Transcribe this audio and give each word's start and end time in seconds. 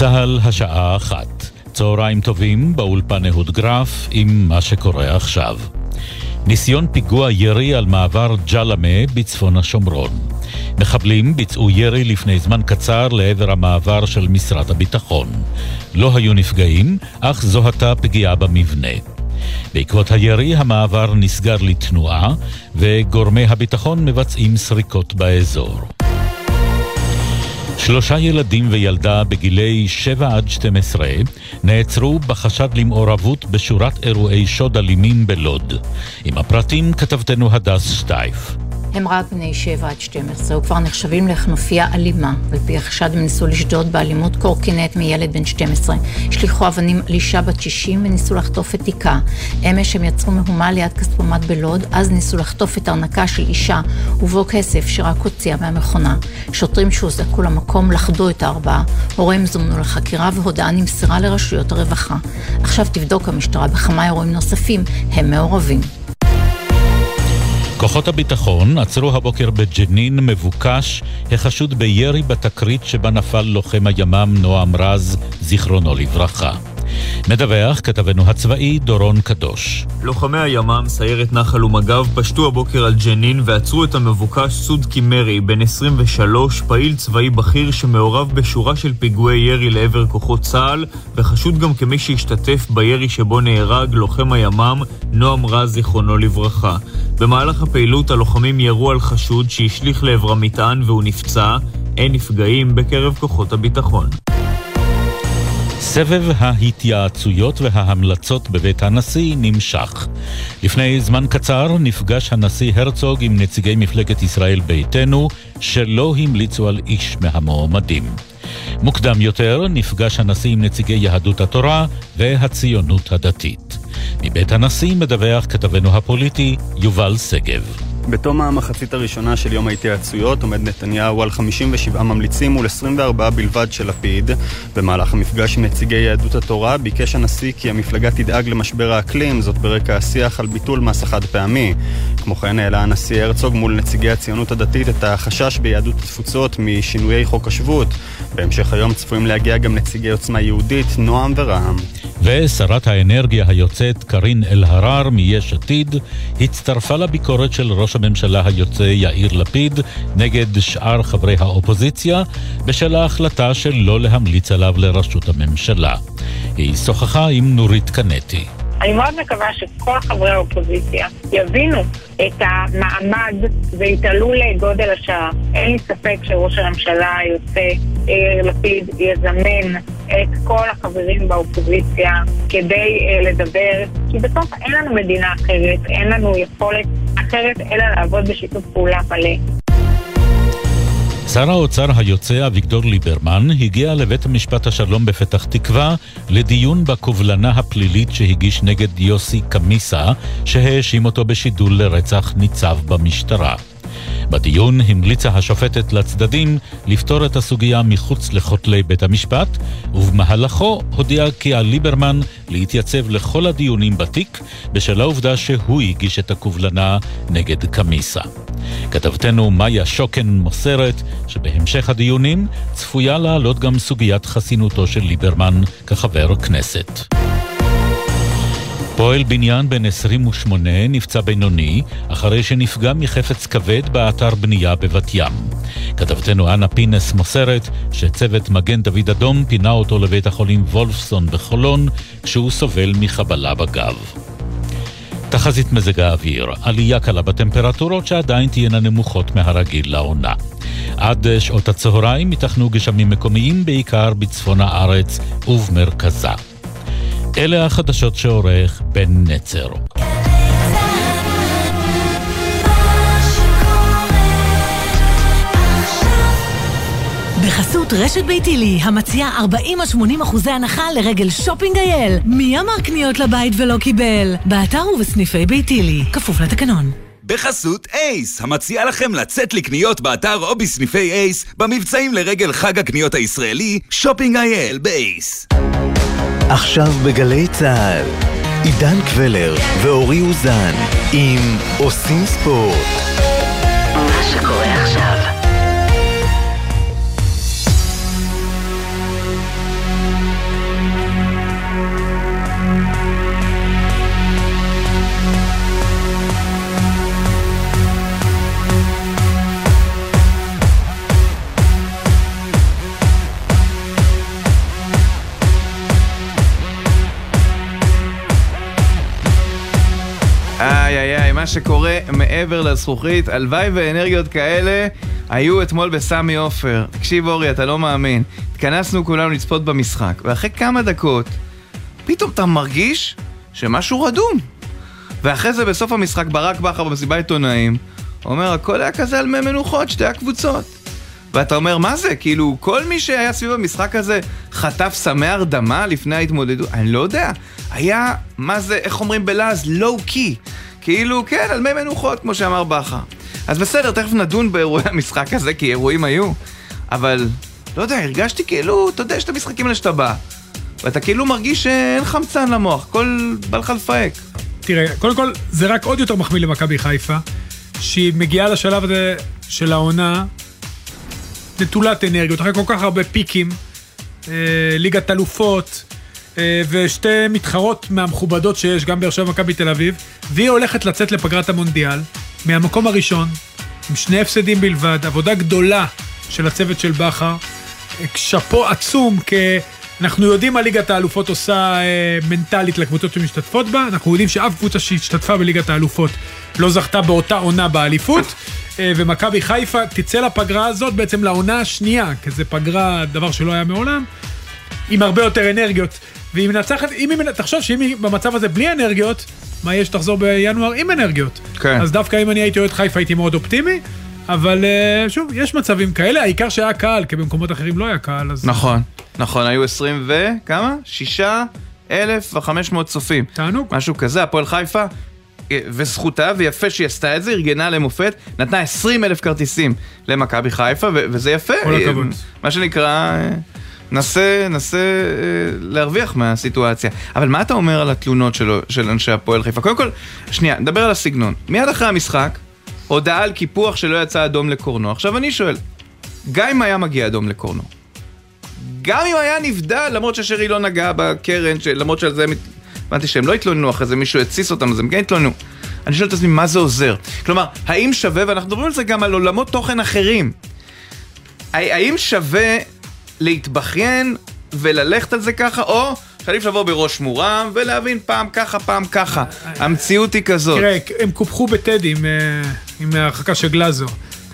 צה"ל 0.00 0.40
השעה 0.44 0.96
אחת. 0.96 1.50
צהריים 1.72 2.20
טובים 2.20 2.76
באולפן 2.76 3.26
אהוד 3.26 3.50
גרף 3.50 4.08
עם 4.10 4.48
מה 4.48 4.60
שקורה 4.60 5.16
עכשיו. 5.16 5.58
ניסיון 6.46 6.86
פיגוע 6.92 7.32
ירי 7.32 7.74
על 7.74 7.86
מעבר 7.86 8.36
ג'למה 8.52 9.06
בצפון 9.14 9.56
השומרון. 9.56 10.10
מחבלים 10.78 11.36
ביצעו 11.36 11.70
ירי 11.70 12.04
לפני 12.04 12.38
זמן 12.38 12.60
קצר 12.66 13.08
לעבר 13.08 13.50
המעבר 13.50 14.06
של 14.06 14.28
משרד 14.28 14.70
הביטחון. 14.70 15.28
לא 15.94 16.16
היו 16.16 16.32
נפגעים, 16.32 16.98
אך 17.20 17.42
זו 17.42 17.64
הייתה 17.64 17.94
פגיעה 17.94 18.34
במבנה. 18.34 18.94
בעקבות 19.74 20.10
הירי 20.10 20.56
המעבר 20.56 21.14
נסגר 21.14 21.56
לתנועה, 21.60 22.34
וגורמי 22.76 23.44
הביטחון 23.44 24.04
מבצעים 24.04 24.56
סריקות 24.56 25.14
באזור. 25.14 25.80
שלושה 27.78 28.18
ילדים 28.18 28.66
וילדה 28.70 29.24
בגילי 29.24 29.88
7 29.88 30.36
עד 30.36 30.48
12 30.48 31.08
נעצרו 31.64 32.18
בחשד 32.18 32.68
למעורבות 32.74 33.44
בשורת 33.44 34.06
אירועי 34.06 34.46
שוד 34.46 34.76
אלימים 34.76 35.26
בלוד. 35.26 35.86
עם 36.24 36.38
הפרטים 36.38 36.92
כתבתנו 36.92 37.52
הדס 37.52 37.90
שטייף. 37.90 38.69
הם 38.94 39.08
רק 39.08 39.26
בני 39.32 39.54
7 39.54 39.88
עד 39.88 40.00
12, 40.00 40.58
וכבר 40.58 40.78
נחשבים 40.78 41.28
לכנופיה 41.28 41.94
אלימה. 41.94 42.34
על 42.52 42.58
פי 42.66 42.76
החשד 42.76 43.10
הם 43.12 43.18
ניסו 43.18 43.46
לשדוד 43.46 43.92
באלימות 43.92 44.36
קורקינט 44.36 44.96
מילד 44.96 45.32
בן 45.32 45.44
12. 45.44 45.96
השליכו 46.28 46.66
אבנים 46.66 46.96
על 46.96 47.14
אישה 47.14 47.42
בת 47.42 47.60
60 47.60 48.04
וניסו 48.04 48.34
לחטוף 48.34 48.74
את 48.74 48.82
תיקה. 48.82 49.18
אמש 49.70 49.96
הם 49.96 50.04
יצרו 50.04 50.32
מהומה 50.32 50.72
ליד 50.72 50.92
כספומט 50.92 51.44
בלוד, 51.44 51.86
אז 51.92 52.10
ניסו 52.10 52.36
לחטוף 52.36 52.78
את 52.78 52.88
ארנקה 52.88 53.26
של 53.26 53.42
אישה 53.48 53.80
ובו 54.20 54.44
כסף 54.48 54.86
שרק 54.86 55.16
הוציאה 55.16 55.56
מהמכונה. 55.60 56.16
שוטרים 56.52 56.90
שהוזעקו 56.90 57.42
למקום 57.42 57.92
לחדו 57.92 58.30
את 58.30 58.42
הארבעה. 58.42 58.84
הוריהם 59.16 59.46
זומנו 59.46 59.78
לחקירה 59.78 60.30
והודעה 60.34 60.70
נמסרה 60.70 61.20
לרשויות 61.20 61.72
הרווחה. 61.72 62.16
עכשיו 62.62 62.86
תבדוק 62.92 63.28
המשטרה 63.28 63.68
בכמה 63.68 64.06
אירועים 64.06 64.32
נוספים 64.32 64.84
הם 65.12 65.30
מעורבים. 65.30 65.99
כוחות 67.80 68.08
הביטחון 68.08 68.78
עצרו 68.78 69.16
הבוקר 69.16 69.50
בג'נין 69.50 70.16
מבוקש 70.16 71.02
החשוד 71.32 71.74
בירי 71.74 72.22
בתקרית 72.22 72.84
שבה 72.84 73.10
נפל 73.10 73.42
לוחם 73.42 73.86
הימ"מ 73.86 74.34
נועם 74.38 74.76
רז, 74.76 75.16
זיכרונו 75.40 75.94
לברכה. 75.94 76.52
מדווח 77.28 77.80
כתבנו 77.80 78.22
הצבאי 78.26 78.78
דורון 78.78 79.20
קדוש. 79.20 79.86
לוחמי 80.02 80.38
הימ"מ, 80.38 80.84
סיירת 80.88 81.32
נחל 81.32 81.64
ומג"ב, 81.64 82.04
פשטו 82.14 82.46
הבוקר 82.46 82.84
על 82.84 82.94
ג'נין 82.94 83.42
ועצרו 83.44 83.84
את 83.84 83.94
המבוקש 83.94 84.52
סודקי 84.52 85.00
מרי, 85.00 85.40
בן 85.40 85.62
23, 85.62 86.60
פעיל 86.60 86.96
צבאי 86.96 87.30
בכיר 87.30 87.70
שמעורב 87.70 88.32
בשורה 88.34 88.76
של 88.76 88.92
פיגועי 88.98 89.40
ירי 89.40 89.70
לעבר 89.70 90.06
כוחות 90.06 90.40
צה"ל, 90.40 90.86
וחשוד 91.14 91.58
גם 91.58 91.74
כמי 91.74 91.98
שהשתתף 91.98 92.66
בירי 92.70 93.08
שבו 93.08 93.40
נהרג 93.40 93.94
לוחם 93.94 94.32
הימ"מ, 94.32 94.82
נועם 95.12 95.46
רז, 95.46 95.70
זיכרונו 95.70 96.18
לברכה. 96.18 96.76
במהלך 97.18 97.62
הפעילות 97.62 98.10
הלוחמים 98.10 98.60
ירו 98.60 98.90
על 98.90 99.00
חשוד 99.00 99.50
שהשליך 99.50 100.04
לעבר 100.04 100.32
המטען 100.32 100.82
והוא 100.82 101.02
נפצע. 101.02 101.56
אין 101.96 102.12
נפגעים 102.12 102.74
בקרב 102.74 103.14
כוחות 103.20 103.52
הביטחון. 103.52 104.29
סבב 105.80 106.24
ההתייעצויות 106.38 107.60
וההמלצות 107.60 108.50
בבית 108.50 108.82
הנשיא 108.82 109.36
נמשך. 109.38 110.08
לפני 110.62 111.00
זמן 111.00 111.26
קצר 111.30 111.78
נפגש 111.78 112.32
הנשיא 112.32 112.72
הרצוג 112.76 113.24
עם 113.24 113.36
נציגי 113.36 113.76
מפלגת 113.76 114.22
ישראל 114.22 114.60
ביתנו, 114.60 115.28
שלא 115.60 116.14
המליצו 116.18 116.68
על 116.68 116.80
איש 116.86 117.16
מהמועמדים. 117.20 118.04
מוקדם 118.82 119.20
יותר 119.20 119.68
נפגש 119.70 120.20
הנשיא 120.20 120.50
עם 120.50 120.62
נציגי 120.62 120.96
יהדות 120.96 121.40
התורה 121.40 121.86
והציונות 122.16 123.12
הדתית. 123.12 123.78
מבית 124.22 124.52
הנשיא 124.52 124.94
מדווח 124.94 125.46
כתבנו 125.48 125.96
הפוליטי 125.96 126.56
יובל 126.76 127.16
שגב. 127.16 127.89
בתום 128.08 128.40
המחצית 128.40 128.94
הראשונה 128.94 129.36
של 129.36 129.52
יום 129.52 129.68
ההתייעצויות 129.68 130.42
עומד 130.42 130.68
נתניהו 130.68 131.22
על 131.22 131.30
57 131.30 132.02
ממליצים 132.02 132.52
מול 132.52 132.66
24 132.66 133.30
בלבד 133.30 133.66
של 133.70 133.88
לפיד. 133.88 134.30
במהלך 134.76 135.12
המפגש 135.12 135.56
עם 135.56 135.64
נציגי 135.64 135.96
יהדות 135.96 136.34
התורה 136.34 136.78
ביקש 136.78 137.14
הנשיא 137.14 137.52
כי 137.56 137.70
המפלגה 137.70 138.10
תדאג 138.10 138.48
למשבר 138.48 138.92
האקלים, 138.92 139.40
זאת 139.40 139.58
ברקע 139.58 139.96
השיח 139.96 140.40
על 140.40 140.46
ביטול 140.46 140.80
מס 140.80 141.02
החד 141.02 141.24
פעמי. 141.24 141.74
כמו 142.16 142.34
כן 142.34 142.58
העלה 142.58 142.82
הנשיא 142.82 143.22
הרצוג 143.22 143.54
מול 143.54 143.76
נציגי 143.76 144.10
הציונות 144.10 144.52
הדתית 144.52 144.88
את 144.88 145.04
החשש 145.04 145.58
ביהדות 145.58 145.94
התפוצות 145.98 146.56
משינויי 146.58 147.24
חוק 147.24 147.46
השבות. 147.46 147.88
בהמשך 148.34 148.72
היום 148.72 148.94
צפויים 148.94 149.26
להגיע 149.26 149.58
גם 149.58 149.74
נציגי 149.74 150.10
עוצמה 150.10 150.40
יהודית, 150.40 150.86
נועם 150.98 151.32
ורע"מ. 151.36 151.76
ושרת 152.22 152.86
האנרגיה 152.86 153.44
היוצאת 153.48 154.04
קארין 154.04 154.44
אלהרר 154.50 155.10
מיש 155.10 155.52
עתיד 155.52 155.94
הצטרפה 156.40 156.96
לביקורת 156.96 157.52
של 157.52 157.72
ראש 157.72 157.89
הממשלה 157.96 158.42
היוצא 158.46 158.82
יאיר 158.82 159.32
לפיד 159.32 159.80
נגד 160.16 160.60
שאר 160.60 161.02
חברי 161.02 161.36
האופוזיציה 161.38 162.22
בשל 162.66 162.94
ההחלטה 162.94 163.54
שלא 163.54 164.00
להמליץ 164.00 164.52
עליו 164.52 164.74
לראשות 164.76 165.28
הממשלה. 165.28 165.94
היא 166.56 166.76
שוחחה 166.76 167.28
עם 167.28 167.56
נורית 167.56 167.90
קנטי. 167.90 168.44
אני 168.80 168.92
מאוד 168.92 169.20
מקווה 169.20 169.46
שכל 169.54 170.00
חברי 170.00 170.30
האופוזיציה 170.30 171.08
יבינו 171.32 171.80
את 172.16 172.32
המעמד 172.40 173.34
ויתעלו 173.78 174.32
לגודל 174.32 174.90
השעה. 174.90 175.30
אין 175.54 175.72
לי 175.72 175.78
ספק 175.78 176.16
שראש 176.22 176.58
הממשלה 176.58 177.16
היוצא 177.16 177.68
יאיר 178.06 178.42
לפיד 178.42 178.90
יזמן 178.98 179.80
את 180.06 180.28
כל 180.44 180.68
החברים 180.70 181.28
באופוזיציה 181.28 182.12
כדי 182.48 182.98
uh, 182.98 183.24
לדבר, 183.28 183.84
כי 184.10 184.18
בסוף 184.18 184.54
אין 184.62 184.72
לנו 184.72 184.94
מדינה 184.94 185.32
אחרת, 185.32 185.78
אין 185.88 186.08
לנו 186.08 186.36
יכולת 186.36 186.86
אחרת 187.30 187.60
אלא 187.60 187.84
לעבוד 187.96 188.28
בשיתוף 188.28 188.64
פעולה 188.72 188.98
מלא. 189.10 189.36
שר 191.28 191.50
האוצר 191.50 191.86
היוצא 191.96 192.46
אביגדור 192.46 192.82
ליברמן 192.84 193.50
הגיע 193.50 193.94
לבית 193.94 194.26
המשפט 194.26 194.66
השלום 194.66 195.06
בפתח 195.06 195.44
תקווה 195.44 195.94
לדיון 196.30 196.84
בקובלנה 196.84 197.50
הפלילית 197.50 198.08
שהגיש 198.12 198.62
נגד 198.62 198.98
יוסי 198.98 199.40
קמיסה, 199.48 200.04
שהאשים 200.44 201.04
אותו 201.04 201.24
בשידול 201.24 201.72
לרצח 201.72 202.34
ניצב 202.36 202.78
במשטרה. 202.86 203.56
בדיון 204.30 204.80
המליצה 204.80 205.28
השופטת 205.28 205.92
לצדדים 205.92 206.58
לפתור 206.86 207.26
את 207.26 207.36
הסוגיה 207.36 207.82
מחוץ 207.82 208.32
לכותלי 208.32 208.82
בית 208.82 209.02
המשפט, 209.02 209.48
ובמהלכו 209.94 210.80
הודיעה 210.96 211.30
כי 211.30 211.54
על 211.54 211.66
ליברמן 211.66 212.20
להתייצב 212.48 213.10
לכל 213.10 213.46
הדיונים 213.46 213.98
בתיק, 213.98 214.40
בשל 214.72 215.00
העובדה 215.00 215.36
שהוא 215.36 215.80
הגיש 215.80 216.18
את 216.18 216.30
הקובלנה 216.30 216.98
נגד 217.30 217.64
קמיסה. 217.64 218.20
כתבתנו 218.90 219.50
מאיה 219.50 219.86
שוקן 219.86 220.26
מוסרת 220.26 221.02
שבהמשך 221.28 221.88
הדיונים 221.88 222.46
צפויה 222.72 223.18
לעלות 223.18 223.58
גם 223.58 223.78
סוגיית 223.78 224.26
חסינותו 224.26 224.86
של 224.86 225.00
ליברמן 225.00 225.60
כחבר 225.86 226.36
כנסת. 226.36 227.14
פועל 229.00 229.22
בניין 229.22 229.68
בן 229.68 229.84
28 229.84 230.88
נפצע 230.88 231.20
בינוני 231.20 231.82
אחרי 232.08 232.42
שנפגע 232.42 232.92
מחפץ 232.92 233.46
כבד 233.46 233.88
באתר 233.92 234.34
בנייה 234.34 234.74
בבת 234.74 235.14
ים. 235.14 235.32
כתבתנו 235.96 236.54
אנה 236.54 236.68
פינס 236.68 237.12
מוסרת 237.12 237.68
שצוות 237.92 238.50
מגן 238.50 238.82
דוד 238.82 239.10
אדום 239.10 239.44
פינה 239.44 239.70
אותו 239.70 239.98
לבית 239.98 240.26
החולים 240.26 240.64
וולפסון 240.70 241.26
בחולון 241.26 241.88
כשהוא 242.22 242.50
סובל 242.50 242.92
מחבלה 243.00 243.54
בגב. 243.54 243.94
תחזית 245.28 245.72
מזג 245.72 246.00
האוויר, 246.00 246.46
עלייה 246.62 247.00
קלה 247.00 247.22
בטמפרטורות 247.22 248.06
שעדיין 248.06 248.48
תהיינה 248.48 248.80
נמוכות 248.80 249.34
מהרגיל 249.34 249.92
לעונה. 249.92 250.32
עד 250.96 251.26
שעות 251.38 251.68
הצהריים 251.68 252.32
ייתכנו 252.32 252.70
גשמים 252.70 253.10
מקומיים 253.10 253.64
בעיקר 253.64 254.14
בצפון 254.14 254.60
הארץ 254.60 255.20
ובמרכזה. 255.48 256.49
אלה 257.38 257.66
החדשות 257.66 258.16
שעורך 258.16 258.82
בן 258.92 259.24
נצר. 259.26 259.68
בחסות 267.46 267.92
רשת 267.92 268.24
ביתילי, 268.24 268.78
המציעה 268.82 269.40
40 269.40 269.78
80 269.86 270.22
אחוזי 270.22 270.50
הנחה 270.50 270.82
לרגל 270.94 271.30
Shopping 271.30 271.76
IL. 271.76 272.18
מי 272.24 272.60
אמר 272.60 272.80
קניות 272.84 273.18
לבית 273.18 273.52
ולא 273.56 273.78
קיבל? 273.78 274.34
באתר 274.44 274.82
ובסניפי 274.94 275.46
ביתילי, 275.46 276.04
כפוף 276.12 276.40
לתקנון. 276.40 276.90
בחסות 277.24 277.86
אייס, 277.94 278.40
המציע 278.40 278.84
לכם 278.84 279.14
לצאת 279.14 279.54
לקניות 279.54 280.00
באתר 280.00 280.36
או 280.36 280.56
בסניפי 280.56 281.12
אייס 281.12 281.44
במבצעים 281.56 282.14
לרגל 282.14 282.52
חג 282.52 282.78
הקניות 282.78 283.14
הישראלי, 283.14 283.78
Shopping 283.90 284.36
IL 284.36 284.78
באייס. 284.78 285.46
עכשיו 286.50 286.92
בגלי 287.04 287.48
צה"ל, 287.48 288.06
עידן 288.64 289.00
קבלר 289.00 289.54
ואורי 289.82 290.20
אוזן 290.20 290.72
עם 291.12 291.58
עושים 291.78 292.26
ספורט. 292.26 292.76
מה 293.94 294.22
שקורה 294.32 294.82
עכשיו 294.82 295.39
איי 320.60 320.98
איי 320.98 321.22
איי, 321.22 321.32
מה 321.32 321.46
שקורה 321.46 321.98
מעבר 322.12 322.62
לזכוכית, 322.62 323.28
הלוואי 323.28 323.70
ואנרגיות 323.74 324.28
כאלה 324.28 324.88
היו 325.28 325.62
אתמול 325.62 325.90
בסמי 325.90 326.34
עופר. 326.34 326.84
תקשיב 326.90 327.26
אורי, 327.26 327.50
אתה 327.50 327.64
לא 327.64 327.78
מאמין. 327.78 328.22
התכנסנו 328.52 329.04
כולנו 329.04 329.30
לצפות 329.30 329.64
במשחק, 329.64 330.22
ואחרי 330.24 330.50
כמה 330.50 330.82
דקות, 330.82 331.26
פתאום 332.06 332.30
אתה 332.34 332.46
מרגיש 332.46 333.16
שמשהו 333.52 334.02
רדום. 334.02 334.32
ואחרי 335.22 335.52
זה 335.52 335.64
בסוף 335.64 335.92
המשחק 335.92 336.26
ברק 336.26 336.60
בכר 336.60 336.84
במסיבה 336.84 337.16
עיתונאים, 337.16 337.76
אומר, 338.24 338.52
הכל 338.52 338.80
היה 338.80 338.92
כזה 338.92 339.18
על 339.18 339.26
מי 339.26 339.40
מנוחות, 339.40 339.88
שתי 339.88 340.04
הקבוצות. 340.04 340.79
ואתה 341.34 341.56
אומר, 341.56 341.78
מה 341.78 341.96
זה? 341.96 342.16
כאילו, 342.16 342.56
כל 342.60 342.84
מי 342.84 343.00
שהיה 343.00 343.32
סביב 343.32 343.52
המשחק 343.52 343.96
הזה 343.96 344.20
חטף 344.52 344.90
סמי 344.94 345.26
הרדמה 345.26 345.86
לפני 345.86 346.16
ההתמודדות? 346.16 346.68
אני 346.72 346.92
לא 346.92 346.98
יודע. 347.00 347.32
היה, 347.70 348.14
מה 348.38 348.60
זה, 348.60 348.76
איך 348.76 349.00
אומרים 349.00 349.26
בלעז? 349.26 349.62
לואו 349.66 349.96
קי. 350.06 350.34
כאילו, 350.80 351.24
כן, 351.26 351.46
על 351.50 351.60
מי 351.60 351.72
מנוחות, 351.72 352.20
כמו 352.20 352.34
שאמר 352.34 352.64
בכר. 352.64 352.98
אז 353.46 353.58
בסדר, 353.58 353.90
תכף 353.90 354.12
נדון 354.12 354.52
באירועי 354.52 354.84
המשחק 354.86 355.34
הזה, 355.34 355.54
כי 355.54 355.66
אירועים 355.70 356.04
היו. 356.04 356.32
אבל, 356.92 357.28
לא 357.76 357.82
יודע, 357.82 357.98
הרגשתי 357.98 358.44
כאילו, 358.44 358.88
אתה 358.88 359.02
יודע, 359.02 359.16
יש 359.16 359.24
את 359.24 359.28
המשחקים 359.28 359.66
האלה 359.66 359.74
שאתה 359.74 359.92
בא. 359.92 360.14
ואתה 360.84 361.00
כאילו 361.00 361.26
מרגיש 361.26 361.62
שאין 361.62 362.04
חמצן 362.04 362.50
למוח, 362.50 362.86
הכל 362.88 363.34
בא 363.50 363.58
לך 363.58 363.72
לפהק. 363.76 364.12
תראה, 364.60 364.96
קודם 364.98 365.16
כל, 365.16 365.32
זה 365.50 365.66
רק 365.66 365.84
עוד 365.84 366.00
יותר 366.00 366.16
מחמיא 366.16 366.40
למכבי 366.40 366.78
חיפה, 366.78 367.16
שהיא 367.80 368.12
מגיעה 368.16 368.48
לשלב 368.48 368.84
הזה 368.84 369.16
של 369.48 369.72
העונה, 369.72 370.24
נטולת 371.60 372.04
אנרגיות, 372.04 372.40
אחרי 372.40 372.54
כל 372.54 372.62
כך 372.66 372.82
הרבה 372.82 373.04
פיקים, 373.04 373.48
אה, 374.28 374.34
ליגת 374.78 375.10
אלופות, 375.10 375.84
אה, 376.38 376.62
ושתי 376.70 377.28
מתחרות 377.30 377.86
מהמכובדות 377.90 378.56
שיש, 378.56 378.84
גם 378.84 379.00
באר 379.00 379.10
שבע 379.10 379.24
ומכבי 379.24 379.54
תל 379.54 379.68
אביב, 379.68 379.94
והיא 380.32 380.50
הולכת 380.50 380.84
לצאת 380.84 381.12
לפגרת 381.12 381.48
המונדיאל, 381.48 382.00
מהמקום 382.46 382.86
הראשון, 382.86 383.28
עם 383.90 383.96
שני 383.96 384.20
הפסדים 384.20 384.60
בלבד, 384.60 384.98
עבודה 385.02 385.34
גדולה 385.34 385.86
של 386.30 386.46
הצוות 386.46 386.80
של 386.80 386.92
בכר, 386.92 387.36
אה, 388.00 388.06
שאפו 388.14 388.66
עצום, 388.66 389.20
כי 389.20 389.36
אנחנו 390.00 390.26
יודעים 390.26 390.52
מה 390.52 390.62
ליגת 390.62 390.90
האלופות 390.90 391.28
עושה 391.28 391.74
אה, 391.74 392.18
מנטלית 392.28 392.78
לקבוצות 392.78 393.12
שמשתתפות 393.12 393.68
בה, 393.70 393.86
אנחנו 393.88 394.10
יודעים 394.10 394.28
שאף 394.28 394.58
קבוצה 394.58 394.78
שהשתתפה 394.78 395.36
בליגת 395.36 395.70
האלופות 395.70 396.10
לא 396.58 396.70
זכתה 396.70 397.02
באותה 397.02 397.36
עונה 397.36 397.68
באליפות. 397.68 398.34
אה, 398.80 398.92
ומכבי 398.96 399.42
חיפה 399.42 399.86
תצא 399.86 400.20
לפגרה 400.20 400.66
הזאת 400.66 400.94
בעצם 400.94 401.24
לעונה 401.24 401.60
השנייה, 401.60 402.12
כי 402.22 402.30
זה 402.30 402.44
פגרה, 402.44 403.04
דבר 403.12 403.30
שלא 403.30 403.52
היה 403.52 403.64
מעולם, 403.64 404.04
עם 404.90 405.02
הרבה 405.02 405.22
יותר 405.22 405.50
אנרגיות. 405.50 405.98
והיא 406.34 406.48
מנצחת, 406.48 406.92
אם 406.92 407.10
היא, 407.10 407.30
תחשוב 407.30 407.60
שאם 407.60 407.80
היא 407.80 407.96
במצב 407.96 408.34
הזה 408.34 408.48
בלי 408.48 408.72
אנרגיות, 408.72 409.24
מה 409.64 409.74
יש 409.74 409.88
שתחזור 409.88 410.18
בינואר 410.18 410.72
עם 410.72 410.90
אנרגיות. 410.90 411.40
כן. 411.60 411.80
אז 411.80 411.92
דווקא 411.92 412.22
אם 412.22 412.30
אני 412.30 412.40
הייתי 412.40 412.58
אוהד 412.58 412.70
חיפה 412.70 413.00
הייתי 413.00 413.14
מאוד 413.14 413.34
אופטימי, 413.34 413.80
אבל 414.28 414.64
אה, 414.64 415.08
שוב, 415.08 415.30
יש 415.34 415.54
מצבים 415.54 415.92
כאלה, 415.92 416.22
העיקר 416.22 416.48
שהיה 416.48 416.72
קהל, 416.72 417.04
כי 417.04 417.16
במקומות 417.16 417.52
אחרים 417.52 417.78
לא 417.78 417.86
היה 417.86 417.98
קהל, 417.98 418.32
אז... 418.32 418.46
נכון, 418.46 418.82
נכון, 419.18 419.46
היו 419.46 419.64
20 419.64 420.04
ו... 420.06 420.28
כמה? 420.46 420.74
שישה 420.84 421.44
אלף 421.90 422.34
וחמש 422.34 422.72
מאות 422.72 422.86
צופים. 422.86 423.24
תענוג. 423.34 423.66
משהו 423.70 423.96
כזה, 423.96 424.22
הפועל 424.22 424.46
חיפה. 424.46 424.84
אה, 425.50 425.58
וזכותה, 425.68 426.32
ויפה 426.36 426.70
שהיא 426.70 426.86
עשתה 426.86 427.16
את 427.16 427.22
זה, 427.22 427.30
ארגנה 427.30 427.70
למופת, 427.70 428.14
נתנה 428.38 428.60
20 428.60 429.04
אלף 429.04 429.20
כרטיסים 429.20 429.74
למכבי 430.08 430.50
חיפה, 430.50 430.88
ו- 430.94 431.04
וזה 431.10 431.30
יפה. 431.30 431.54
כל 431.64 431.74
אה, 431.74 431.78
הכבוד. 431.78 432.06
מה 432.42 432.50
שנקרא, 432.50 433.18
נסה, 433.92 434.46
נסה 434.50 434.78
אה, 434.78 435.56
להרוויח 435.60 436.16
מהסיטואציה. 436.16 436.90
אבל 437.16 437.28
מה 437.28 437.42
אתה 437.42 437.54
אומר 437.54 437.80
על 437.80 437.90
התלונות 437.90 438.34
שלו, 438.34 438.60
של 438.68 438.90
אנשי 438.90 439.12
הפועל 439.12 439.42
חיפה? 439.42 439.60
קודם 439.60 439.76
כל, 439.76 439.90
שנייה, 440.30 440.58
נדבר 440.58 440.84
על 440.84 440.90
הסגנון. 440.90 441.34
מיד 441.48 441.68
אחרי 441.68 441.88
המשחק, 441.88 442.38
הודעה 442.88 443.22
על 443.22 443.32
קיפוח 443.32 443.76
שלא 443.76 444.02
יצא 444.02 444.24
אדום 444.24 444.50
לקורנו. 444.50 444.90
עכשיו 444.90 445.16
אני 445.16 445.30
שואל, 445.30 445.56
גם 446.32 446.48
אם 446.48 446.62
היה 446.62 446.78
מגיע 446.78 447.06
אדום 447.06 447.28
לקורנו, 447.28 447.62
גם 448.82 449.00
אם 449.06 449.16
היה 449.16 449.34
נבדל, 449.42 449.88
למרות 449.92 450.14
ששרי 450.14 450.48
לא 450.48 450.58
נגע 450.58 450.92
בקרן, 450.96 451.56
למרות 451.74 451.98
שעל 451.98 452.14
זה... 452.14 452.24
הבנתי 452.90 453.06
שהם 453.06 453.26
לא 453.26 453.34
התלוננו 453.34 453.70
אחרי 453.70 453.86
זה, 453.86 453.96
מישהו 453.96 454.20
התסיס 454.20 454.50
אותם, 454.50 454.72
אז 454.72 454.78
הם 454.78 454.88
כן 454.88 454.98
התלוננו. 454.98 455.30
אני 455.86 455.94
שואל 455.96 456.08
את 456.08 456.12
עצמי, 456.12 456.28
מה 456.28 456.46
זה 456.46 456.58
עוזר? 456.58 456.94
כלומר, 457.26 457.44
האם 457.66 457.92
שווה, 457.92 458.24
ואנחנו 458.28 458.46
מדברים 458.48 458.66
על 458.66 458.72
זה 458.72 458.82
גם 458.84 459.02
על 459.02 459.12
עולמות 459.12 459.50
תוכן 459.50 459.80
אחרים, 459.80 460.32
הא- 461.52 461.58
האם 461.74 461.98
שווה 461.98 462.56
להתבכיין 463.20 464.16
וללכת 464.52 465.12
על 465.12 465.20
זה 465.20 465.32
ככה, 465.32 465.62
או 465.62 465.94
שעדיף 466.26 466.44
לבוא 466.44 466.62
בראש 466.62 467.00
מורם 467.00 467.50
ולהבין 467.54 467.98
פעם 468.06 468.26
ככה, 468.32 468.58
פעם 468.58 468.84
ככה. 468.84 469.24
המציאות 469.44 470.14
היא 470.14 470.22
כזאת. 470.22 470.58
תראה, 470.58 470.78
הם 471.00 471.10
קופחו 471.10 471.46
בטדי 471.46 471.94
אה, 471.94 472.50
עם 472.80 472.90
ההרחקה 472.96 473.34
של 473.34 473.48
גלאזר. 473.48 473.86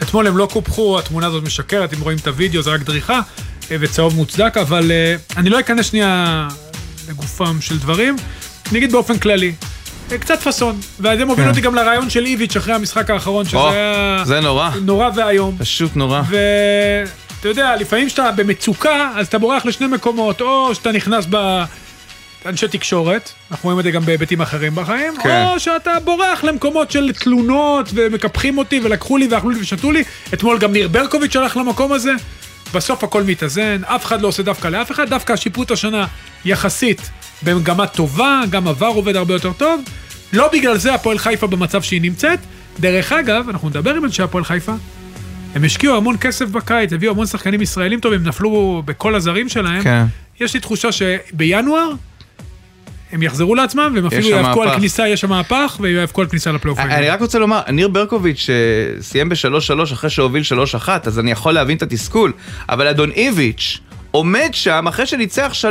אתמול 0.02 0.26
הם 0.26 0.37
לא 0.37 0.49
קופחו, 0.52 0.99
התמונה 0.99 1.26
הזאת 1.26 1.44
משקרת, 1.44 1.94
אם 1.94 2.00
רואים 2.00 2.19
את 2.19 2.26
הוידאו 2.26 2.62
זה 2.62 2.70
רק 2.70 2.81
דריכה 2.81 3.20
אה, 3.70 3.76
וצהוב 3.81 4.14
מוצדק, 4.17 4.56
אבל 4.56 4.91
אה, 4.91 5.17
אני 5.37 5.50
לא 5.50 5.61
אכנס 5.61 5.87
שנייה 5.87 6.49
לגופם 7.09 7.61
של 7.61 7.79
דברים, 7.79 8.17
אני 8.71 8.79
אגיד 8.79 8.93
באופן 8.93 9.19
כללי. 9.19 9.53
אה, 10.13 10.19
קצת 10.19 10.41
פאסון, 10.41 10.81
וזה 11.01 11.25
מוביל 11.25 11.45
כן. 11.45 11.51
אותי 11.51 11.61
גם 11.61 11.75
לרעיון 11.75 12.11
של 12.11 12.27
איביץ' 12.27 12.57
אחרי 12.57 12.75
המשחק 12.75 13.11
האחרון, 13.11 13.45
שזה 13.45 13.57
או, 13.57 13.71
היה 13.71 14.23
זה 14.25 14.41
נורא. 14.41 14.71
נורא 14.83 15.11
ואיום. 15.17 15.57
פשוט 15.59 15.97
נורא. 15.97 16.23
ואתה 16.29 17.49
יודע, 17.49 17.77
לפעמים 17.77 18.07
כשאתה 18.07 18.31
במצוקה, 18.33 19.11
אז 19.17 19.27
אתה 19.27 19.39
בורח 19.39 19.67
לשני 19.67 19.87
מקומות, 19.87 20.41
או 20.41 20.75
שאתה 20.75 20.93
נכנס 20.93 21.27
באנשי 22.45 22.69
תקשורת, 22.69 23.31
אנחנו 23.51 23.67
רואים 23.67 23.79
את 23.79 23.85
זה 23.85 23.91
גם 23.91 24.03
בהיבטים 24.03 24.41
אחרים 24.41 24.75
בחיים, 24.75 25.15
כן. 25.23 25.45
או 25.47 25.61
שאתה 25.61 25.93
בורח 26.05 26.45
למקומות 26.45 26.91
של 26.91 27.12
תלונות, 27.12 27.88
ומקפחים 27.95 28.59
אותי, 28.59 28.81
ולקחו 28.85 29.17
לי, 29.17 29.29
ואכלו 29.31 29.50
לי 29.50 29.61
ושתו 29.61 29.93
לי. 29.93 30.05
אתמול 30.35 30.59
גם 30.59 30.73
ניר 30.73 30.88
ברקוביץ' 30.88 31.37
הלך 31.37 31.57
למקום 31.57 31.93
הזה. 31.93 32.12
בסוף 32.75 33.05
הכל 33.05 33.23
מתאזן, 33.23 33.81
אף 33.85 34.05
אחד 34.05 34.23
לא 34.23 34.29
עושה 34.29 34.43
דווקא 34.43 34.69
לאף 34.69 34.90
אחד, 34.90 35.09
דווקא 35.09 35.33
השיפוט 35.33 35.71
השנה 35.71 36.07
יחסית 36.45 37.11
במגמה 37.43 37.87
טובה, 37.87 38.43
גם 38.50 38.69
עבר 38.69 38.87
עובד 38.87 39.16
הרבה 39.16 39.35
יותר 39.35 39.52
טוב. 39.52 39.81
לא 40.33 40.49
בגלל 40.52 40.76
זה 40.76 40.95
הפועל 40.95 41.19
חיפה 41.19 41.47
במצב 41.47 41.83
שהיא 41.83 42.02
נמצאת. 42.02 42.38
דרך 42.81 43.12
אגב, 43.12 43.49
אנחנו 43.49 43.69
נדבר 43.69 43.95
עם 43.95 44.05
אנשי 44.05 44.23
הפועל 44.23 44.45
חיפה, 44.45 44.73
הם 45.55 45.64
השקיעו 45.64 45.97
המון 45.97 46.16
כסף 46.21 46.49
בקיץ, 46.49 46.93
הביאו 46.93 47.12
המון 47.12 47.26
שחקנים 47.26 47.62
ישראלים 47.62 48.00
טובים, 48.00 48.23
נפלו 48.23 48.83
בכל 48.85 49.14
הזרים 49.14 49.49
שלהם. 49.49 49.83
כן. 49.83 50.05
יש 50.40 50.55
לי 50.55 50.61
תחושה 50.61 50.93
שבינואר 50.93 51.93
הם 53.12 53.23
יחזרו 53.23 53.55
לעצמם, 53.55 53.93
והם 53.95 54.07
אפילו 54.07 54.28
יאבקו 54.28 54.62
על. 54.62 54.76
כניסה, 54.76 55.09
יש 55.09 55.21
שם 55.21 55.28
מהפך, 55.28 55.76
ויאבקו 55.81 56.21
על 56.21 56.28
כניסה 56.28 56.52
לפלייאוף. 56.52 56.78
אני 56.78 56.95
העליון. 56.95 57.14
רק 57.14 57.21
רוצה 57.21 57.38
לומר, 57.38 57.61
ניר 57.73 57.88
ברקוביץ' 57.88 58.47
אה, 58.50 59.02
סיים 59.02 59.28
ב-3-3 59.28 59.93
אחרי 59.93 60.11
שהוביל 60.11 60.43
3-1, 60.87 60.88
אז 61.05 61.19
אני 61.19 61.31
יכול 61.31 61.52
להבין 61.52 61.76
את 61.76 61.83
התסכול, 61.83 62.33
אבל 62.69 62.87
אדון 62.87 63.11
איביץ' 63.11 63.78
עומד 64.16 64.49
שם 64.52 64.88
אחרי 64.88 65.06
שניצח 65.06 65.52
3-0, 65.54 65.66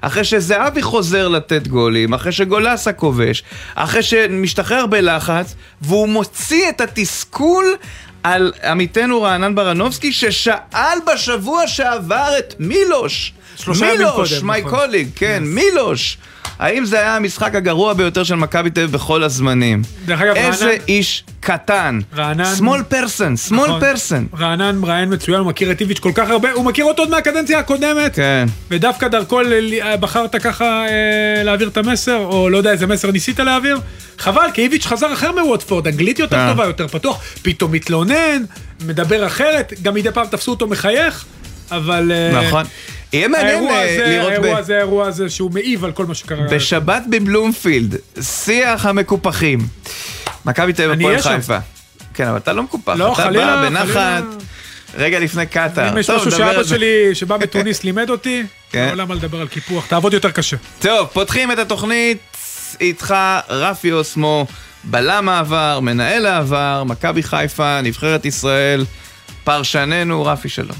אחרי 0.00 0.24
שזהבי 0.24 0.82
חוזר 0.82 1.28
לתת 1.28 1.68
גולים, 1.68 2.14
אחרי 2.14 2.32
שגולסה 2.32 2.92
כובש, 2.92 3.42
אחרי 3.74 4.02
שמשתחרר 4.02 4.86
בלחץ, 4.86 5.54
והוא 5.80 6.08
מוציא 6.08 6.68
את 6.68 6.80
התסכול 6.80 7.74
על 8.22 8.52
עמיתנו 8.64 9.22
רענן 9.22 9.54
ברנובסקי, 9.54 10.12
ששאל 10.12 10.98
בשבוע 11.12 11.66
שעבר 11.66 12.32
את 12.38 12.54
מילוש. 12.58 13.32
שלושה 13.56 13.86
ימים 13.86 13.98
מילוש, 13.98 14.34
קודם, 14.34 14.46
מי 14.50 14.60
נכון. 14.60 14.70
קוליג, 14.70 15.08
כן, 15.16 15.42
מילוש. 15.46 16.18
האם 16.58 16.84
זה 16.84 16.98
היה 16.98 17.16
המשחק 17.16 17.54
הגרוע 17.54 17.92
ביותר 17.94 18.24
של 18.24 18.34
מכבי 18.34 18.70
תל 18.70 18.80
אביב 18.80 18.92
בכל 18.92 19.22
הזמנים? 19.22 19.82
דרך 20.04 20.20
אגב, 20.20 20.34
איזה 20.36 20.64
רענן- 20.64 20.78
איש 20.88 21.24
קטן. 21.40 21.98
רענן- 22.16 22.54
small 22.58 22.92
person, 22.94 23.50
small 23.50 23.54
נכון. 23.54 23.80
person. 23.82 24.36
רענן 24.38 24.76
מראיין 24.76 25.12
מצוין, 25.12 25.38
הוא 25.38 25.46
מכיר 25.46 25.70
את 25.72 25.80
איביץ' 25.80 25.98
כל 25.98 26.12
כך 26.14 26.30
הרבה, 26.30 26.52
הוא 26.52 26.64
מכיר 26.64 26.84
אותו 26.84 27.02
עוד 27.02 27.10
מהקדנציה 27.10 27.58
הקודמת. 27.58 28.14
כן. 28.14 28.46
ודווקא 28.70 29.08
דרכו 29.08 29.40
בחרת 30.00 30.36
ככה 30.36 30.64
אה, 30.88 31.42
להעביר 31.42 31.68
את 31.68 31.76
המסר, 31.76 32.16
או 32.18 32.48
לא 32.50 32.56
יודע 32.56 32.70
איזה 32.72 32.86
מסר 32.86 33.10
ניסית 33.10 33.40
להעביר. 33.40 33.80
חבל, 34.18 34.46
כי 34.54 34.62
איביץ' 34.62 34.86
חזר 34.86 35.12
אחר 35.12 35.32
מווטפורד, 35.32 35.86
אנגלית 35.86 36.18
יותר 36.18 36.36
אה. 36.36 36.48
טובה, 36.50 36.64
יותר 36.64 36.88
פתוח, 36.88 37.20
פתאום 37.42 37.72
מתלונן, 37.72 38.42
מדבר 38.86 39.26
אחרת, 39.26 39.72
גם 39.82 39.94
מדי 39.94 40.10
פעם 40.10 40.26
תפסו 40.26 40.50
אותו 40.50 40.66
מחייך, 40.66 41.24
אבל... 41.76 42.12
אה, 42.12 42.42
נכון. 42.46 42.64
יהיה 43.12 43.28
מעניין 43.28 43.48
האירוע 43.54 43.72
אה, 43.76 44.06
לראות 44.08 44.30
האירוע 44.32 44.54
ב- 44.54 44.58
הזה, 44.58 44.76
האירוע 44.76 45.06
הזה 45.06 45.30
שהוא 45.30 45.50
מעיב 45.50 45.84
על 45.84 45.92
כל 45.92 46.06
מה 46.06 46.14
שקרה. 46.14 46.42
בשבת 46.50 47.02
בבלומפילד, 47.10 47.96
שיח 48.20 48.86
המקופחים. 48.86 49.58
מכבי 50.44 50.72
תל 50.72 50.90
אביב 50.90 51.08
הפועל. 51.10 51.36
חיפה. 51.36 51.58
כן, 52.14 52.26
אבל 52.28 52.36
אתה 52.36 52.52
לא 52.52 52.62
מקופח. 52.62 52.92
לא, 52.96 53.12
אתה 53.12 53.22
חלילה, 53.22 53.56
בא 53.56 53.68
בנחת. 53.68 54.22
רגע 54.94 55.18
לפני 55.18 55.46
קטאר. 55.46 55.92
אם 55.92 55.98
יש 55.98 56.10
משהו 56.10 56.30
שאבא. 56.30 56.64
שלי 56.64 57.14
שבא 57.14 57.36
מתוניס 57.40 57.82
לימד 57.84 58.10
אותי, 58.10 58.42
כן. 58.70 58.88
לא 58.88 58.94
למה 59.02 59.14
לדבר 59.14 59.40
על 59.40 59.48
קיפוח, 59.48 59.86
תעבוד 59.86 60.12
יותר 60.12 60.30
קשה. 60.30 60.56
טוב, 60.80 61.08
פותחים 61.12 61.52
את 61.52 61.58
התוכנית 61.58 62.18
איתך 62.80 63.14
רפי 63.48 63.92
אוסמו, 63.92 64.46
בלם 64.84 65.28
העבר, 65.28 65.80
מנהל 65.80 66.26
העבר, 66.26 66.82
מכבי 66.86 67.22
חיפה, 67.22 67.80
נבחרת 67.80 68.24
ישראל, 68.24 68.84
פרשננו, 69.44 70.24
רפי 70.24 70.48
שלום. 70.48 70.76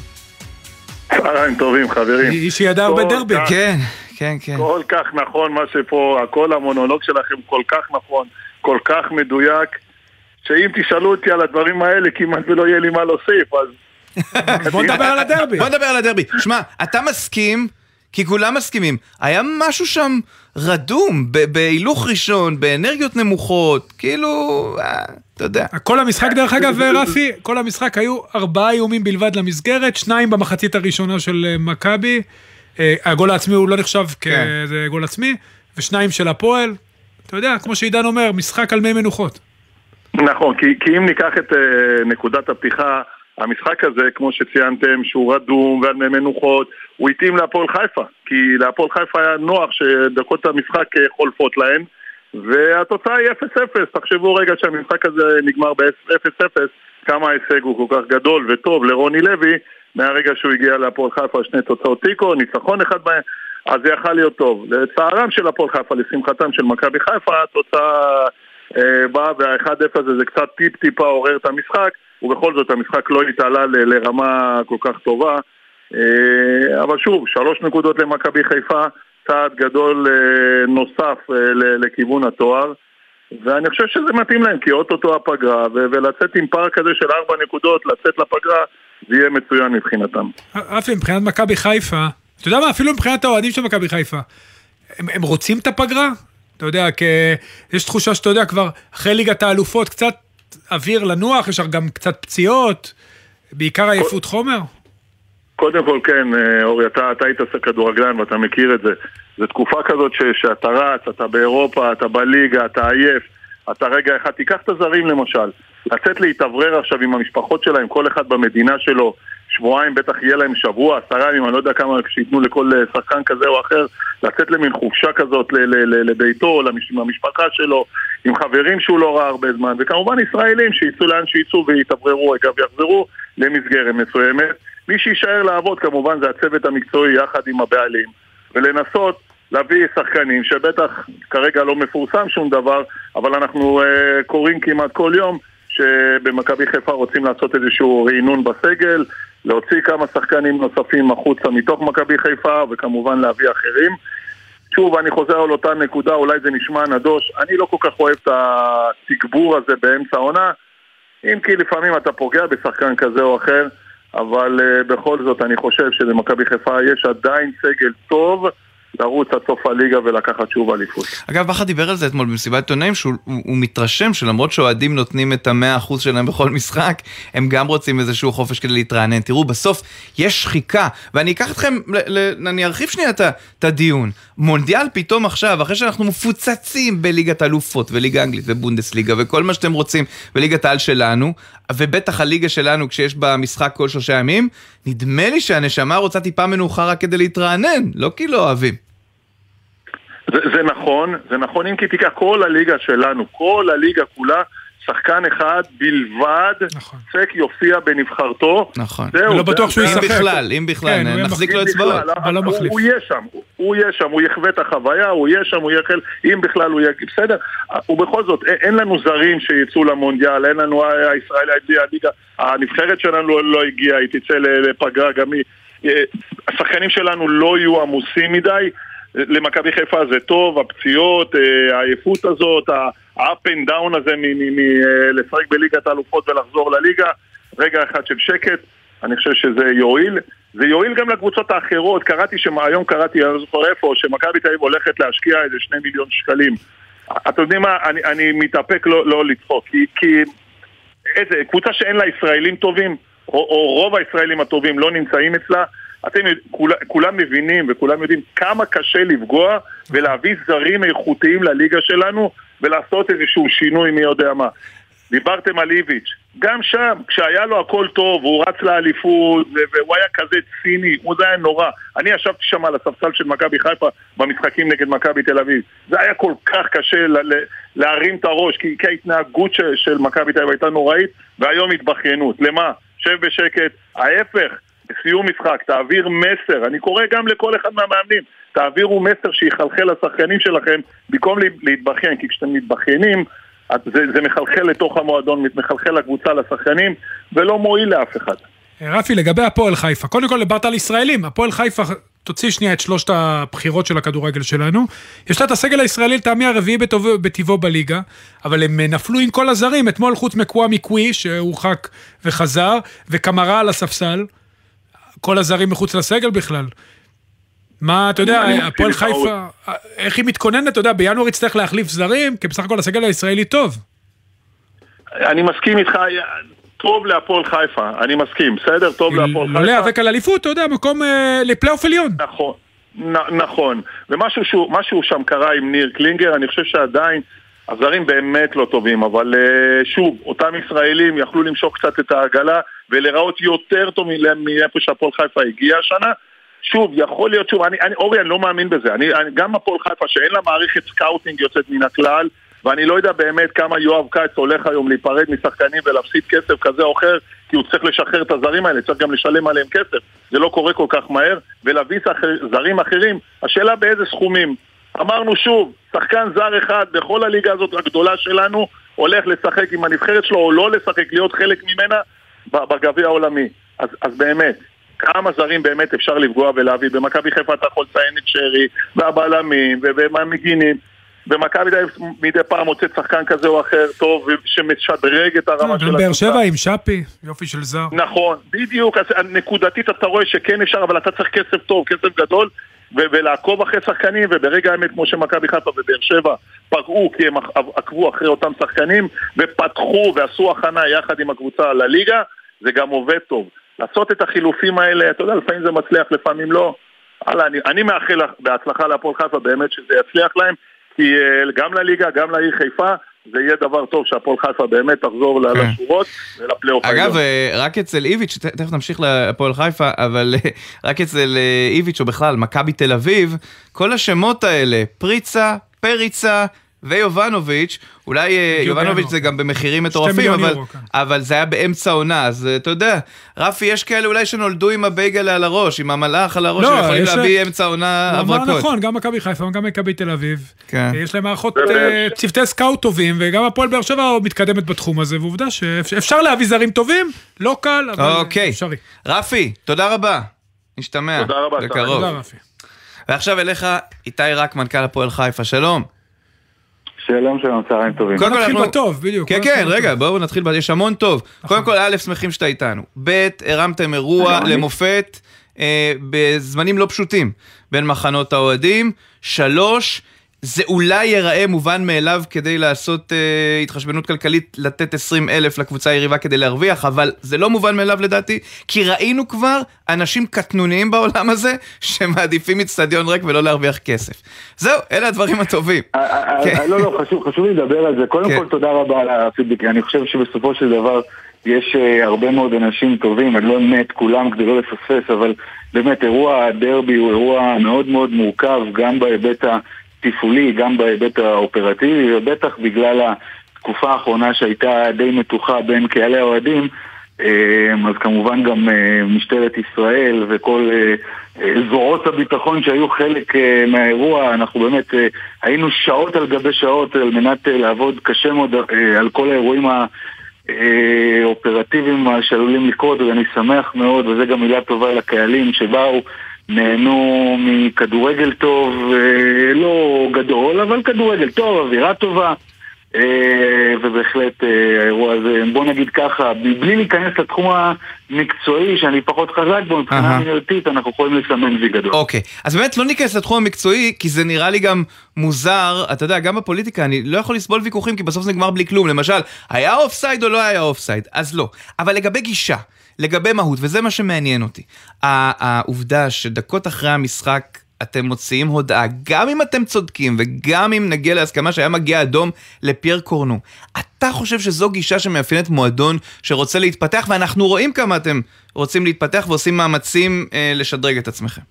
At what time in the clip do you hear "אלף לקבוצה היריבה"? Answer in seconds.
475.28-476.18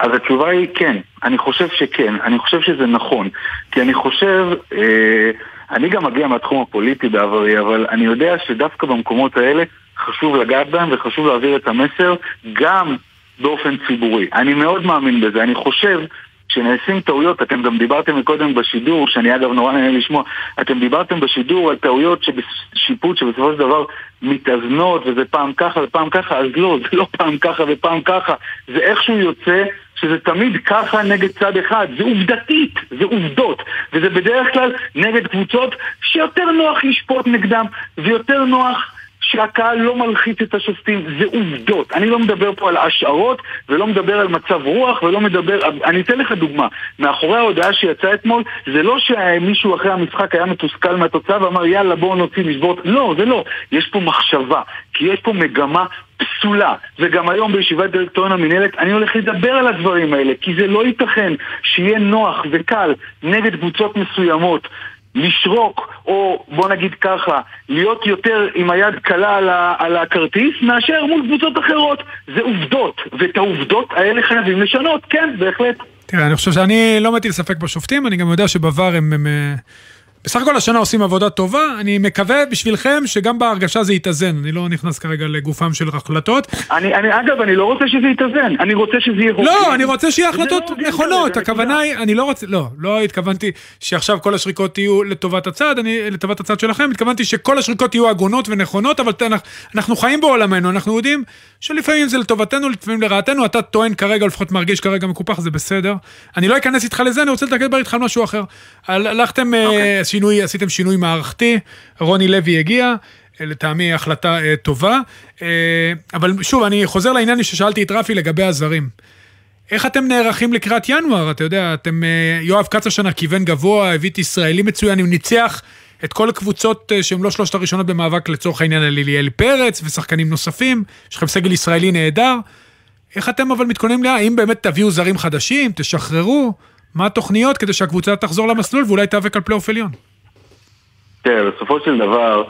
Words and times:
אז 0.00 0.08
התשובה 0.14 0.50
היא 0.50 0.68
כן, 0.74 0.96
אני 1.24 1.38
חושב 1.38 1.68
שכן, 1.68 2.14
אני 2.24 2.38
חושב 2.38 2.60
שזה 2.60 2.86
נכון, 2.86 3.28
כי 3.72 3.82
אני 3.82 3.94
חושב, 3.94 4.46
אה, 4.72 5.30
אני 5.70 5.88
גם 5.88 6.04
מגיע 6.04 6.26
מהתחום 6.26 6.62
הפוליטי 6.62 7.08
בעברי, 7.08 7.60
אבל 7.60 7.86
אני 7.90 8.04
יודע 8.04 8.34
שדווקא 8.46 8.86
במקומות 8.86 9.36
האלה 9.36 9.62
חשוב 10.00 10.36
לגעת 10.36 10.70
בהם 10.70 10.88
וחשוב 10.92 11.26
להעביר 11.26 11.56
את 11.56 11.68
המסר 11.68 12.14
גם 12.52 12.96
באופן 13.38 13.76
ציבורי. 13.86 14.28
אני 14.32 14.54
מאוד 14.54 14.86
מאמין 14.86 15.20
בזה. 15.20 15.42
אני 15.42 15.54
חושב 15.54 16.00
כשנעשים 16.50 17.00
טעויות, 17.00 17.42
אתם 17.42 17.62
גם 17.62 17.78
דיברתם 17.78 18.16
מקודם 18.18 18.54
בשידור, 18.54 19.08
שאני 19.08 19.34
אגב 19.34 19.52
נורא 19.52 19.72
נהנה 19.72 19.98
לשמוע, 19.98 20.22
אתם 20.60 20.80
דיברתם 20.80 21.20
בשידור 21.20 21.70
על 21.70 21.76
טעויות 21.76 22.24
שבשיפוט 22.24 23.16
שבסופו 23.16 23.52
של 23.52 23.58
דבר 23.58 23.84
מתאזנות 24.22 25.02
וזה 25.06 25.24
פעם 25.24 25.52
ככה 25.52 25.80
ופעם 25.80 26.10
ככה, 26.10 26.38
אז 26.38 26.46
לא, 26.56 26.78
זה 26.82 26.96
לא 26.96 27.06
פעם 27.16 27.38
ככה 27.38 27.64
ופעם 27.68 28.00
ככה, 28.00 28.34
זה 28.68 28.78
איכשהו 28.78 29.16
יוצא 29.16 29.64
שזה 30.00 30.18
תמיד 30.18 30.56
ככה 30.64 31.02
נגד 31.02 31.28
צד 31.28 31.56
אחד, 31.56 31.86
זה 31.98 32.04
עובדתית, 32.04 32.74
זה 32.98 33.04
עובדות, 33.04 33.62
וזה 33.92 34.10
בדרך 34.10 34.52
כלל 34.52 34.72
נגד 34.94 35.26
קבוצות 35.26 35.74
שיותר 36.02 36.44
נוח 36.44 36.84
לשפוט 36.84 37.26
נגדם, 37.26 37.64
ויותר 37.98 38.44
נוח 38.44 38.94
שהקהל 39.30 39.78
לא 39.78 39.96
מלחיץ 39.96 40.42
את 40.42 40.54
השופטים, 40.54 41.06
זה 41.18 41.24
עובדות. 41.24 41.92
אני 41.92 42.06
לא 42.06 42.18
מדבר 42.18 42.52
פה 42.56 42.68
על 42.68 42.76
השערות, 42.76 43.42
ולא 43.68 43.86
מדבר 43.86 44.20
על 44.20 44.28
מצב 44.28 44.60
רוח, 44.64 45.02
ולא 45.02 45.20
מדבר... 45.20 45.58
אני 45.84 46.00
אתן 46.00 46.18
לך 46.18 46.32
דוגמה. 46.32 46.68
מאחורי 46.98 47.38
ההודעה 47.38 47.72
שיצאה 47.72 48.14
אתמול, 48.14 48.42
זה 48.66 48.82
לא 48.82 48.98
שמישהו 48.98 49.76
אחרי 49.76 49.92
המשחק 49.92 50.34
היה 50.34 50.46
מתוסכל 50.46 50.96
מהתוצאה 50.96 51.44
ואמר 51.44 51.66
יאללה 51.66 51.96
בואו 51.96 52.14
נוציא 52.14 52.42
לשבות. 52.44 52.78
לא, 52.84 53.14
זה 53.18 53.24
לא. 53.24 53.44
יש 53.72 53.88
פה 53.92 54.00
מחשבה, 54.00 54.62
כי 54.94 55.04
יש 55.04 55.20
פה 55.20 55.32
מגמה 55.32 55.86
פסולה. 56.16 56.74
וגם 56.98 57.28
היום 57.28 57.52
בישיבת 57.52 57.90
דירקטוריון 57.90 58.32
המינהלת 58.32 58.78
אני 58.78 58.92
הולך 58.92 59.16
לדבר 59.16 59.52
על 59.52 59.66
הדברים 59.66 60.14
האלה, 60.14 60.32
כי 60.40 60.54
זה 60.54 60.66
לא 60.66 60.86
ייתכן 60.86 61.32
שיהיה 61.62 61.98
נוח 61.98 62.42
וקל 62.50 62.94
נגד 63.22 63.56
קבוצות 63.56 63.96
מסוימות 63.96 64.68
לשרוק, 65.14 65.94
או 66.06 66.44
בוא 66.48 66.68
נגיד 66.68 66.94
ככה, 67.00 67.40
להיות 67.68 68.06
יותר 68.06 68.48
עם 68.54 68.70
היד 68.70 68.94
קלה 69.02 69.36
על, 69.36 69.48
ה- 69.48 69.74
על 69.78 69.96
הכרטיס, 69.96 70.54
מאשר 70.62 71.04
מול 71.04 71.22
קבוצות 71.26 71.58
אחרות. 71.58 72.02
זה 72.34 72.40
עובדות, 72.40 73.00
ואת 73.18 73.36
העובדות 73.36 73.88
האלה 73.96 74.22
חייבים 74.22 74.62
לשנות, 74.62 75.00
כן, 75.10 75.34
בהחלט. 75.38 75.76
תראה, 76.06 76.26
אני 76.26 76.36
חושב 76.36 76.52
שאני 76.52 76.98
לא 77.00 77.12
מטיל 77.12 77.32
ספק 77.32 77.56
בשופטים, 77.56 78.06
אני 78.06 78.16
גם 78.16 78.30
יודע 78.30 78.44
שבVAR 78.44 78.82
הם, 78.96 79.12
הם 79.12 79.26
אה, 79.26 79.54
בסך 80.24 80.42
הכל 80.42 80.56
השנה 80.56 80.78
עושים 80.78 81.02
עבודה 81.02 81.30
טובה, 81.30 81.60
אני 81.80 81.98
מקווה 81.98 82.46
בשבילכם 82.46 83.02
שגם 83.06 83.38
בהרגשה 83.38 83.82
זה 83.82 83.94
יתאזן, 83.94 84.36
אני 84.42 84.52
לא 84.52 84.68
נכנס 84.68 84.98
כרגע 84.98 85.26
לגופם 85.28 85.74
של 85.74 85.88
החלטות. 85.88 86.46
אני, 86.70 86.94
אני, 86.94 87.08
אגב, 87.20 87.40
אני 87.40 87.56
לא 87.56 87.64
רוצה 87.64 87.84
שזה 87.88 88.06
יתאזן, 88.06 88.54
אני 88.60 88.74
רוצה 88.74 88.96
שזה 89.00 89.20
יהיה. 89.20 89.32
לא, 89.32 89.74
אני 89.74 89.84
רוצה 89.84 90.10
שיהיה 90.10 90.28
החלטות 90.28 90.62
לא 90.70 90.74
הוגן 90.74 90.86
נכונות, 90.88 91.32
כרגע, 91.32 91.40
הכוונה 91.42 91.78
היא, 91.78 91.94
אני 91.94 92.14
לא 92.14 92.24
רוצה, 92.24 92.46
לא, 92.46 92.68
לא 92.78 93.00
התכוונתי 93.00 93.50
שעכשיו 93.80 94.20
כל 94.22 94.34
השריקות 94.34 94.78
יהיו 94.78 95.04
לטובת 95.04 95.46
הצד, 95.46 95.78
אני, 95.78 96.10
לטובת 96.10 96.40
הצד 96.40 96.60
שלכם, 96.60 96.88
התכוונתי 96.90 97.24
שכל 97.24 97.58
השריקות 97.58 97.94
יהיו 97.94 98.08
הגונות 98.08 98.48
ונכונות, 98.48 99.00
אבל 99.00 99.12
אנחנו, 99.22 99.38
אנחנו 99.74 99.96
חיים 99.96 100.20
בעולמנו, 100.20 100.70
אנחנו 100.70 100.96
יודעים 100.96 101.24
שלפעמים 101.60 102.08
זה 102.08 102.18
לטובתנו, 102.18 102.68
לפעמים 102.68 103.02
לרעתנו, 103.02 103.44
אתה 103.44 103.62
טוען 103.62 103.94
כרגע, 103.94 104.26
לפחות 104.26 104.52
מרגיש 104.52 104.80
כרגע 104.80 105.06
מקופח, 105.06 105.40
זה 105.40 105.50
בסדר. 105.50 105.94
אני 106.36 106.48
לא 106.48 106.56
אכנס 106.56 106.84
איתך 106.84 107.02
לזה, 107.06 107.22
אני 107.22 107.30
רוצה 107.30 107.46
לדבר 107.46 107.76
איתך 107.78 107.94
על 107.94 108.00
משהו 108.00 108.24
אחר. 108.24 108.42
הל- 108.86 109.06
הלכתם, 109.06 109.52
okay. 109.54 110.00
שינוי, 110.10 110.42
עשיתם 110.42 110.68
שינוי 110.68 110.96
מערכתי, 110.96 111.58
רוני 112.00 112.28
לוי 112.28 112.58
הגיע. 112.58 112.94
אה, 113.40 113.46
לטעמי 113.46 113.92
החלטה 113.92 114.38
אה, 114.38 114.54
טובה, 114.62 114.98
אה, 115.42 115.92
אבל 116.14 116.42
שוב, 116.42 116.62
אני 116.62 116.86
חוזר 116.86 117.12
לעניין 117.12 117.42
ששאלתי 117.42 117.82
את 117.82 117.90
רפי 117.90 118.14
לגבי 118.14 118.42
הזרים. 118.42 118.88
איך 119.70 119.86
אתם 119.86 120.04
נערכים 120.04 120.52
לקראת 120.52 120.88
ינואר? 120.88 121.30
אתה 121.30 121.44
יודע, 121.44 121.74
אתם, 121.74 122.04
אה, 122.04 122.38
יואב 122.42 122.66
כץ 122.70 122.86
השנה 122.86 123.12
כיוון 123.12 123.44
גבוה, 123.44 123.94
הביא 123.94 124.10
את 124.10 124.18
ישראלי 124.18 124.62
מצוין, 124.62 125.00
הוא 125.00 125.08
ניצח 125.08 125.62
את 126.04 126.12
כל 126.12 126.28
הקבוצות 126.28 126.92
אה, 126.94 127.02
שהן 127.02 127.20
לא 127.22 127.30
שלושת 127.30 127.54
הראשונות 127.54 127.86
במאבק 127.86 128.28
לצורך 128.28 128.60
העניין 128.60 128.82
על 128.82 128.92
ליאל 128.92 129.30
פרץ 129.30 129.82
ושחקנים 129.84 130.28
נוספים, 130.28 130.84
יש 131.10 131.16
לכם 131.16 131.26
סגל 131.26 131.52
ישראלי 131.52 131.92
נהדר. 131.92 132.36
איך 133.16 133.28
אתם 133.28 133.52
אבל 133.52 133.64
מתכוננים 133.64 134.02
לה? 134.02 134.14
האם 134.14 134.36
באמת 134.36 134.62
תביאו 134.62 134.90
זרים 134.90 135.18
חדשים, 135.18 135.72
תשחררו? 135.76 136.52
מה 136.94 137.06
התוכניות 137.06 137.58
כדי 137.58 137.72
שהקבוצה 137.72 138.16
תחזור 138.16 138.48
למסלול 138.48 138.84
ואולי 138.88 139.06
תיאבק 139.06 139.36
על 139.36 139.42
פלייאוף 139.42 139.68
עליון? 139.68 139.90
תראה, 141.22 141.50
בסופו 141.50 141.80
של 141.80 141.98
דבר, 141.98 142.44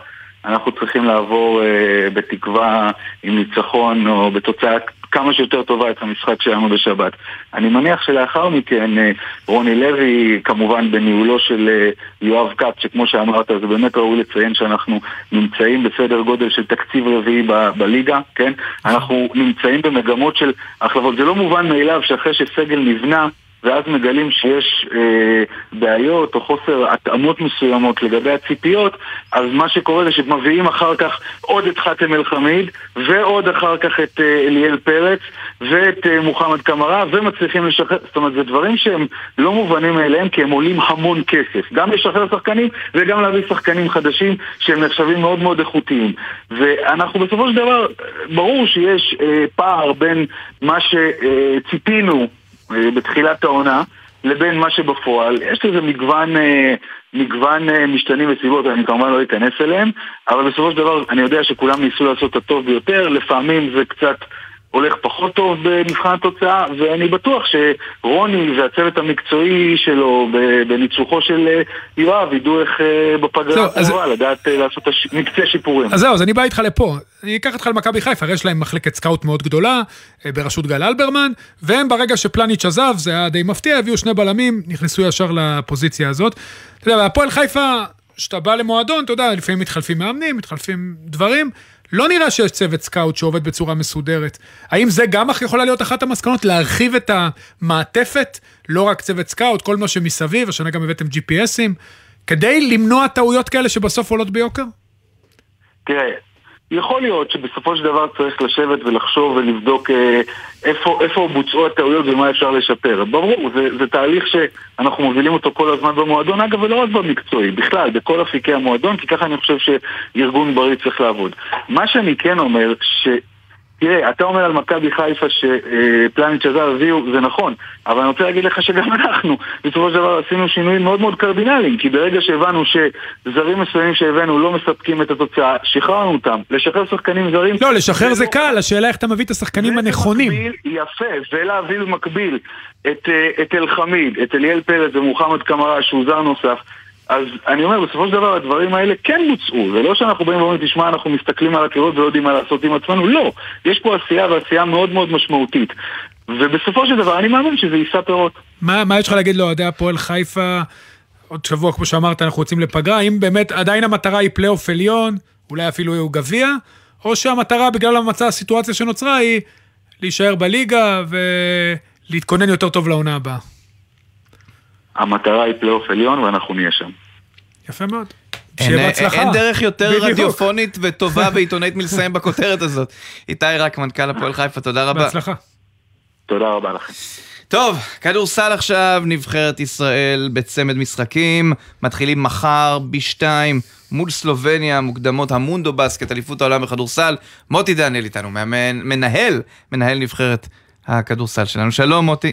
אנחנו 0.45 0.73
צריכים 0.73 1.05
לעבור 1.05 1.63
אה, 1.63 2.11
בתקווה 2.11 2.91
עם 3.23 3.37
ניצחון 3.37 4.07
או 4.07 4.31
בתוצאה 4.31 4.77
כמה 5.13 5.35
שיותר 5.35 5.63
טובה 5.63 5.91
את 5.91 5.97
המשחק 6.01 6.43
שלנו 6.43 6.69
בשבת. 6.69 7.13
אני 7.55 7.69
מניח 7.69 8.03
שלאחר 8.03 8.49
מכן 8.49 8.99
אה, 8.99 9.11
רוני 9.47 9.75
לוי, 9.75 10.41
כמובן 10.45 10.91
בניהולו 10.91 11.39
של 11.39 11.69
אה, 11.69 11.91
יואב 12.29 12.53
כץ, 12.57 12.75
שכמו 12.79 13.07
שאמרת, 13.07 13.51
זה 13.61 13.67
באמת 13.67 13.97
ראוי 13.97 14.21
לציין 14.21 14.55
שאנחנו 14.55 15.01
נמצאים 15.33 15.83
בסדר 15.83 16.21
גודל 16.21 16.51
של 16.51 16.67
תקציב 16.67 17.09
רביעי 17.09 17.43
בליגה, 17.77 18.21
כן? 18.35 18.53
אנחנו 18.85 19.29
נמצאים 19.35 19.83
במגמות 19.83 20.37
של 20.37 20.53
החלפות. 20.81 21.17
זה 21.17 21.25
לא 21.25 21.35
מובן 21.35 21.69
מאליו 21.69 22.01
שאחרי 22.03 22.35
שסגל 22.35 22.79
נבנה, 22.79 23.29
ואז 23.65 23.85
מגלים 23.87 24.31
שיש 24.31 24.87
אה, 24.95 25.43
בעיות 25.73 26.35
או 26.35 26.41
חוסר 26.41 26.93
התאמות 26.93 27.41
מסוימות 27.41 28.03
לגבי 28.03 28.31
הציפיות, 28.31 28.97
אז 29.33 29.45
מה 29.53 29.69
שקורה 29.69 30.05
זה 30.05 30.13
שמביאים 30.13 30.67
אחר 30.67 30.97
כך 30.97 31.21
עוד 31.41 31.67
את 31.67 31.79
חאתם 31.79 32.15
אל-חמיד, 32.15 32.71
ועוד 32.97 33.49
אחר 33.49 33.77
כך 33.77 34.01
את 34.01 34.21
אה, 34.21 34.41
אליאל 34.47 34.77
פרץ, 34.77 35.21
ואת 35.61 36.07
אה, 36.07 36.21
מוחמד 36.21 36.61
קמרה, 36.61 37.05
ומצליחים 37.11 37.67
לשחרר, 37.67 37.99
זאת 38.07 38.17
אומרת, 38.17 38.33
זה 38.33 38.43
דברים 38.43 38.77
שהם 38.77 39.07
לא 39.39 39.53
מובנים 39.53 39.95
מאליהם, 39.95 40.29
כי 40.29 40.43
הם 40.43 40.51
עולים 40.51 40.81
המון 40.81 41.23
כסף. 41.27 41.73
גם 41.73 41.91
לשחרר 41.93 42.29
שחקנים, 42.31 42.69
וגם 42.95 43.23
להביא 43.23 43.43
שחקנים 43.49 43.89
חדשים, 43.89 44.37
שהם 44.59 44.81
נחשבים 44.85 45.21
מאוד 45.21 45.39
מאוד 45.39 45.59
איכותיים. 45.59 46.13
ואנחנו 46.51 47.21
בסופו 47.21 47.49
של 47.49 47.57
דבר, 47.57 47.87
ברור 48.35 48.67
שיש 48.67 49.17
אה, 49.21 49.45
פער 49.57 49.93
בין 49.93 50.27
מה 50.63 50.79
שציפינו 50.81 52.21
אה, 52.21 52.27
בתחילת 52.71 53.45
העונה 53.45 53.83
לבין 54.25 54.59
מה 54.59 54.71
שבפועל. 54.71 55.43
יש 55.43 55.65
לזה 55.65 55.81
מגוון, 55.81 56.37
אה, 56.37 56.75
מגוון 57.15 57.69
אה, 57.69 57.87
משתנים 57.87 58.29
וסיבות, 58.33 58.67
אני 58.67 58.87
כמובן 58.87 59.11
לא 59.11 59.23
אכנס 59.23 59.53
אליהם, 59.61 59.91
אבל 60.29 60.51
בסופו 60.51 60.71
של 60.71 60.77
דבר 60.77 61.03
אני 61.11 61.23
יודע 61.23 61.45
שכולם 61.45 61.83
ניסו 61.83 62.05
לעשות 62.05 62.31
את 62.31 62.37
הטוב 62.37 62.67
ביותר, 62.67 63.09
לפעמים 63.09 63.71
זה 63.77 63.85
קצת 63.85 64.17
הולך 64.71 64.95
פחות 65.03 65.35
טוב 65.35 65.59
במבחן 65.63 66.15
התוצאה, 66.15 66.65
ואני 66.79 67.09
בטוח 67.09 67.43
שרוני 67.47 68.61
והצוות 68.61 68.99
המקצועי 68.99 69.75
שלו 69.77 70.29
בניצוחו 70.69 71.23
של 71.23 71.49
אה, 71.49 71.63
יואב 71.97 72.33
ידעו 72.33 72.61
איך 72.61 72.69
אה, 72.81 73.19
בפגרה 73.19 73.65
הקרובה 73.67 74.07
לדעת 74.07 74.49
אה, 74.49 74.57
לעשות 74.57 74.89
הש- 74.89 75.07
מקצה 75.13 75.47
שיפורים. 75.47 75.89
אז 75.93 76.01
זהו, 76.01 76.15
אז 76.15 76.23
אני 76.23 76.33
בא 76.33 76.43
איתך 76.43 76.63
לפה. 76.65 76.97
אני 77.25 77.37
אקח 77.37 77.55
אותך 77.55 77.67
למכבי 77.67 78.01
חיפה, 78.01 78.25
הרי 78.27 78.35
יש 78.35 78.45
להם 78.45 78.61
מחלקת 78.61 78.95
סקאוט 78.95 79.25
מאוד 79.25 79.43
גדולה, 79.43 79.83
בראשות 80.35 80.67
גל 80.67 80.83
אלברמן, 80.83 81.33
והם 81.63 81.89
ברגע 81.89 82.17
שפלניץ' 82.17 82.65
עזב, 82.65 82.95
זה 82.97 83.11
היה 83.11 83.29
די 83.29 83.43
מפתיע, 83.43 83.79
הביאו 83.79 83.97
שני 83.99 84.15
בלמים, 84.15 84.63
נכנסו 84.67 85.03
ישר 85.03 85.31
לפוזיציה 85.35 86.09
הזאת. 86.09 86.35
אתה 86.79 86.91
יודע, 86.91 87.03
והפועל 87.03 87.31
חיפה, 87.31 87.83
כשאתה 88.17 88.41
בא 88.41 88.55
למועדון, 88.55 89.05
אתה 89.05 89.13
יודע, 89.13 89.35
לפעמים 89.35 89.59
מתחלפים 89.61 89.99
מאמנים, 89.99 90.37
מתחלפים 90.37 90.95
דברים. 91.05 91.51
לא 91.93 92.09
נראה 92.09 92.31
שיש 92.31 92.51
צוות 92.51 92.83
סקאוט 92.83 93.17
שעובד 93.17 93.45
בצורה 93.45 93.75
מסודרת. 93.75 94.39
האם 94.71 94.91
זה 94.91 95.07
גם 95.11 95.29
יכולה 95.43 95.65
להיות 95.65 95.83
אחת 95.83 96.03
המסקנות? 96.03 96.45
להרחיב 96.45 96.95
את 96.95 97.11
המעטפת, 97.63 98.39
לא 98.69 98.83
רק 98.83 99.01
צוות 99.01 99.29
סקאוט, 99.29 99.63
כל 99.63 99.77
מה 99.77 99.89
שמסביב, 99.89 100.49
השנה 100.49 100.71
גם 100.71 100.83
הבאתם 100.83 101.05
GPSים, 101.07 101.73
כדי 102.27 102.61
למנוע 102.71 103.09
טעויות 103.09 103.49
כאלה 103.49 103.69
שבסוף 103.69 104.11
עולות 104.11 104.31
ביוקר? 104.31 104.65
תראה, 105.87 106.30
יכול 106.71 107.03
להיות 107.03 107.31
שבסופו 107.31 107.77
של 107.77 107.83
דבר 107.83 108.07
צריך 108.17 108.43
לשבת 108.43 108.85
ולחשוב 108.85 109.37
ולבדוק 109.37 109.91
אה, 109.91 110.21
איפה, 110.65 110.99
איפה 111.01 111.29
בוצעו 111.33 111.67
הטעויות 111.67 112.07
ומה 112.07 112.31
אפשר 112.31 112.51
לשפר. 112.51 113.05
ברור, 113.05 113.51
זה, 113.55 113.69
זה 113.79 113.87
תהליך 113.87 114.25
שאנחנו 114.27 115.05
מובילים 115.05 115.33
אותו 115.33 115.51
כל 115.55 115.73
הזמן 115.73 115.95
במועדון, 115.95 116.41
אגב, 116.41 116.63
ולא 116.63 116.77
רק 116.77 116.89
במקצועי, 116.89 117.51
בכלל, 117.51 117.91
בכל 117.91 118.23
אפיקי 118.23 118.55
המועדון, 118.55 118.97
כי 118.97 119.07
ככה 119.07 119.27
אני 119.27 119.37
חושב 119.37 119.57
שארגון 119.59 120.55
בריא 120.55 120.75
צריך 120.75 121.01
לעבוד. 121.01 121.37
מה 121.69 121.87
שאני 121.87 122.17
כן 122.17 122.39
אומר, 122.39 122.75
ש... 122.81 123.09
תראה, 123.81 124.11
אתה 124.11 124.25
אומר 124.25 124.45
על 124.45 124.53
מכבי 124.53 124.91
חיפה 124.91 125.27
שפלניץ' 125.29 126.47
עזב 126.47 126.69
הביאו, 126.75 127.13
זה 127.13 127.21
נכון, 127.21 127.55
אבל 127.87 127.99
אני 128.01 128.09
רוצה 128.09 128.25
להגיד 128.25 128.45
לך 128.45 128.63
שגם 128.63 128.93
אנחנו, 129.01 129.39
בסופו 129.65 129.89
של 129.89 129.95
דבר 129.95 130.21
עשינו 130.27 130.49
שינויים 130.49 130.83
מאוד 130.83 131.01
מאוד 131.01 131.15
קרדינליים, 131.15 131.79
כי 131.79 131.89
ברגע 131.89 132.21
שהבנו 132.21 132.63
שזרים 132.65 133.61
מסוימים 133.61 133.95
שהבאנו 133.95 134.39
לא 134.39 134.53
מספקים 134.53 135.03
את 135.03 135.11
התוצאה, 135.11 135.57
שחררנו 135.63 136.13
אותם. 136.13 136.41
לשחרר 136.51 136.87
שחקנים 136.87 137.31
זרים... 137.31 137.57
לא, 137.61 137.75
לשחרר 137.75 138.15
זה 138.15 138.27
קל, 138.27 138.55
השאלה 138.59 138.89
איך 138.89 138.97
אתה 138.97 139.07
מביא 139.07 139.25
את 139.25 139.31
השחקנים 139.31 139.79
הנכונים. 139.79 140.33
יפה, 140.65 141.05
ולהביא 141.33 141.79
במקביל 141.79 142.39
את, 142.83 143.09
אה, 143.09 143.43
את 143.43 143.55
אלחמיד, 143.55 144.19
את 144.19 144.35
אליאל 144.35 144.61
פרץ 144.61 144.95
ומוחמד 144.95 145.43
קמרה 145.43 145.83
שהוא 145.83 146.05
זר 146.05 146.23
נוסף. 146.23 146.59
אז 147.11 147.25
אני 147.49 147.65
אומר, 147.65 147.81
בסופו 147.81 148.07
של 148.07 148.13
דבר 148.13 148.35
הדברים 148.35 148.75
האלה 148.75 148.95
כן 149.05 149.21
בוצעו, 149.31 149.73
זה 149.73 149.83
לא 149.83 149.95
שאנחנו 149.95 150.25
באים 150.25 150.39
ואומרים, 150.39 150.61
תשמע, 150.67 150.89
אנחנו 150.89 151.11
מסתכלים 151.11 151.57
על 151.57 151.65
הקירות 151.65 151.95
ולא 151.95 152.05
יודעים 152.05 152.25
מה 152.25 152.33
לעשות 152.33 152.65
עם 152.65 152.73
עצמנו, 152.73 153.07
לא. 153.07 153.33
יש 153.65 153.79
פה 153.79 153.97
עשייה 153.97 154.27
ועשייה 154.27 154.65
מאוד 154.65 154.93
מאוד 154.93 155.13
משמעותית. 155.13 155.73
ובסופו 156.29 156.87
של 156.87 156.97
דבר 156.97 157.19
אני 157.19 157.29
מאמין 157.29 157.57
שזה 157.57 157.77
יישא 157.77 158.01
פירות. 158.01 158.33
מה, 158.63 158.85
מה 158.85 158.99
יש 158.99 159.09
לך 159.09 159.15
להגיד 159.15 159.37
לאוהדי 159.37 159.65
הפועל 159.65 159.99
חיפה? 159.99 160.61
עוד 161.29 161.45
שבוע, 161.45 161.73
כמו 161.73 161.85
שאמרת, 161.85 162.23
אנחנו 162.23 162.43
יוצאים 162.43 162.61
לפגרה, 162.61 162.97
האם 162.97 163.21
באמת 163.21 163.53
עדיין 163.53 163.85
המטרה 163.85 164.19
היא 164.19 164.31
פלייאוף 164.35 164.69
עליון, 164.69 165.17
אולי 165.51 165.69
אפילו 165.69 165.95
הוא 165.95 166.13
גביע, 166.13 166.49
או 167.05 167.17
שהמטרה 167.17 167.71
בגלל 167.71 167.97
המצע 167.97 168.27
הסיטואציה 168.27 168.75
שנוצרה 168.75 169.17
היא 169.17 169.41
להישאר 170.03 170.35
בליגה 170.35 171.03
ולהתכונן 172.11 172.49
יותר 172.49 172.69
טוב 172.69 172.89
לעונה 172.89 173.17
הבאה? 173.17 173.39
המטרה 175.01 175.45
היא 175.45 175.55
פלייאוף 175.61 175.91
עליון 175.91 176.19
ואנחנו 176.19 176.55
נהיה 176.55 176.73
שם. 176.73 176.91
יפה 177.69 177.87
מאוד. 177.87 178.07
אין, 178.59 178.69
שיהיה 178.69 178.87
בהצלחה. 178.87 179.23
אין 179.23 179.33
דרך 179.33 179.63
יותר 179.63 179.91
בדיוק. 179.91 180.05
רדיופונית 180.05 180.79
וטובה 180.83 181.29
ועיתונאית 181.35 181.77
מלסיים 181.77 182.13
בכותרת 182.13 182.63
הזאת. 182.63 182.93
איתי 183.29 183.47
רק, 183.59 183.79
מנכ"ל 183.79 184.11
הפועל 184.11 184.33
חיפה, 184.33 184.61
תודה 184.61 184.85
רבה. 184.85 185.05
בהצלחה. 185.05 185.33
תודה 186.27 186.49
רבה 186.49 186.73
לכם. 186.73 186.93
טוב, 187.49 187.79
כדורסל 188.01 188.53
עכשיו, 188.53 189.03
נבחרת 189.07 189.61
ישראל 189.61 190.31
בצמד 190.33 190.77
משחקים, 190.77 191.53
מתחילים 191.83 192.23
מחר 192.23 192.79
ב-2 192.91 193.23
מול 193.93 194.11
סלובניה, 194.11 194.81
מוקדמות 194.81 195.33
המונדו 195.33 195.73
בסקט, 195.73 196.13
אליפות 196.13 196.41
העולם 196.41 196.63
בכדורסל. 196.63 197.17
מוטי 197.51 197.75
דניאל 197.75 198.05
איתנו, 198.05 198.31
מאמן, 198.31 198.81
מנהל, 198.85 199.43
מנהל 199.73 199.99
נבחרת 199.99 200.49
הכדורסל 200.87 201.45
שלנו. 201.45 201.73
שלום 201.73 202.07
מוטי. 202.07 202.33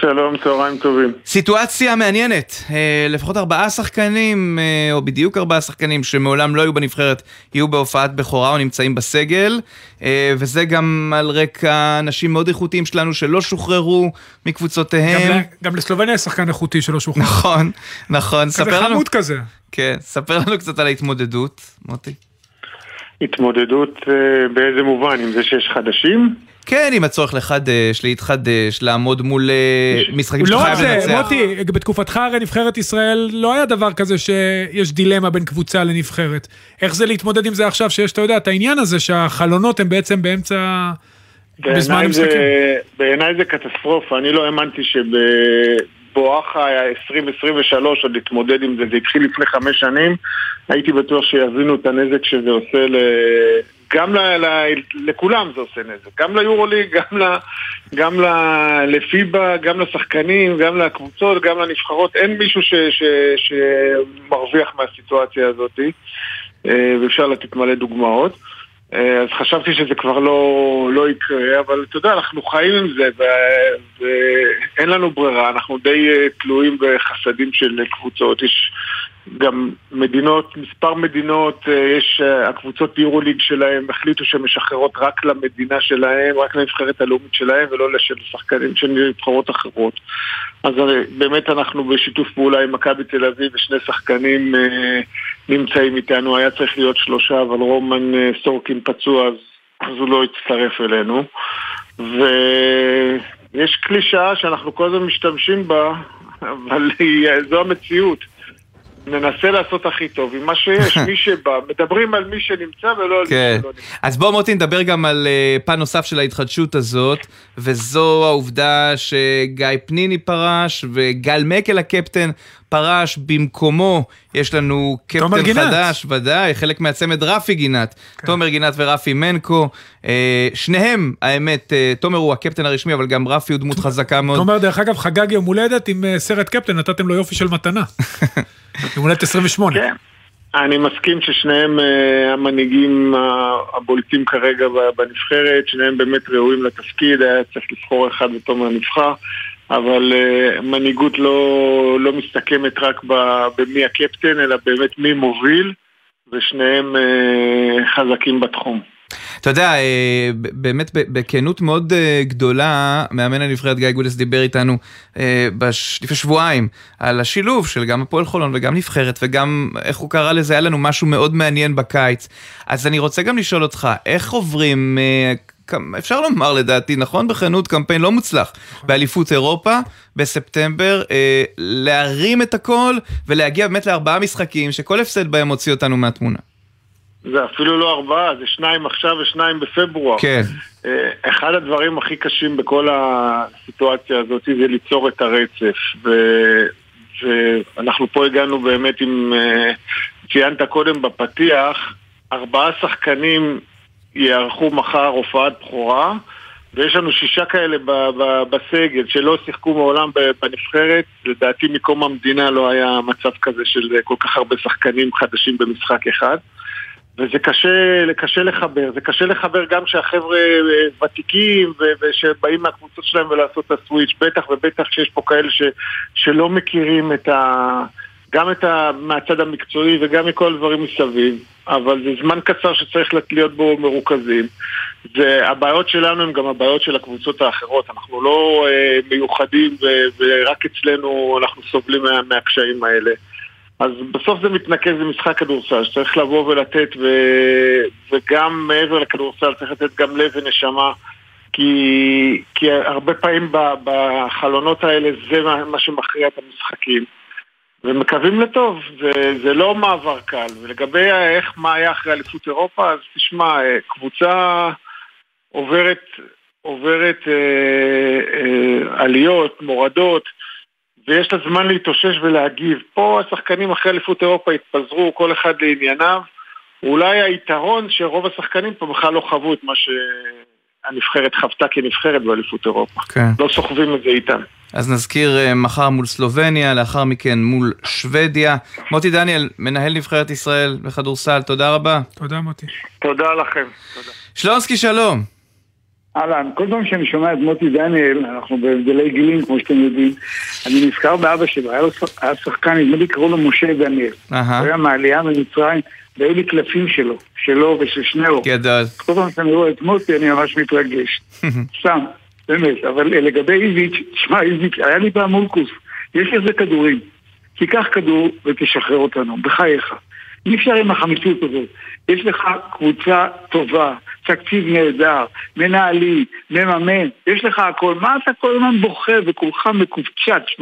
שלום, 0.00 0.36
צהריים 0.44 0.78
טובים. 0.78 1.12
סיטואציה 1.26 1.96
מעניינת, 1.96 2.64
אה, 2.70 3.06
לפחות 3.08 3.36
ארבעה 3.36 3.70
שחקנים, 3.70 4.58
אה, 4.58 4.92
או 4.92 5.02
בדיוק 5.02 5.38
ארבעה 5.38 5.60
שחקנים 5.60 6.04
שמעולם 6.04 6.56
לא 6.56 6.62
היו 6.62 6.72
בנבחרת, 6.72 7.22
יהיו 7.54 7.68
בהופעת 7.68 8.14
בכורה 8.14 8.52
או 8.52 8.58
נמצאים 8.58 8.94
בסגל, 8.94 9.60
אה, 10.02 10.34
וזה 10.38 10.64
גם 10.64 11.12
על 11.16 11.30
רקע 11.30 11.98
אנשים 11.98 12.32
מאוד 12.32 12.48
איכותיים 12.48 12.86
שלנו 12.86 13.14
שלא 13.14 13.40
שוחררו 13.40 14.12
מקבוצותיהם. 14.46 15.32
גם 15.32 15.40
גם 15.64 15.76
לסלובניה 15.76 16.14
יש 16.14 16.20
שחקן 16.20 16.48
איכותי 16.48 16.82
שלא 16.82 17.00
שוחרר. 17.00 17.22
נכון, 17.22 17.70
נכון, 18.10 18.44
כזה 18.44 18.52
ספר 18.64 18.80
לנו, 18.80 18.94
חמוד 18.94 19.08
כזה. 19.08 19.38
כן, 19.72 19.96
ספר 20.00 20.38
לנו 20.38 20.58
קצת 20.58 20.78
על 20.78 20.86
ההתמודדות, 20.86 21.60
מוטי. 21.88 22.14
התמודדות 23.20 24.00
באיזה 24.54 24.82
מובן? 24.82 25.20
עם 25.20 25.32
זה 25.32 25.42
שיש 25.42 25.70
חדשים? 25.74 26.49
כן, 26.70 26.90
עם 26.92 27.04
הצורך 27.04 27.34
לחדש, 27.34 28.04
להתחדש, 28.04 28.82
לעמוד 28.82 29.22
מול 29.22 29.50
אה, 29.50 30.02
משחקים 30.12 30.46
שאתה 30.46 30.56
לא 30.56 30.60
רק 30.60 30.66
חייב 30.66 30.78
זה, 30.78 30.94
לנצח. 30.94 31.22
מוטי, 31.22 31.64
בתקופתך 31.64 32.16
הרי 32.16 32.38
נבחרת 32.38 32.78
ישראל 32.78 33.28
לא 33.32 33.54
היה 33.54 33.66
דבר 33.66 33.92
כזה 33.92 34.18
שיש 34.18 34.92
דילמה 34.92 35.30
בין 35.30 35.44
קבוצה 35.44 35.84
לנבחרת. 35.84 36.48
איך 36.82 36.94
זה 36.94 37.06
להתמודד 37.06 37.46
עם 37.46 37.54
זה 37.54 37.66
עכשיו 37.66 37.90
שיש, 37.90 38.12
אתה 38.12 38.20
יודע, 38.20 38.36
את 38.36 38.48
העניין 38.48 38.78
הזה 38.78 39.00
שהחלונות 39.00 39.80
הם 39.80 39.88
בעצם 39.88 40.22
באמצע... 40.22 40.90
בזמן 41.60 41.94
בעיניי 41.94 42.06
המשחקים. 42.06 42.30
זה, 42.30 42.76
בעיניי 42.98 43.34
זה 43.34 43.44
קטסטרופה, 43.44 44.18
אני 44.18 44.32
לא 44.32 44.44
האמנתי 44.44 44.82
שבואכה 44.84 46.68
2023 46.88 48.02
עוד 48.02 48.12
להתמודד 48.12 48.62
עם 48.62 48.76
זה, 48.76 48.82
זה 48.90 48.96
התחיל 48.96 49.24
לפני 49.24 49.46
חמש 49.46 49.80
שנים, 49.80 50.16
הייתי 50.68 50.92
בטוח 50.92 51.24
שיבינו 51.24 51.74
את 51.74 51.86
הנזק 51.86 52.24
שזה 52.24 52.50
עושה 52.50 52.86
ל... 52.86 52.96
גם 53.94 54.14
ל... 54.14 54.18
ל... 54.18 54.74
לכולם 54.94 55.52
זה 55.54 55.60
עושה 55.60 55.80
נזק, 55.80 56.20
גם 56.20 56.36
ליורוליג, 56.36 56.88
גם, 56.98 57.18
ל... 57.18 57.24
גם 57.94 58.20
ל... 58.20 58.26
לפיבה, 58.86 59.56
גם 59.56 59.80
לשחקנים, 59.80 60.56
גם 60.58 60.78
לקבוצות, 60.78 61.42
גם 61.42 61.58
לנבחרות, 61.58 62.16
אין 62.16 62.38
מישהו 62.38 62.62
ש... 62.62 62.74
ש... 62.90 63.02
שמרוויח 63.36 64.72
מהסיטואציה 64.76 65.48
הזאת, 65.48 65.78
אה, 66.66 66.96
ואפשר 67.02 67.26
לתת 67.26 67.56
מלא 67.56 67.74
דוגמאות. 67.74 68.36
אה, 68.94 69.22
אז 69.22 69.28
חשבתי 69.38 69.74
שזה 69.74 69.94
כבר 69.94 70.18
לא, 70.18 70.90
לא 70.92 71.10
יקרה, 71.10 71.60
אבל 71.60 71.84
אתה 71.88 71.96
יודע, 71.96 72.12
אנחנו 72.12 72.42
חיים 72.42 72.74
עם 72.74 72.88
זה 72.96 73.08
ואין 73.98 74.88
לנו 74.88 75.10
ברירה, 75.10 75.50
אנחנו 75.50 75.78
די 75.78 76.08
אה, 76.08 76.26
תלויים 76.40 76.78
בחסדים 76.80 77.52
של 77.52 77.84
קבוצות. 77.90 78.42
יש 78.42 78.72
גם 79.38 79.70
מדינות, 79.92 80.56
מספר 80.56 80.94
מדינות, 80.94 81.60
אה, 81.68 81.96
יש 81.98 82.20
אה, 82.24 82.48
הקבוצות 82.48 82.98
יורוליג 82.98 83.36
שלהם 83.40 83.90
החליטו 83.90 84.24
שהן 84.24 84.42
משחררות 84.42 84.92
רק 84.96 85.24
למדינה 85.24 85.80
שלהם, 85.80 86.38
רק 86.38 86.56
לנבחרת 86.56 87.00
הלאומית 87.00 87.34
שלהם 87.34 87.68
ולא 87.70 87.92
לשל 87.92 88.14
שחקנים 88.30 88.76
של 88.76 88.86
נבחרות 88.86 89.50
אחרות. 89.50 90.00
אז 90.62 90.74
באמת 91.18 91.48
אנחנו 91.48 91.84
בשיתוף 91.84 92.28
פעולה 92.34 92.62
עם 92.62 92.72
מכבי 92.72 93.04
תל 93.04 93.24
אביב 93.24 93.52
ושני 93.54 93.76
שחקנים 93.86 94.54
אה, 94.54 95.00
נמצאים 95.48 95.96
איתנו, 95.96 96.36
היה 96.36 96.50
צריך 96.50 96.78
להיות 96.78 96.96
שלושה, 96.96 97.42
אבל 97.42 97.56
רומן 97.56 98.12
סורקין 98.44 98.80
פצוע 98.84 99.28
אז, 99.28 99.34
אז 99.80 99.96
הוא 99.98 100.08
לא 100.08 100.24
הצטרף 100.24 100.80
אלינו. 100.80 101.24
ויש 101.98 103.76
קלישאה 103.76 104.36
שאנחנו 104.36 104.74
כל 104.74 104.86
הזמן 104.86 105.02
משתמשים 105.02 105.68
בה, 105.68 105.94
אבל 106.42 106.90
זו 107.48 107.60
המציאות. 107.60 108.18
ננסה 109.06 109.50
לעשות 109.50 109.86
הכי 109.86 110.08
טוב 110.08 110.34
עם 110.34 110.46
מה 110.46 110.54
שיש, 110.54 110.98
מי 111.08 111.16
שבא, 111.16 111.58
מדברים 111.68 112.14
על 112.14 112.24
מי 112.24 112.40
שנמצא 112.40 112.86
ולא 112.86 113.20
על 113.20 113.26
כן. 113.26 113.52
מי 113.56 113.60
שלא 113.62 113.70
נמצא. 113.76 113.96
אז 114.02 114.16
בוא 114.16 114.30
מוטי 114.30 114.54
נדבר 114.54 114.82
גם 114.82 115.04
על 115.04 115.26
אה, 115.26 115.56
פן 115.64 115.78
נוסף 115.78 116.06
של 116.06 116.18
ההתחדשות 116.18 116.74
הזאת, 116.74 117.26
וזו 117.58 118.24
העובדה 118.24 118.92
שגיא 118.96 119.66
פניני 119.86 120.18
פרש 120.18 120.84
וגל 120.92 121.42
מקל 121.44 121.78
הקפטן 121.78 122.30
פרש, 122.70 123.16
במקומו 123.16 124.04
יש 124.34 124.54
לנו 124.54 124.98
קפטן 125.06 125.42
גינת. 125.42 125.66
חדש, 125.66 126.06
ודאי, 126.08 126.54
חלק 126.54 126.80
מהצמד 126.80 127.22
רפי 127.22 127.54
גינת, 127.54 127.94
כן. 128.18 128.26
תומר 128.26 128.48
גינת 128.48 128.74
ורפי 128.76 129.12
מנקו, 129.12 129.68
אה, 130.04 130.48
שניהם, 130.54 131.14
האמת, 131.22 131.72
אה, 131.72 131.92
תומר 132.00 132.18
הוא 132.18 132.32
הקפטן 132.32 132.66
הרשמי, 132.66 132.94
אבל 132.94 133.06
גם 133.06 133.28
רפי 133.28 133.52
הוא 133.52 133.60
דמות 133.60 133.78
חזקה 133.84 134.22
מאוד. 134.22 134.38
תומר, 134.38 134.58
דרך 134.58 134.78
אגב, 134.78 134.96
חגג 134.96 135.32
יום 135.32 135.44
הולדת 135.44 135.88
עם 135.88 136.04
אה, 136.04 136.18
סרט 136.18 136.48
קפטן, 136.48 136.76
נתתם 136.76 137.08
לו 137.08 137.14
יופי 137.14 137.34
של 137.34 137.48
מתנה. 137.48 137.82
יום 138.96 139.04
הולדת 139.04 139.22
28. 139.22 139.80
כן. 139.80 139.94
אני 140.54 140.78
מסכים 140.78 141.20
ששניהם 141.20 141.80
אה, 141.80 142.32
המנהיגים 142.32 143.14
הבולטים 143.76 144.24
כרגע 144.24 144.66
בנבחרת, 144.96 145.68
שניהם 145.68 145.98
באמת 145.98 146.28
ראויים 146.28 146.64
לתפקיד, 146.64 147.22
היה 147.22 147.44
צריך 147.44 147.64
לבחור 147.72 148.08
אחד 148.08 148.28
ותומר 148.34 148.68
נבחר, 148.68 149.12
אבל 149.70 150.12
אה, 150.12 150.60
מנהיגות 150.60 151.18
לא, 151.18 151.96
לא 152.00 152.12
מסתכמת 152.12 152.78
רק 152.78 153.04
ב- 153.04 153.46
במי 153.58 153.84
הקפטן, 153.84 154.38
אלא 154.38 154.56
באמת 154.66 154.98
מי 154.98 155.12
מוביל, 155.12 155.72
ושניהם 156.32 156.96
אה, 156.96 157.86
חזקים 157.94 158.40
בתחום. 158.40 158.80
אתה 159.40 159.50
יודע, 159.50 159.72
אה, 159.74 160.30
באמת 160.34 160.90
בכנות 160.94 161.60
מאוד 161.60 161.92
אה, 161.92 162.22
גדולה, 162.24 163.04
מאמן 163.10 163.40
הנבחרת 163.40 163.76
גיא 163.78 163.90
גודס 163.90 164.14
דיבר 164.14 164.42
איתנו 164.42 164.78
אה, 165.18 165.48
בש- 165.58 166.00
לפני 166.02 166.16
שבועיים 166.16 166.68
על 166.98 167.20
השילוב 167.20 167.66
של 167.66 167.84
גם 167.84 168.02
הפועל 168.02 168.24
חולון 168.24 168.50
וגם 168.54 168.74
נבחרת 168.74 169.18
וגם, 169.22 169.70
איך 169.82 169.96
הוא 169.96 170.10
קרא 170.10 170.32
לזה, 170.32 170.54
היה 170.54 170.60
לנו 170.60 170.78
משהו 170.78 171.06
מאוד 171.06 171.34
מעניין 171.34 171.76
בקיץ. 171.76 172.28
אז 172.66 172.86
אני 172.86 172.98
רוצה 172.98 173.22
גם 173.22 173.38
לשאול 173.38 173.62
אותך, 173.62 173.88
איך 174.06 174.32
עוברים... 174.32 174.98
אפשר 175.98 176.20
לומר 176.20 176.52
לדעתי, 176.52 176.96
נכון 176.96 177.28
בכנות, 177.28 177.68
קמפיין 177.68 178.00
לא 178.00 178.12
מוצלח 178.12 178.52
באליפות 178.82 179.32
אירופה 179.32 179.78
בספטמבר, 180.16 181.02
להרים 181.58 182.42
את 182.42 182.54
הכל 182.54 182.94
ולהגיע 183.28 183.68
באמת 183.68 183.86
לארבעה 183.86 184.18
משחקים 184.18 184.72
שכל 184.72 185.00
הפסד 185.00 185.28
בהם 185.28 185.48
מוציא 185.48 185.72
אותנו 185.72 185.96
מהתמונה. 185.96 186.38
זה 187.22 187.44
אפילו 187.44 187.78
לא 187.78 187.90
ארבעה, 187.96 188.36
זה 188.36 188.46
שניים 188.46 188.86
עכשיו 188.86 189.16
ושניים 189.22 189.60
בפברואר. 189.60 190.18
כן. 190.18 190.42
אה, 190.84 191.10
אחד 191.22 191.54
הדברים 191.54 191.98
הכי 191.98 192.16
קשים 192.16 192.56
בכל 192.56 192.88
הסיטואציה 192.92 194.18
הזאת 194.18 194.42
זה 194.44 194.66
ליצור 194.66 195.08
את 195.08 195.20
הרצף. 195.20 195.76
ו... 196.04 196.10
ואנחנו 197.22 198.06
פה 198.12 198.26
הגענו 198.26 198.58
באמת 198.58 199.00
עם, 199.00 199.32
אה, 199.32 199.72
ציינת 200.32 200.62
קודם 200.62 201.02
בפתיח, 201.02 201.94
ארבעה 202.32 202.70
שחקנים 202.80 203.60
יארחו 204.14 204.70
מחר 204.70 205.06
הופעת 205.06 205.52
בכורה, 205.60 206.12
ויש 206.74 206.96
לנו 206.96 207.12
שישה 207.12 207.44
כאלה 207.44 207.78
ב- 207.78 208.10
ב- 208.18 208.42
בסגל 208.50 209.04
שלא 209.08 209.38
שיחקו 209.44 209.74
מעולם 209.74 210.10
בנבחרת. 210.42 211.04
לדעתי 211.24 211.66
מקום 211.68 212.04
המדינה 212.04 212.50
לא 212.50 212.70
היה 212.70 213.00
מצב 213.06 213.30
כזה 213.42 213.62
של 213.64 213.88
כל 214.04 214.14
כך 214.20 214.36
הרבה 214.36 214.56
שחקנים 214.58 215.10
חדשים 215.14 215.58
במשחק 215.58 216.06
אחד. 216.06 216.36
וזה 217.20 217.38
קשה, 217.38 217.68
קשה 218.16 218.42
לחבר, 218.42 218.90
זה 218.94 219.00
קשה 219.00 219.24
לחבר 219.24 219.64
גם 219.64 219.82
שהחבר'ה 219.86 220.38
אה, 220.38 221.04
ותיקים 221.04 221.72
ושבאים 222.00 222.62
מהקבוצות 222.62 223.04
שלהם 223.04 223.30
ולעשות 223.30 223.64
את 223.66 223.78
הסוויץ', 223.78 224.10
בטח 224.20 224.50
ובטח 224.50 224.84
שיש 224.90 225.10
פה 225.14 225.22
כאלה 225.26 225.50
ש- 225.50 225.62
שלא 226.14 226.48
מכירים 226.48 227.12
את 227.12 227.28
ה... 227.28 227.82
גם 228.32 228.50
את 228.50 228.64
ה... 228.64 228.90
מהצד 229.00 229.40
המקצועי 229.40 229.98
וגם 230.00 230.26
מכל 230.26 230.54
הדברים 230.54 230.82
מסביב, 230.84 231.44
אבל 231.68 232.02
זה 232.04 232.10
זמן 232.22 232.38
קצר 232.44 232.74
שצריך 232.74 233.14
להיות 233.32 233.56
בו 233.56 233.76
מרוכזים. 233.78 234.46
זה, 235.16 235.48
הבעיות 235.48 235.88
שלנו 235.88 236.22
הן 236.22 236.32
גם 236.32 236.46
הבעיות 236.46 236.82
של 236.82 236.96
הקבוצות 236.96 237.42
האחרות, 237.42 237.90
אנחנו 237.90 238.22
לא 238.22 238.66
אה, 238.68 238.98
מיוחדים 239.10 239.76
ו- 239.80 240.22
ורק 240.22 240.64
אצלנו 240.66 241.38
אנחנו 241.42 241.62
סובלים 241.62 242.02
מה, 242.02 242.22
מהקשיים 242.28 242.84
האלה. 242.84 243.10
אז 243.80 243.90
בסוף 244.12 244.40
זה 244.42 244.48
מתנקז 244.48 244.92
למשחק 244.92 245.38
כדורסל, 245.38 245.84
שצריך 245.84 246.16
לבוא 246.16 246.46
ולתת, 246.46 246.96
ו... 246.96 247.06
וגם 248.12 248.66
מעבר 248.66 248.98
לכדורסל 248.98 249.54
צריך 249.54 249.70
לתת 249.70 249.94
גם 249.94 250.16
לב 250.16 250.30
ונשמה, 250.34 250.92
כי, 251.52 252.42
כי 252.54 252.72
הרבה 252.72 253.14
פעמים 253.14 253.52
ב... 253.52 253.58
בחלונות 253.84 254.84
האלה 254.84 255.10
זה 255.30 255.42
מה, 255.42 255.64
מה 255.64 255.78
שמכריע 255.78 256.28
את 256.28 256.38
המשחקים. 256.38 257.04
ומקווים 257.84 258.40
לטוב, 258.40 258.80
זה, 259.00 259.38
זה 259.42 259.54
לא 259.54 259.74
מעבר 259.74 260.20
קל. 260.20 260.46
ולגבי 260.62 261.10
איך, 261.10 261.52
מה 261.56 261.74
היה 261.74 261.90
אחרי 261.90 262.12
אליפות 262.12 262.46
אירופה, 262.46 262.90
אז 262.90 262.98
תשמע, 263.14 263.62
אה, 263.64 263.78
קבוצה 263.88 264.68
עוברת, 265.52 266.04
עוברת 266.62 267.18
אה, 267.26 267.32
אה, 267.32 269.02
עליות, 269.02 269.62
מורדות, 269.62 270.24
ויש 271.08 271.32
לה 271.32 271.38
זמן 271.48 271.66
להתאושש 271.66 272.18
ולהגיב. 272.22 272.78
פה 272.94 273.20
השחקנים 273.26 273.70
אחרי 273.70 273.92
אליפות 273.92 274.22
אירופה 274.22 274.52
התפזרו, 274.52 275.14
כל 275.14 275.32
אחד 275.32 275.54
לענייניו. 275.60 276.20
אולי 276.82 277.22
היתרון 277.22 277.86
שרוב 277.90 278.26
השחקנים 278.26 278.74
פה 278.74 278.86
בכלל 278.86 279.12
לא 279.12 279.22
חוו 279.30 279.52
את 279.52 279.64
מה 279.64 279.72
שהנבחרת 279.74 281.34
חוותה 281.34 281.66
כנבחרת 281.70 282.24
באליפות 282.24 282.66
אירופה. 282.66 283.00
כן. 283.00 283.30
לא 283.38 283.48
סוחבים 283.52 283.94
את 283.94 284.02
זה 284.02 284.08
איתם. 284.08 284.40
אז 284.72 284.90
נזכיר 284.90 285.38
אה, 285.38 285.54
מחר 285.54 285.90
מול 285.90 286.06
סלובניה, 286.06 286.74
לאחר 286.74 287.04
מכן 287.04 287.38
מול 287.38 287.72
שוודיה. 287.84 288.56
מוטי 288.90 289.10
דניאל, 289.10 289.48
מנהל 289.58 289.92
נבחרת 289.92 290.30
ישראל 290.30 290.78
בכדורסל, 290.82 291.42
תודה 291.42 291.74
רבה. 291.74 292.00
תודה 292.14 292.40
מוטי. 292.40 292.66
תודה 293.00 293.34
לכם. 293.34 293.64
תודה. 293.94 294.10
שלונסקי, 294.34 294.76
שלום. 294.76 295.39
אהלן, 296.16 296.50
כל 296.54 296.66
פעם 296.70 296.86
שאני 296.86 297.06
שומע 297.06 297.32
את 297.32 297.38
מוטי 297.38 297.68
דניאל, 297.68 298.26
אנחנו 298.26 298.58
בהבדלי 298.58 299.10
גילים 299.10 299.44
כמו 299.44 299.58
שאתם 299.58 299.80
יודעים, 299.80 300.14
אני 300.66 300.86
נזכר 300.86 301.16
באבא 301.16 301.46
שלו, 301.46 301.70
היה, 301.70 301.82
לו, 301.82 301.88
היה 302.22 302.36
שחקן, 302.36 302.74
נדמה 302.76 302.96
לי 302.96 303.06
קראו 303.06 303.28
לו 303.28 303.36
משה 303.36 303.74
דניאל. 303.74 304.12
הוא 304.30 304.66
היה 304.66 304.76
מהעלייה 304.76 305.22
ממצרים, 305.22 305.80
והיו 306.18 306.34
לי 306.34 306.44
קלפים 306.44 306.88
שלו, 306.88 307.18
שלו 307.44 307.78
ושל 307.80 308.02
שניאור. 308.02 308.42
גדול. 308.44 308.82
כל 308.96 309.14
פעם 309.14 309.30
שאני 309.30 309.52
רואה 309.52 309.70
את 309.70 309.82
מוטי 309.82 310.16
אני 310.16 310.30
ממש 310.30 310.56
מתרגש. 310.56 311.20
סתם, 311.80 311.98
באמת, 312.48 312.84
אבל 312.84 313.06
לגבי 313.06 313.52
איביץ', 313.52 314.06
שמע, 314.14 314.42
איביץ', 314.42 314.78
היה 314.78 314.98
לי 314.98 315.10
פעם 315.10 315.30
מולקוס, 315.30 315.68
יש 316.14 316.28
לזה 316.32 316.52
כדורים. 316.52 317.00
תיקח 317.58 317.86
כדור 317.92 318.28
ותשחרר 318.44 318.96
אותנו, 318.96 319.36
בחייך. 319.42 319.94
אי 320.46 320.54
אפשר 320.54 320.74
עם 320.74 320.90
החמיצות 320.90 321.42
הזאת. 321.42 321.68
יש 322.08 322.24
לך 322.24 322.42
קבוצה 322.72 323.26
טובה, 323.50 323.94
תקציב 324.26 324.66
נהדר, 324.66 325.24
מנהלי, 325.56 326.24
מממן, 326.50 327.08
יש 327.26 327.44
לך 327.44 327.58
הכל. 327.58 327.94
מה 328.00 328.16
אתה 328.22 328.30
כל 328.40 328.56
הזמן 328.56 328.80
בוכה 328.80 329.12
וכולך 329.26 329.66
מקופצ'ץ' 329.74 330.60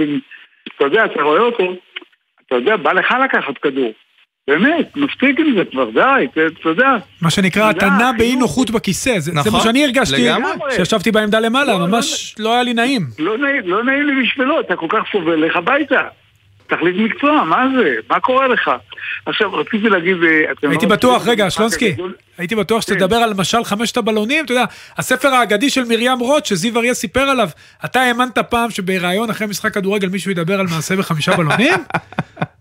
אתה 0.76 0.84
יודע, 0.84 1.04
אתה 1.04 1.22
רואה 1.22 1.40
אותו, 1.40 1.74
אתה 2.46 2.54
יודע, 2.54 2.76
בא 2.76 2.92
לך 2.92 3.14
לקחת 3.24 3.58
כדור. 3.58 3.92
באמת, 4.48 4.96
מספיק 4.96 5.40
עם 5.40 5.54
זה 5.56 5.64
כבר, 5.64 5.90
די, 5.90 6.26
אתה 6.34 6.68
יודע. 6.68 6.96
מה 7.22 7.30
שנקרא, 7.30 7.70
אתה 7.70 7.86
נע 7.86 8.12
באי 8.18 8.36
נוחות 8.36 8.70
בכיסא, 8.70 9.18
זה, 9.18 9.32
נכון, 9.32 9.44
זה 9.44 9.50
מה 9.50 9.60
שאני 9.60 9.84
הרגשתי. 9.84 10.28
כשישבתי 10.70 11.10
בעמדה 11.10 11.40
למעלה, 11.40 11.78
ממש 11.78 12.34
לא 12.38 12.54
היה 12.54 12.62
לי 12.62 12.74
נעים. 12.74 13.02
לא 13.18 13.38
נעים, 13.38 13.62
לא 13.64 13.84
נעים 13.84 14.06
לי 14.06 14.22
בשבילו, 14.22 14.60
אתה 14.60 14.76
כל 14.76 14.86
כך 14.90 14.98
סובל, 15.12 15.46
לך 15.46 15.56
הביתה. 15.56 16.00
תחליט 16.68 16.96
מקצוע, 16.96 17.44
מה 17.44 17.66
זה? 17.76 17.94
מה 18.10 18.20
קורה 18.20 18.48
לך? 18.48 18.70
עכשיו, 19.26 19.54
רציתי 19.54 19.88
להגיד... 19.88 20.16
אה, 20.24 20.52
אתם 20.52 20.70
הייתי 20.70 20.86
לא 20.86 20.92
בטוח, 20.92 21.28
רגע, 21.28 21.50
שלונסקי? 21.50 21.94
הייתי 22.38 22.54
בטוח 22.54 22.82
שתדבר 22.82 23.16
על 23.16 23.30
למשל 23.30 23.64
חמשת 23.64 23.96
הבלונים, 23.96 24.44
אתה 24.44 24.52
יודע, 24.52 24.64
הספר 24.98 25.28
האגדי 25.28 25.70
של 25.70 25.84
מרים 25.84 26.18
רוט, 26.18 26.46
שזיו 26.46 26.78
אריה 26.78 26.94
סיפר 26.94 27.20
עליו, 27.20 27.48
אתה 27.84 28.00
האמנת 28.00 28.38
פעם 28.38 28.70
שבריאיון 28.70 29.30
אחרי 29.30 29.46
משחק 29.46 29.74
כדורגל 29.74 30.08
מישהו 30.08 30.30
ידבר 30.30 30.60
על 30.60 30.66
מעשה 30.74 30.96
בחמישה 30.96 31.36
בלונים? 31.36 31.74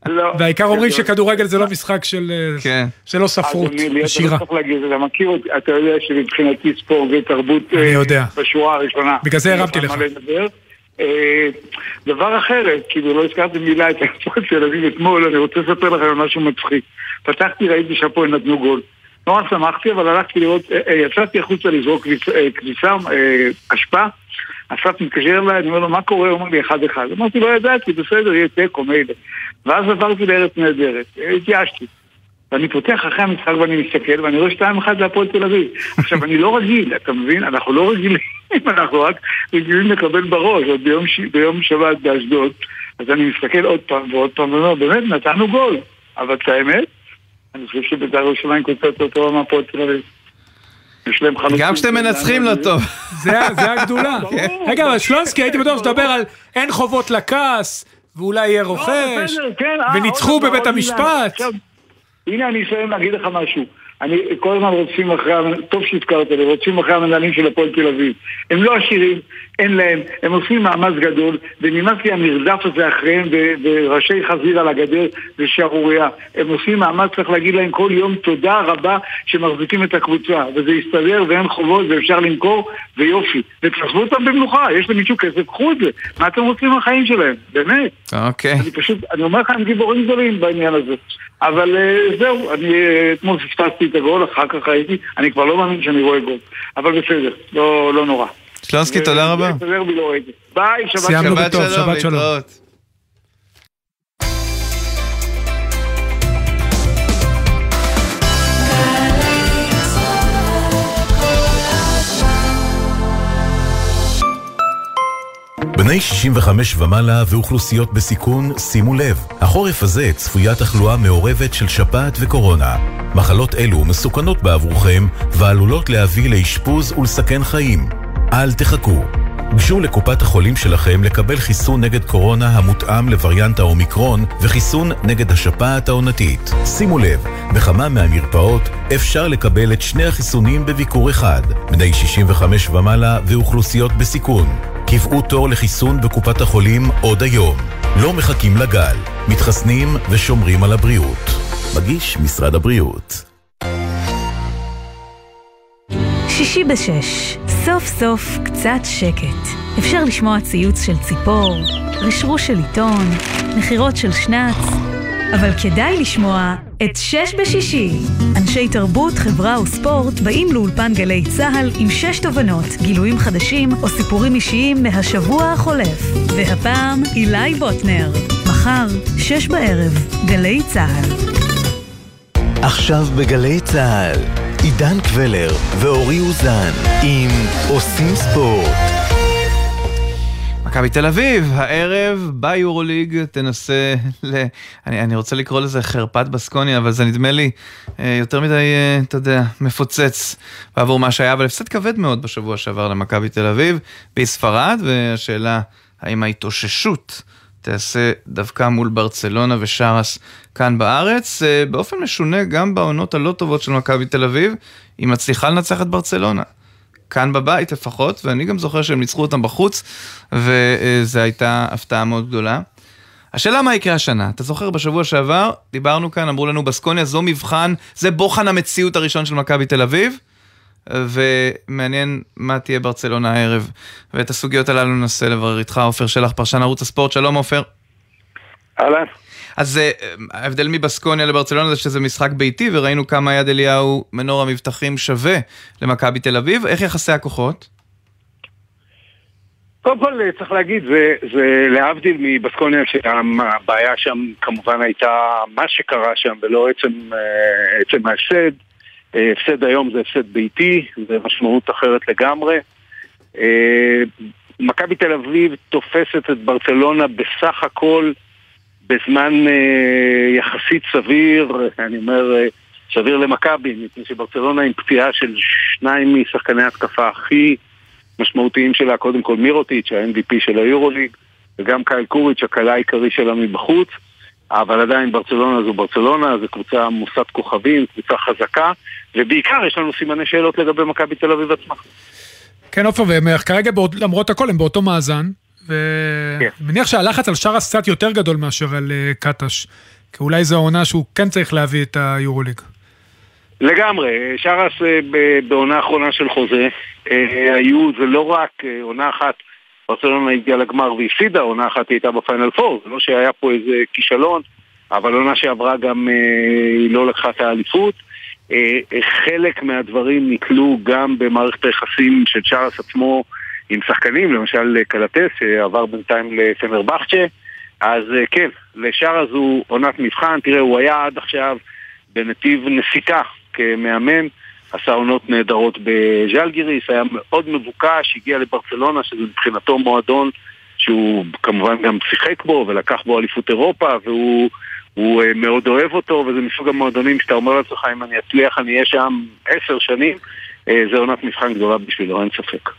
לא. 0.08 0.34
והעיקר 0.40 0.66
אומרים. 0.66 0.92
שכדורגל 0.92 1.46
זה 1.46 1.58
לא 1.58 1.68
משחק 1.68 2.04
של... 2.04 2.32
אה, 2.32 2.62
כן. 2.62 2.86
זה 3.08 3.20
לא 3.20 3.28
ספרות, 3.28 3.72
זה 4.02 4.08
שירה. 4.08 4.38
לא 4.52 4.60
אתה 4.88 4.98
מכיר 4.98 5.28
אותי, 5.28 5.50
אתה 5.58 5.72
יודע 5.72 5.92
שמבחינתי 6.00 6.74
ספורט 6.80 7.10
ותרבות 7.12 7.62
אני 7.74 7.82
אה, 7.82 7.88
יודע. 7.88 8.26
בשורה 8.38 8.76
הראשונה. 8.76 9.18
בגלל 9.24 9.40
זה 9.40 9.54
הרמתי 9.54 9.80
לך. 9.80 9.94
אה, 11.00 11.50
דבר 12.08 12.38
אחר, 12.38 12.64
כאילו 12.90 13.14
לא 13.14 13.26
הזכרתי 13.26 13.60
מילה 13.60 13.90
את 13.90 13.96
הפועל 14.02 14.46
תל 14.50 14.64
אביב 14.64 14.84
אתמול, 14.84 15.26
אני 15.26 15.38
רוצה 15.38 15.60
לספר 15.60 15.90
לכם 15.90 16.18
משהו 16.18 16.42
מצחיק. 16.42 16.84
פתחתי, 17.24 17.68
ראיתי 17.70 17.96
שהפועל 17.96 18.30
נתנו 18.36 18.60
גול. 18.60 18.82
נורא 19.28 19.42
שמחתי, 19.50 19.92
אבל 19.92 20.08
הלכתי 20.08 20.40
לראות, 20.40 20.72
אה, 20.72 20.80
אה, 20.88 20.96
יצאתי 20.96 21.40
החוצה 21.40 21.70
לזרוק 21.70 22.04
כביס- 22.08 22.30
כביסה, 22.56 22.96
אשפה. 23.74 24.06
אסף 24.70 25.02
מתקשר 25.02 25.40
אליי, 25.44 25.58
אני 25.60 25.68
אומר 25.68 25.80
לו, 25.80 25.90
מה 25.90 26.02
קורה? 26.02 26.30
הוא 26.30 26.40
אומר 26.40 26.50
לי, 26.50 26.60
אחד 26.62 26.84
אחד. 26.84 27.08
אמרתי, 27.18 27.40
לא 27.40 27.48
ידעתי, 27.56 27.94
בסדר, 27.94 28.34
יהיה 28.34 28.48
תיקו, 28.48 28.84
מילא. 28.84 29.14
ואז 29.66 29.90
עברתי 29.90 30.26
לארץ 30.26 30.52
נהדרת, 30.58 31.06
התייאשתי. 31.38 31.86
ואני 32.52 32.68
פותח 32.68 33.00
אחרי 33.08 33.24
המשחק 33.24 33.54
ואני 33.60 33.78
מסתכל 33.78 34.22
ואני 34.22 34.38
רואה 34.40 34.52
שתיים 34.52 34.78
אחד 34.78 35.00
להפועל 35.00 35.28
תל 35.28 35.44
אביב. 35.44 35.68
עכשיו, 35.98 36.24
אני 36.24 36.38
לא 36.38 36.58
רגיל, 36.58 36.96
אתה 36.96 37.14
מבין? 37.14 37.44
אנחנו 37.44 37.74
לא 37.74 37.92
רגילים, 37.92 38.18
אנחנו 38.78 39.02
רק 39.02 39.16
רגילים 39.54 39.92
לקבל 39.92 40.22
בראש. 40.22 40.64
עוד 40.68 40.84
ביום, 40.84 41.08
ש... 41.08 41.20
ביום 41.20 41.62
שבת 41.62 41.98
באשדוד, 42.02 42.52
אז 43.00 43.10
אני 43.10 43.26
מסתכל 43.26 43.66
עוד 43.66 43.80
פעם 43.80 44.14
ועוד 44.14 44.32
פעם 44.36 44.54
ואומר, 44.54 44.76
באמת, 44.76 45.04
נתנו 45.04 45.48
גול. 45.48 45.78
אבל 46.18 46.34
את 46.34 46.48
האמת, 46.48 46.86
אני 47.56 47.68
חושב 47.68 47.82
שבית"ר 47.82 48.18
ירושלים 48.18 48.64
קבוצה 48.64 48.88
יותר 48.88 49.08
טובה 49.08 49.32
מהפועל 49.32 49.64
תל 49.64 49.82
אביב. 49.82 50.02
גם 51.58 51.74
כשאתם 51.74 51.94
מנצחים 51.94 52.44
לא 52.44 52.56
טוב. 52.56 52.82
זה 53.24 53.40
זה 53.56 53.72
הגדולה. 53.72 54.18
רגע, 54.70 54.88
אבל 54.88 55.00
שלונסקי, 55.00 55.42
הייתי 55.42 55.58
בטוח 55.58 55.78
שתדבר 55.78 56.02
על 56.02 56.22
אין 56.56 56.72
חובות 56.72 57.12
לכעס, 57.12 57.86
ואולי 58.16 58.48
יהיה 58.48 58.64
רוכש, 58.64 58.90
בסדר, 59.24 59.50
כן, 59.58 59.78
אה, 59.82 59.98
וניצחו 59.98 60.40
בבית. 60.40 60.68
המשפט. 60.68 61.42
הנה 62.28 62.50
אני 62.50 62.64
אסיים 62.64 62.90
להגיד 62.90 63.14
לך 63.14 63.28
משהו. 63.34 63.66
אני 64.02 64.18
כל 64.40 64.56
הזמן 64.56 64.70
רודפים 64.70 65.12
אחרי, 65.12 65.34
טוב 65.70 65.86
שהזכרת 65.86 66.32
לי, 66.32 66.46
רודפים 66.46 66.78
אחרי 66.78 66.94
המנהלים 66.94 67.34
של 67.34 67.48
הפועל 67.48 67.70
תל 67.70 67.88
אביב. 67.88 68.14
הם 68.52 68.64
לא 68.64 68.76
עשירים, 68.76 69.20
אין 69.60 69.76
להם, 69.76 70.00
הם 70.24 70.32
עושים 70.32 70.64
מאמץ 70.64 70.94
גדול, 71.00 71.38
ונמאס 71.62 71.98
לי 72.06 72.12
המרדף 72.12 72.66
הזה 72.66 72.88
אחריהם, 72.88 73.28
וראשי 73.64 74.24
חזיר 74.28 74.60
על 74.60 74.68
הגדר, 74.68 75.06
זה 75.38 75.44
שערורייה. 75.48 76.10
הם 76.36 76.48
עושים 76.48 76.80
מאמץ, 76.80 77.12
צריך 77.16 77.30
להגיד 77.30 77.56
להם 77.56 77.72
כל 77.72 77.90
יום 77.92 78.16
תודה 78.16 78.62
רבה 78.62 78.98
שמחזיקים 79.26 79.84
את 79.84 79.94
הקבוצה, 79.94 80.46
וזה 80.56 80.72
יסתדר 80.72 81.24
ואין 81.28 81.48
חובות 81.48 81.86
ואפשר 81.90 82.20
למכור, 82.20 82.70
ויופי. 82.98 83.42
ותעזבו 83.64 84.02
אותם 84.02 84.26
במנוחה, 84.26 84.66
יש 84.80 84.90
למישהו 84.90 85.18
כסף, 85.18 85.48
קחו 85.48 85.72
את 85.72 85.78
זה. 85.78 85.90
מה 86.20 86.28
אתם 86.28 86.42
רוצים 86.42 86.70
מהחיים 86.70 87.06
שלהם? 87.06 87.36
באמת. 87.54 87.92
אוקיי. 88.28 88.54
אני 88.54 88.72
פשוט, 88.72 88.98
אני 89.14 89.24
אומר 89.24 89.42
לך, 89.42 89.50
הם 89.50 89.64
גיבורים 89.64 90.04
גדולים 90.04 90.40
בעניין 90.40 90.74
הזה. 90.74 90.96
אבל 91.42 91.78
אה, 91.78 92.18
זהו, 92.20 92.54
אני 92.54 92.74
אה, 92.74 93.14
אתמול 93.14 93.38
פספסתי 93.40 93.86
את 93.86 93.96
הגול, 93.96 94.24
אחר 94.34 94.48
כך 94.48 94.68
ראיתי, 94.68 94.98
אני 95.18 95.32
כבר 95.32 95.46
לא 95.46 95.58
מאמין 95.58 95.84
שאני 95.84 96.02
רואה 96.02 96.20
גול. 96.20 96.38
אבל 96.78 97.02
בסדר, 97.02 97.34
לא, 97.54 97.94
לא 97.94 98.06
נורא. 98.06 98.26
שלונסקי, 98.62 99.02
תודה 99.02 99.34
רבה. 99.34 99.52
לא. 99.62 100.14
ביי, 100.56 100.88
שבת 100.88 101.02
סיימנו 101.02 101.36
שלום. 101.36 101.48
בטוב, 101.48 101.62
שבת 101.70 102.02
שלום. 102.02 102.67
בני 115.78 116.02
65 116.02 116.76
ומעלה 116.78 117.24
ואוכלוסיות 117.28 117.94
בסיכון, 117.94 118.52
שימו 118.60 118.96
לב, 118.96 119.26
החורף 119.42 119.84
הזה 119.84 120.12
צפויה 120.16 120.56
תחלואה 120.56 120.98
מעורבת 120.98 121.54
של 121.54 121.68
שפעת 121.68 122.18
וקורונה. 122.20 122.76
מחלות 123.16 123.56
אלו 123.56 123.86
מסוכנות 123.86 124.44
בעבורכם 124.44 125.08
ועלולות 125.32 125.90
להביא 125.90 126.30
לאשפוז 126.30 126.92
ולסכן 126.98 127.44
חיים. 127.44 127.90
אל 128.34 128.54
תחכו. 128.54 129.04
גשו 129.56 129.80
לקופת 129.80 130.22
החולים 130.22 130.56
שלכם 130.56 131.04
לקבל 131.04 131.36
חיסון 131.36 131.82
נגד 131.82 132.06
קורונה 132.06 132.58
המותאם 132.58 133.10
לווריאנט 133.10 133.60
האומיקרון 133.60 134.26
וחיסון 134.42 134.92
נגד 135.04 135.32
השפעת 135.32 135.90
העונתית. 135.90 136.52
שימו 136.66 137.00
לב, 137.00 137.24
בכמה 137.56 137.90
מהמרפאות 137.90 138.70
אפשר 138.96 139.28
לקבל 139.28 139.74
את 139.74 139.82
שני 139.82 140.06
החיסונים 140.06 140.66
בביקור 140.66 141.10
אחד. 141.10 141.42
בני 141.72 141.94
65 141.94 142.70
ומעלה 142.70 143.20
ואוכלוסיות 143.26 143.92
בסיכון. 143.92 144.77
קבעו 144.92 145.22
תור 145.22 145.50
לחיסון 145.50 146.02
בקופת 146.02 146.42
החולים 146.42 146.82
עוד 147.02 147.24
היום. 147.24 147.58
לא 148.02 148.14
מחכים 148.14 148.58
לגל, 148.58 148.96
מתחסנים 149.28 149.88
ושומרים 150.10 150.64
על 150.64 150.74
הבריאות. 150.74 151.30
מגיש 151.76 152.18
משרד 152.18 152.56
הבריאות. 152.56 153.24
שישי 156.30 156.64
בשש, 156.64 157.38
סוף 157.66 157.88
סוף 157.88 158.38
קצת 158.46 158.80
שקט. 158.84 159.48
אפשר 159.80 160.04
לשמוע 160.04 160.42
ציוץ 160.42 160.82
של 160.82 160.98
ציפור, 160.98 161.56
רשרוש 162.02 162.48
של 162.48 162.58
עיתון, 162.58 163.06
נחירות 163.58 163.98
של 163.98 164.12
שנץ, 164.12 164.56
אבל 165.34 165.52
כדאי 165.62 165.98
לשמוע 165.98 166.56
את 166.84 166.96
שש 166.96 167.36
בשישי. 167.40 167.92
אנשי 168.38 168.68
תרבות, 168.68 169.14
חברה 169.14 169.62
וספורט 169.62 170.20
באים 170.20 170.48
לאולפן 170.52 170.94
גלי 170.94 171.24
צה"ל 171.38 171.72
עם 171.80 171.90
שש 171.90 172.20
תובנות, 172.20 172.66
גילויים 172.82 173.18
חדשים 173.18 173.70
או 173.84 173.90
סיפורים 173.90 174.36
אישיים 174.36 174.84
מהשבוע 174.84 175.52
החולף. 175.52 176.02
והפעם, 176.36 177.04
אילי 177.16 177.54
בוטנר. 177.54 178.12
מחר, 178.46 178.88
שש 179.18 179.48
בערב, 179.48 180.08
גלי 180.26 180.62
צה"ל. 180.68 181.28
עכשיו 182.62 183.08
בגלי 183.18 183.60
צה"ל, 183.60 184.20
עידן 184.64 185.02
קבלר 185.02 185.56
ואורי 185.80 186.20
אוזן 186.20 186.72
עם 187.04 187.30
עושים 187.70 188.16
ספורט. 188.16 188.97
מכבי 190.78 190.90
תל 190.90 191.06
אביב, 191.06 191.52
הערב 191.54 192.32
ביורוליג 192.34 193.26
תנסה 193.32 193.96
ל... 194.24 194.44
אני, 194.88 195.02
אני 195.02 195.16
רוצה 195.16 195.36
לקרוא 195.36 195.62
לזה 195.62 195.82
חרפת 195.82 196.28
בסקוניה, 196.28 196.78
אבל 196.78 196.92
זה 196.92 197.06
נדמה 197.06 197.32
לי 197.32 197.52
אה, 198.00 198.18
יותר 198.20 198.42
מדי, 198.42 198.54
אה, 198.54 199.00
אתה 199.04 199.18
יודע, 199.18 199.44
מפוצץ 199.62 200.36
בעבור 200.76 201.00
מה 201.00 201.12
שהיה, 201.12 201.34
אבל 201.34 201.46
הפסד 201.46 201.70
כבד 201.70 202.00
מאוד 202.00 202.22
בשבוע 202.22 202.58
שעבר 202.58 202.88
למכבי 202.88 203.30
תל 203.30 203.46
אביב 203.46 203.80
בספרד, 204.16 204.80
והשאלה 204.84 205.62
האם 206.02 206.24
ההתאוששות 206.24 207.22
תעשה 207.62 208.12
דווקא 208.28 208.70
מול 208.70 208.90
ברצלונה 208.90 209.58
ושרס 209.60 210.20
כאן 210.56 210.78
בארץ. 210.78 211.44
אה, 211.44 211.64
באופן 211.72 211.98
משונה, 212.04 212.44
גם 212.44 212.76
בעונות 212.76 213.14
הלא 213.14 213.32
טובות 213.32 213.62
של 213.62 213.72
מכבי 213.72 214.06
תל 214.06 214.24
אביב, 214.24 214.54
היא 214.98 215.08
מצליחה 215.08 215.50
לנצח 215.50 215.82
את 215.82 215.88
ברצלונה. 215.88 216.44
כאן 217.10 217.34
בבית 217.34 217.72
לפחות, 217.72 218.26
ואני 218.26 218.46
גם 218.46 218.60
זוכר 218.60 218.82
שהם 218.82 219.00
ניצחו 219.00 219.22
אותם 219.22 219.42
בחוץ, 219.42 219.84
וזו 220.32 221.20
הייתה 221.20 221.68
הפתעה 221.72 222.06
מאוד 222.06 222.28
גדולה. 222.28 222.62
השאלה 223.34 223.62
מה 223.62 223.76
יקרה 223.76 223.94
השנה. 223.94 224.30
אתה 224.30 224.44
זוכר 224.44 224.70
בשבוע 224.70 225.04
שעבר, 225.04 225.52
דיברנו 225.72 226.12
כאן, 226.12 226.30
אמרו 226.30 226.46
לנו 226.46 226.64
בסקוניה, 226.64 227.06
זו 227.06 227.22
מבחן, 227.22 227.74
זה 227.96 228.12
בוחן 228.12 228.48
המציאות 228.48 228.96
הראשון 228.96 229.26
של 229.26 229.36
מכבי 229.36 229.66
תל 229.66 229.82
אביב, 229.82 230.18
ומעניין 230.90 232.22
מה 232.38 232.60
תהיה 232.60 232.80
ברצלונה 232.80 233.34
הערב. 233.34 233.72
ואת 234.14 234.30
הסוגיות 234.30 234.70
הללו 234.70 234.96
ננסה 234.96 235.30
לברר 235.30 235.60
איתך, 235.60 235.78
עופר 235.78 236.08
שלח, 236.08 236.32
פרשן 236.32 236.62
ערוץ 236.62 236.82
הספורט, 236.82 237.12
שלום 237.12 237.36
עופר. 237.36 237.62
אהלן. 238.80 239.06
אז 239.58 239.78
אה, 239.78 239.92
ההבדל 240.34 240.68
מבסקוניה 240.68 241.26
לברצלונה 241.26 241.70
זה 241.70 241.76
שזה 241.76 242.00
משחק 242.00 242.32
ביתי, 242.32 242.70
וראינו 242.74 243.08
כמה 243.08 243.34
יד 243.34 243.50
אליהו 243.50 244.06
מנור 244.14 244.42
המבטחים 244.42 244.98
שווה 244.98 245.38
למכבי 245.82 246.20
תל 246.20 246.38
אביב. 246.38 246.66
איך 246.66 246.82
יחסי 246.82 247.12
הכוחות? 247.12 247.68
קודם 249.82 250.00
כל 250.00 250.20
צריך 250.38 250.52
להגיד, 250.52 250.84
זה, 250.84 251.16
זה 251.34 251.68
להבדיל 251.70 252.18
מבסקוניה 252.20 252.82
שהבעיה 252.86 253.94
שם 253.98 254.26
כמובן 254.42 254.82
הייתה 254.82 255.30
מה 255.56 255.64
שקרה 255.68 256.12
שם 256.16 256.34
ולא 256.42 256.68
עצם, 256.70 257.14
אה, 257.14 257.80
עצם 257.80 258.08
ההפסד. 258.08 258.52
אה, 259.16 259.32
הפסד 259.32 259.64
היום 259.64 259.90
זה 259.94 260.00
הפסד 260.00 260.34
ביתי, 260.34 260.88
זה 261.08 261.18
משמעות 261.24 261.70
אחרת 261.70 262.02
לגמרי. 262.08 262.58
מכבי 264.60 264.96
תל 264.96 265.12
אביב 265.12 265.56
תופסת 265.70 266.30
את 266.32 266.38
ברצלונה 266.38 267.08
בסך 267.08 267.64
הכל 267.64 268.12
בזמן 268.88 269.48
אה, 269.48 270.38
יחסית 270.38 270.84
סביר, 270.92 271.70
אני 271.80 271.98
אומר 271.98 272.36
אה, 272.36 272.48
סביר 272.94 273.18
למכבי, 273.18 273.76
מפני 273.86 274.06
שברצלונה 274.06 274.62
עם 274.62 274.74
פציעה 274.74 275.08
של 275.14 275.36
שניים 275.80 276.22
משחקני 276.22 276.64
ההתקפה 276.64 277.10
הכי 277.10 277.56
משמעותיים 278.20 278.74
שלה, 278.74 278.98
קודם 278.98 279.22
כל 279.22 279.36
מירוטיץ', 279.36 279.92
ה-MVP 279.92 280.36
של 280.40 280.60
היורוליג, 280.60 281.12
וגם 281.60 281.84
קייל 281.84 282.06
קוריץ', 282.06 282.44
הקלה 282.44 282.74
העיקרי 282.74 283.12
שלה 283.12 283.34
מבחוץ, 283.34 283.88
אבל 284.52 284.82
עדיין 284.82 285.12
ברצלונה 285.12 285.64
זו 285.64 285.74
ברצלונה, 285.74 286.38
זו 286.42 286.48
קבוצה 286.48 286.90
מוסד 286.90 287.30
כוכבים, 287.32 287.86
קבוצה 287.86 288.18
חזקה, 288.18 288.72
ובעיקר 289.16 289.66
יש 289.68 289.78
לנו 289.78 289.92
סימני 290.00 290.26
שאלות 290.26 290.58
לגבי 290.58 290.84
מכבי 290.84 291.16
תל 291.16 291.32
אביב 291.32 291.52
עצמה. 291.52 291.76
כן, 292.72 292.86
עופר, 292.86 293.04
וכרגע 293.36 293.72
למרות 294.02 294.30
הכל 294.30 294.50
הם 294.50 294.58
באותו 294.58 294.82
מאזן, 294.82 295.26
ואני 295.68 296.50
מניח 296.62 296.88
שהלחץ 296.88 297.28
על 297.28 297.36
שרס 297.36 297.70
קצת 297.70 297.88
יותר 297.88 298.12
גדול 298.12 298.38
מאשר 298.38 298.76
על 298.76 298.92
אה, 298.92 299.12
קטש, 299.20 299.68
כי 300.14 300.24
אולי 300.24 300.44
זו 300.44 300.56
העונה 300.56 300.86
שהוא 300.86 301.06
כן 301.16 301.30
צריך 301.30 301.54
להביא 301.54 301.84
את 301.84 301.98
היורוליג. 302.00 302.62
לגמרי, 303.62 304.10
שרס 304.38 304.74
אה, 304.82 305.00
בעונה 305.48 305.76
האחרונה 305.76 306.12
של 306.12 306.30
חוזה, 306.30 306.68
אה, 307.12 307.54
היו, 307.56 307.92
זה 308.00 308.06
לא 308.06 308.22
רק 308.22 308.50
עונה 308.82 309.10
אחת, 309.10 309.36
ברצלונה 309.90 310.32
הגיעה 310.32 310.58
לגמר 310.58 310.94
והפסידה, 310.94 311.40
עונה 311.40 311.68
אחת 311.68 311.90
הייתה 311.90 312.12
בפיינל 312.12 312.50
פור, 312.56 312.82
זה 312.84 312.90
לא 312.90 313.00
שהיה 313.00 313.34
פה 313.34 313.52
איזה 313.52 313.84
כישלון, 313.94 314.42
אבל 314.92 315.14
עונה 315.14 315.36
שעברה 315.36 315.78
גם 315.78 316.08
היא 316.78 316.92
לא 316.92 317.08
לקחה 317.08 317.30
את 317.30 317.42
האליפות. 317.42 317.94
חלק 319.02 319.64
מהדברים 319.64 320.32
נקלו 320.32 320.80
גם 320.84 321.18
במערכת 321.18 321.66
היחסים 321.66 322.24
של 322.28 322.40
שרס 322.44 322.80
עצמו 322.80 323.24
עם 323.70 323.80
שחקנים, 323.88 324.34
למשל 324.34 324.78
קלטס 324.88 325.30
שעבר 325.40 325.86
בינתיים 325.86 326.40
לפנרבכצ'ה 326.40 327.26
אז 327.82 328.04
אה, 328.16 328.26
כן, 328.32 328.50
לשאר 328.76 329.18
הזו 329.18 329.64
עונת 329.68 330.00
מבחן, 330.00 330.40
תראה 330.40 330.60
הוא 330.60 330.80
היה 330.80 331.06
עד 331.06 331.18
עכשיו 331.18 331.58
בנתיב 332.14 332.64
נסיטה 332.68 333.22
כמאמן 333.54 334.28
עשה 334.72 334.92
עונות 334.92 335.30
נהדרות 335.30 335.78
בז'לגיריס, 335.84 336.84
היה 336.90 337.04
מאוד 337.12 337.50
מבוקש, 337.50 338.14
הגיע 338.16 338.38
לברצלונה 338.38 339.04
שזה 339.04 339.22
מבחינתו 339.22 339.80
מועדון 339.80 340.30
שהוא 340.78 341.26
כמובן 341.44 341.82
גם 341.82 341.98
שיחק 342.10 342.46
בו 342.46 342.66
ולקח 342.68 343.02
בו 343.06 343.20
אליפות 343.20 343.50
אירופה 343.50 343.90
והוא 344.04 344.50
הוא 344.94 345.24
אה, 345.24 345.34
מאוד 345.36 345.68
אוהב 345.68 345.94
אותו 345.94 346.26
וזה 346.28 346.40
מסוג 346.42 346.70
המועדונים 346.70 347.20
שאתה 347.20 347.34
אומר 347.34 347.56
לעצמך 347.56 347.86
אם 347.94 348.04
אני 348.04 348.20
אצליח 348.20 348.58
אני 348.58 348.72
אהיה 348.74 348.86
שם 348.86 349.20
עשר 349.46 349.80
שנים. 349.80 350.18
אה, 350.18 350.47
זה 350.68 350.98
עונת 350.98 351.24
מבחן 351.24 351.54
גדולה 351.54 351.78
בשבילו, 351.78 352.22
אין 352.22 352.30
ספק. 352.38 352.70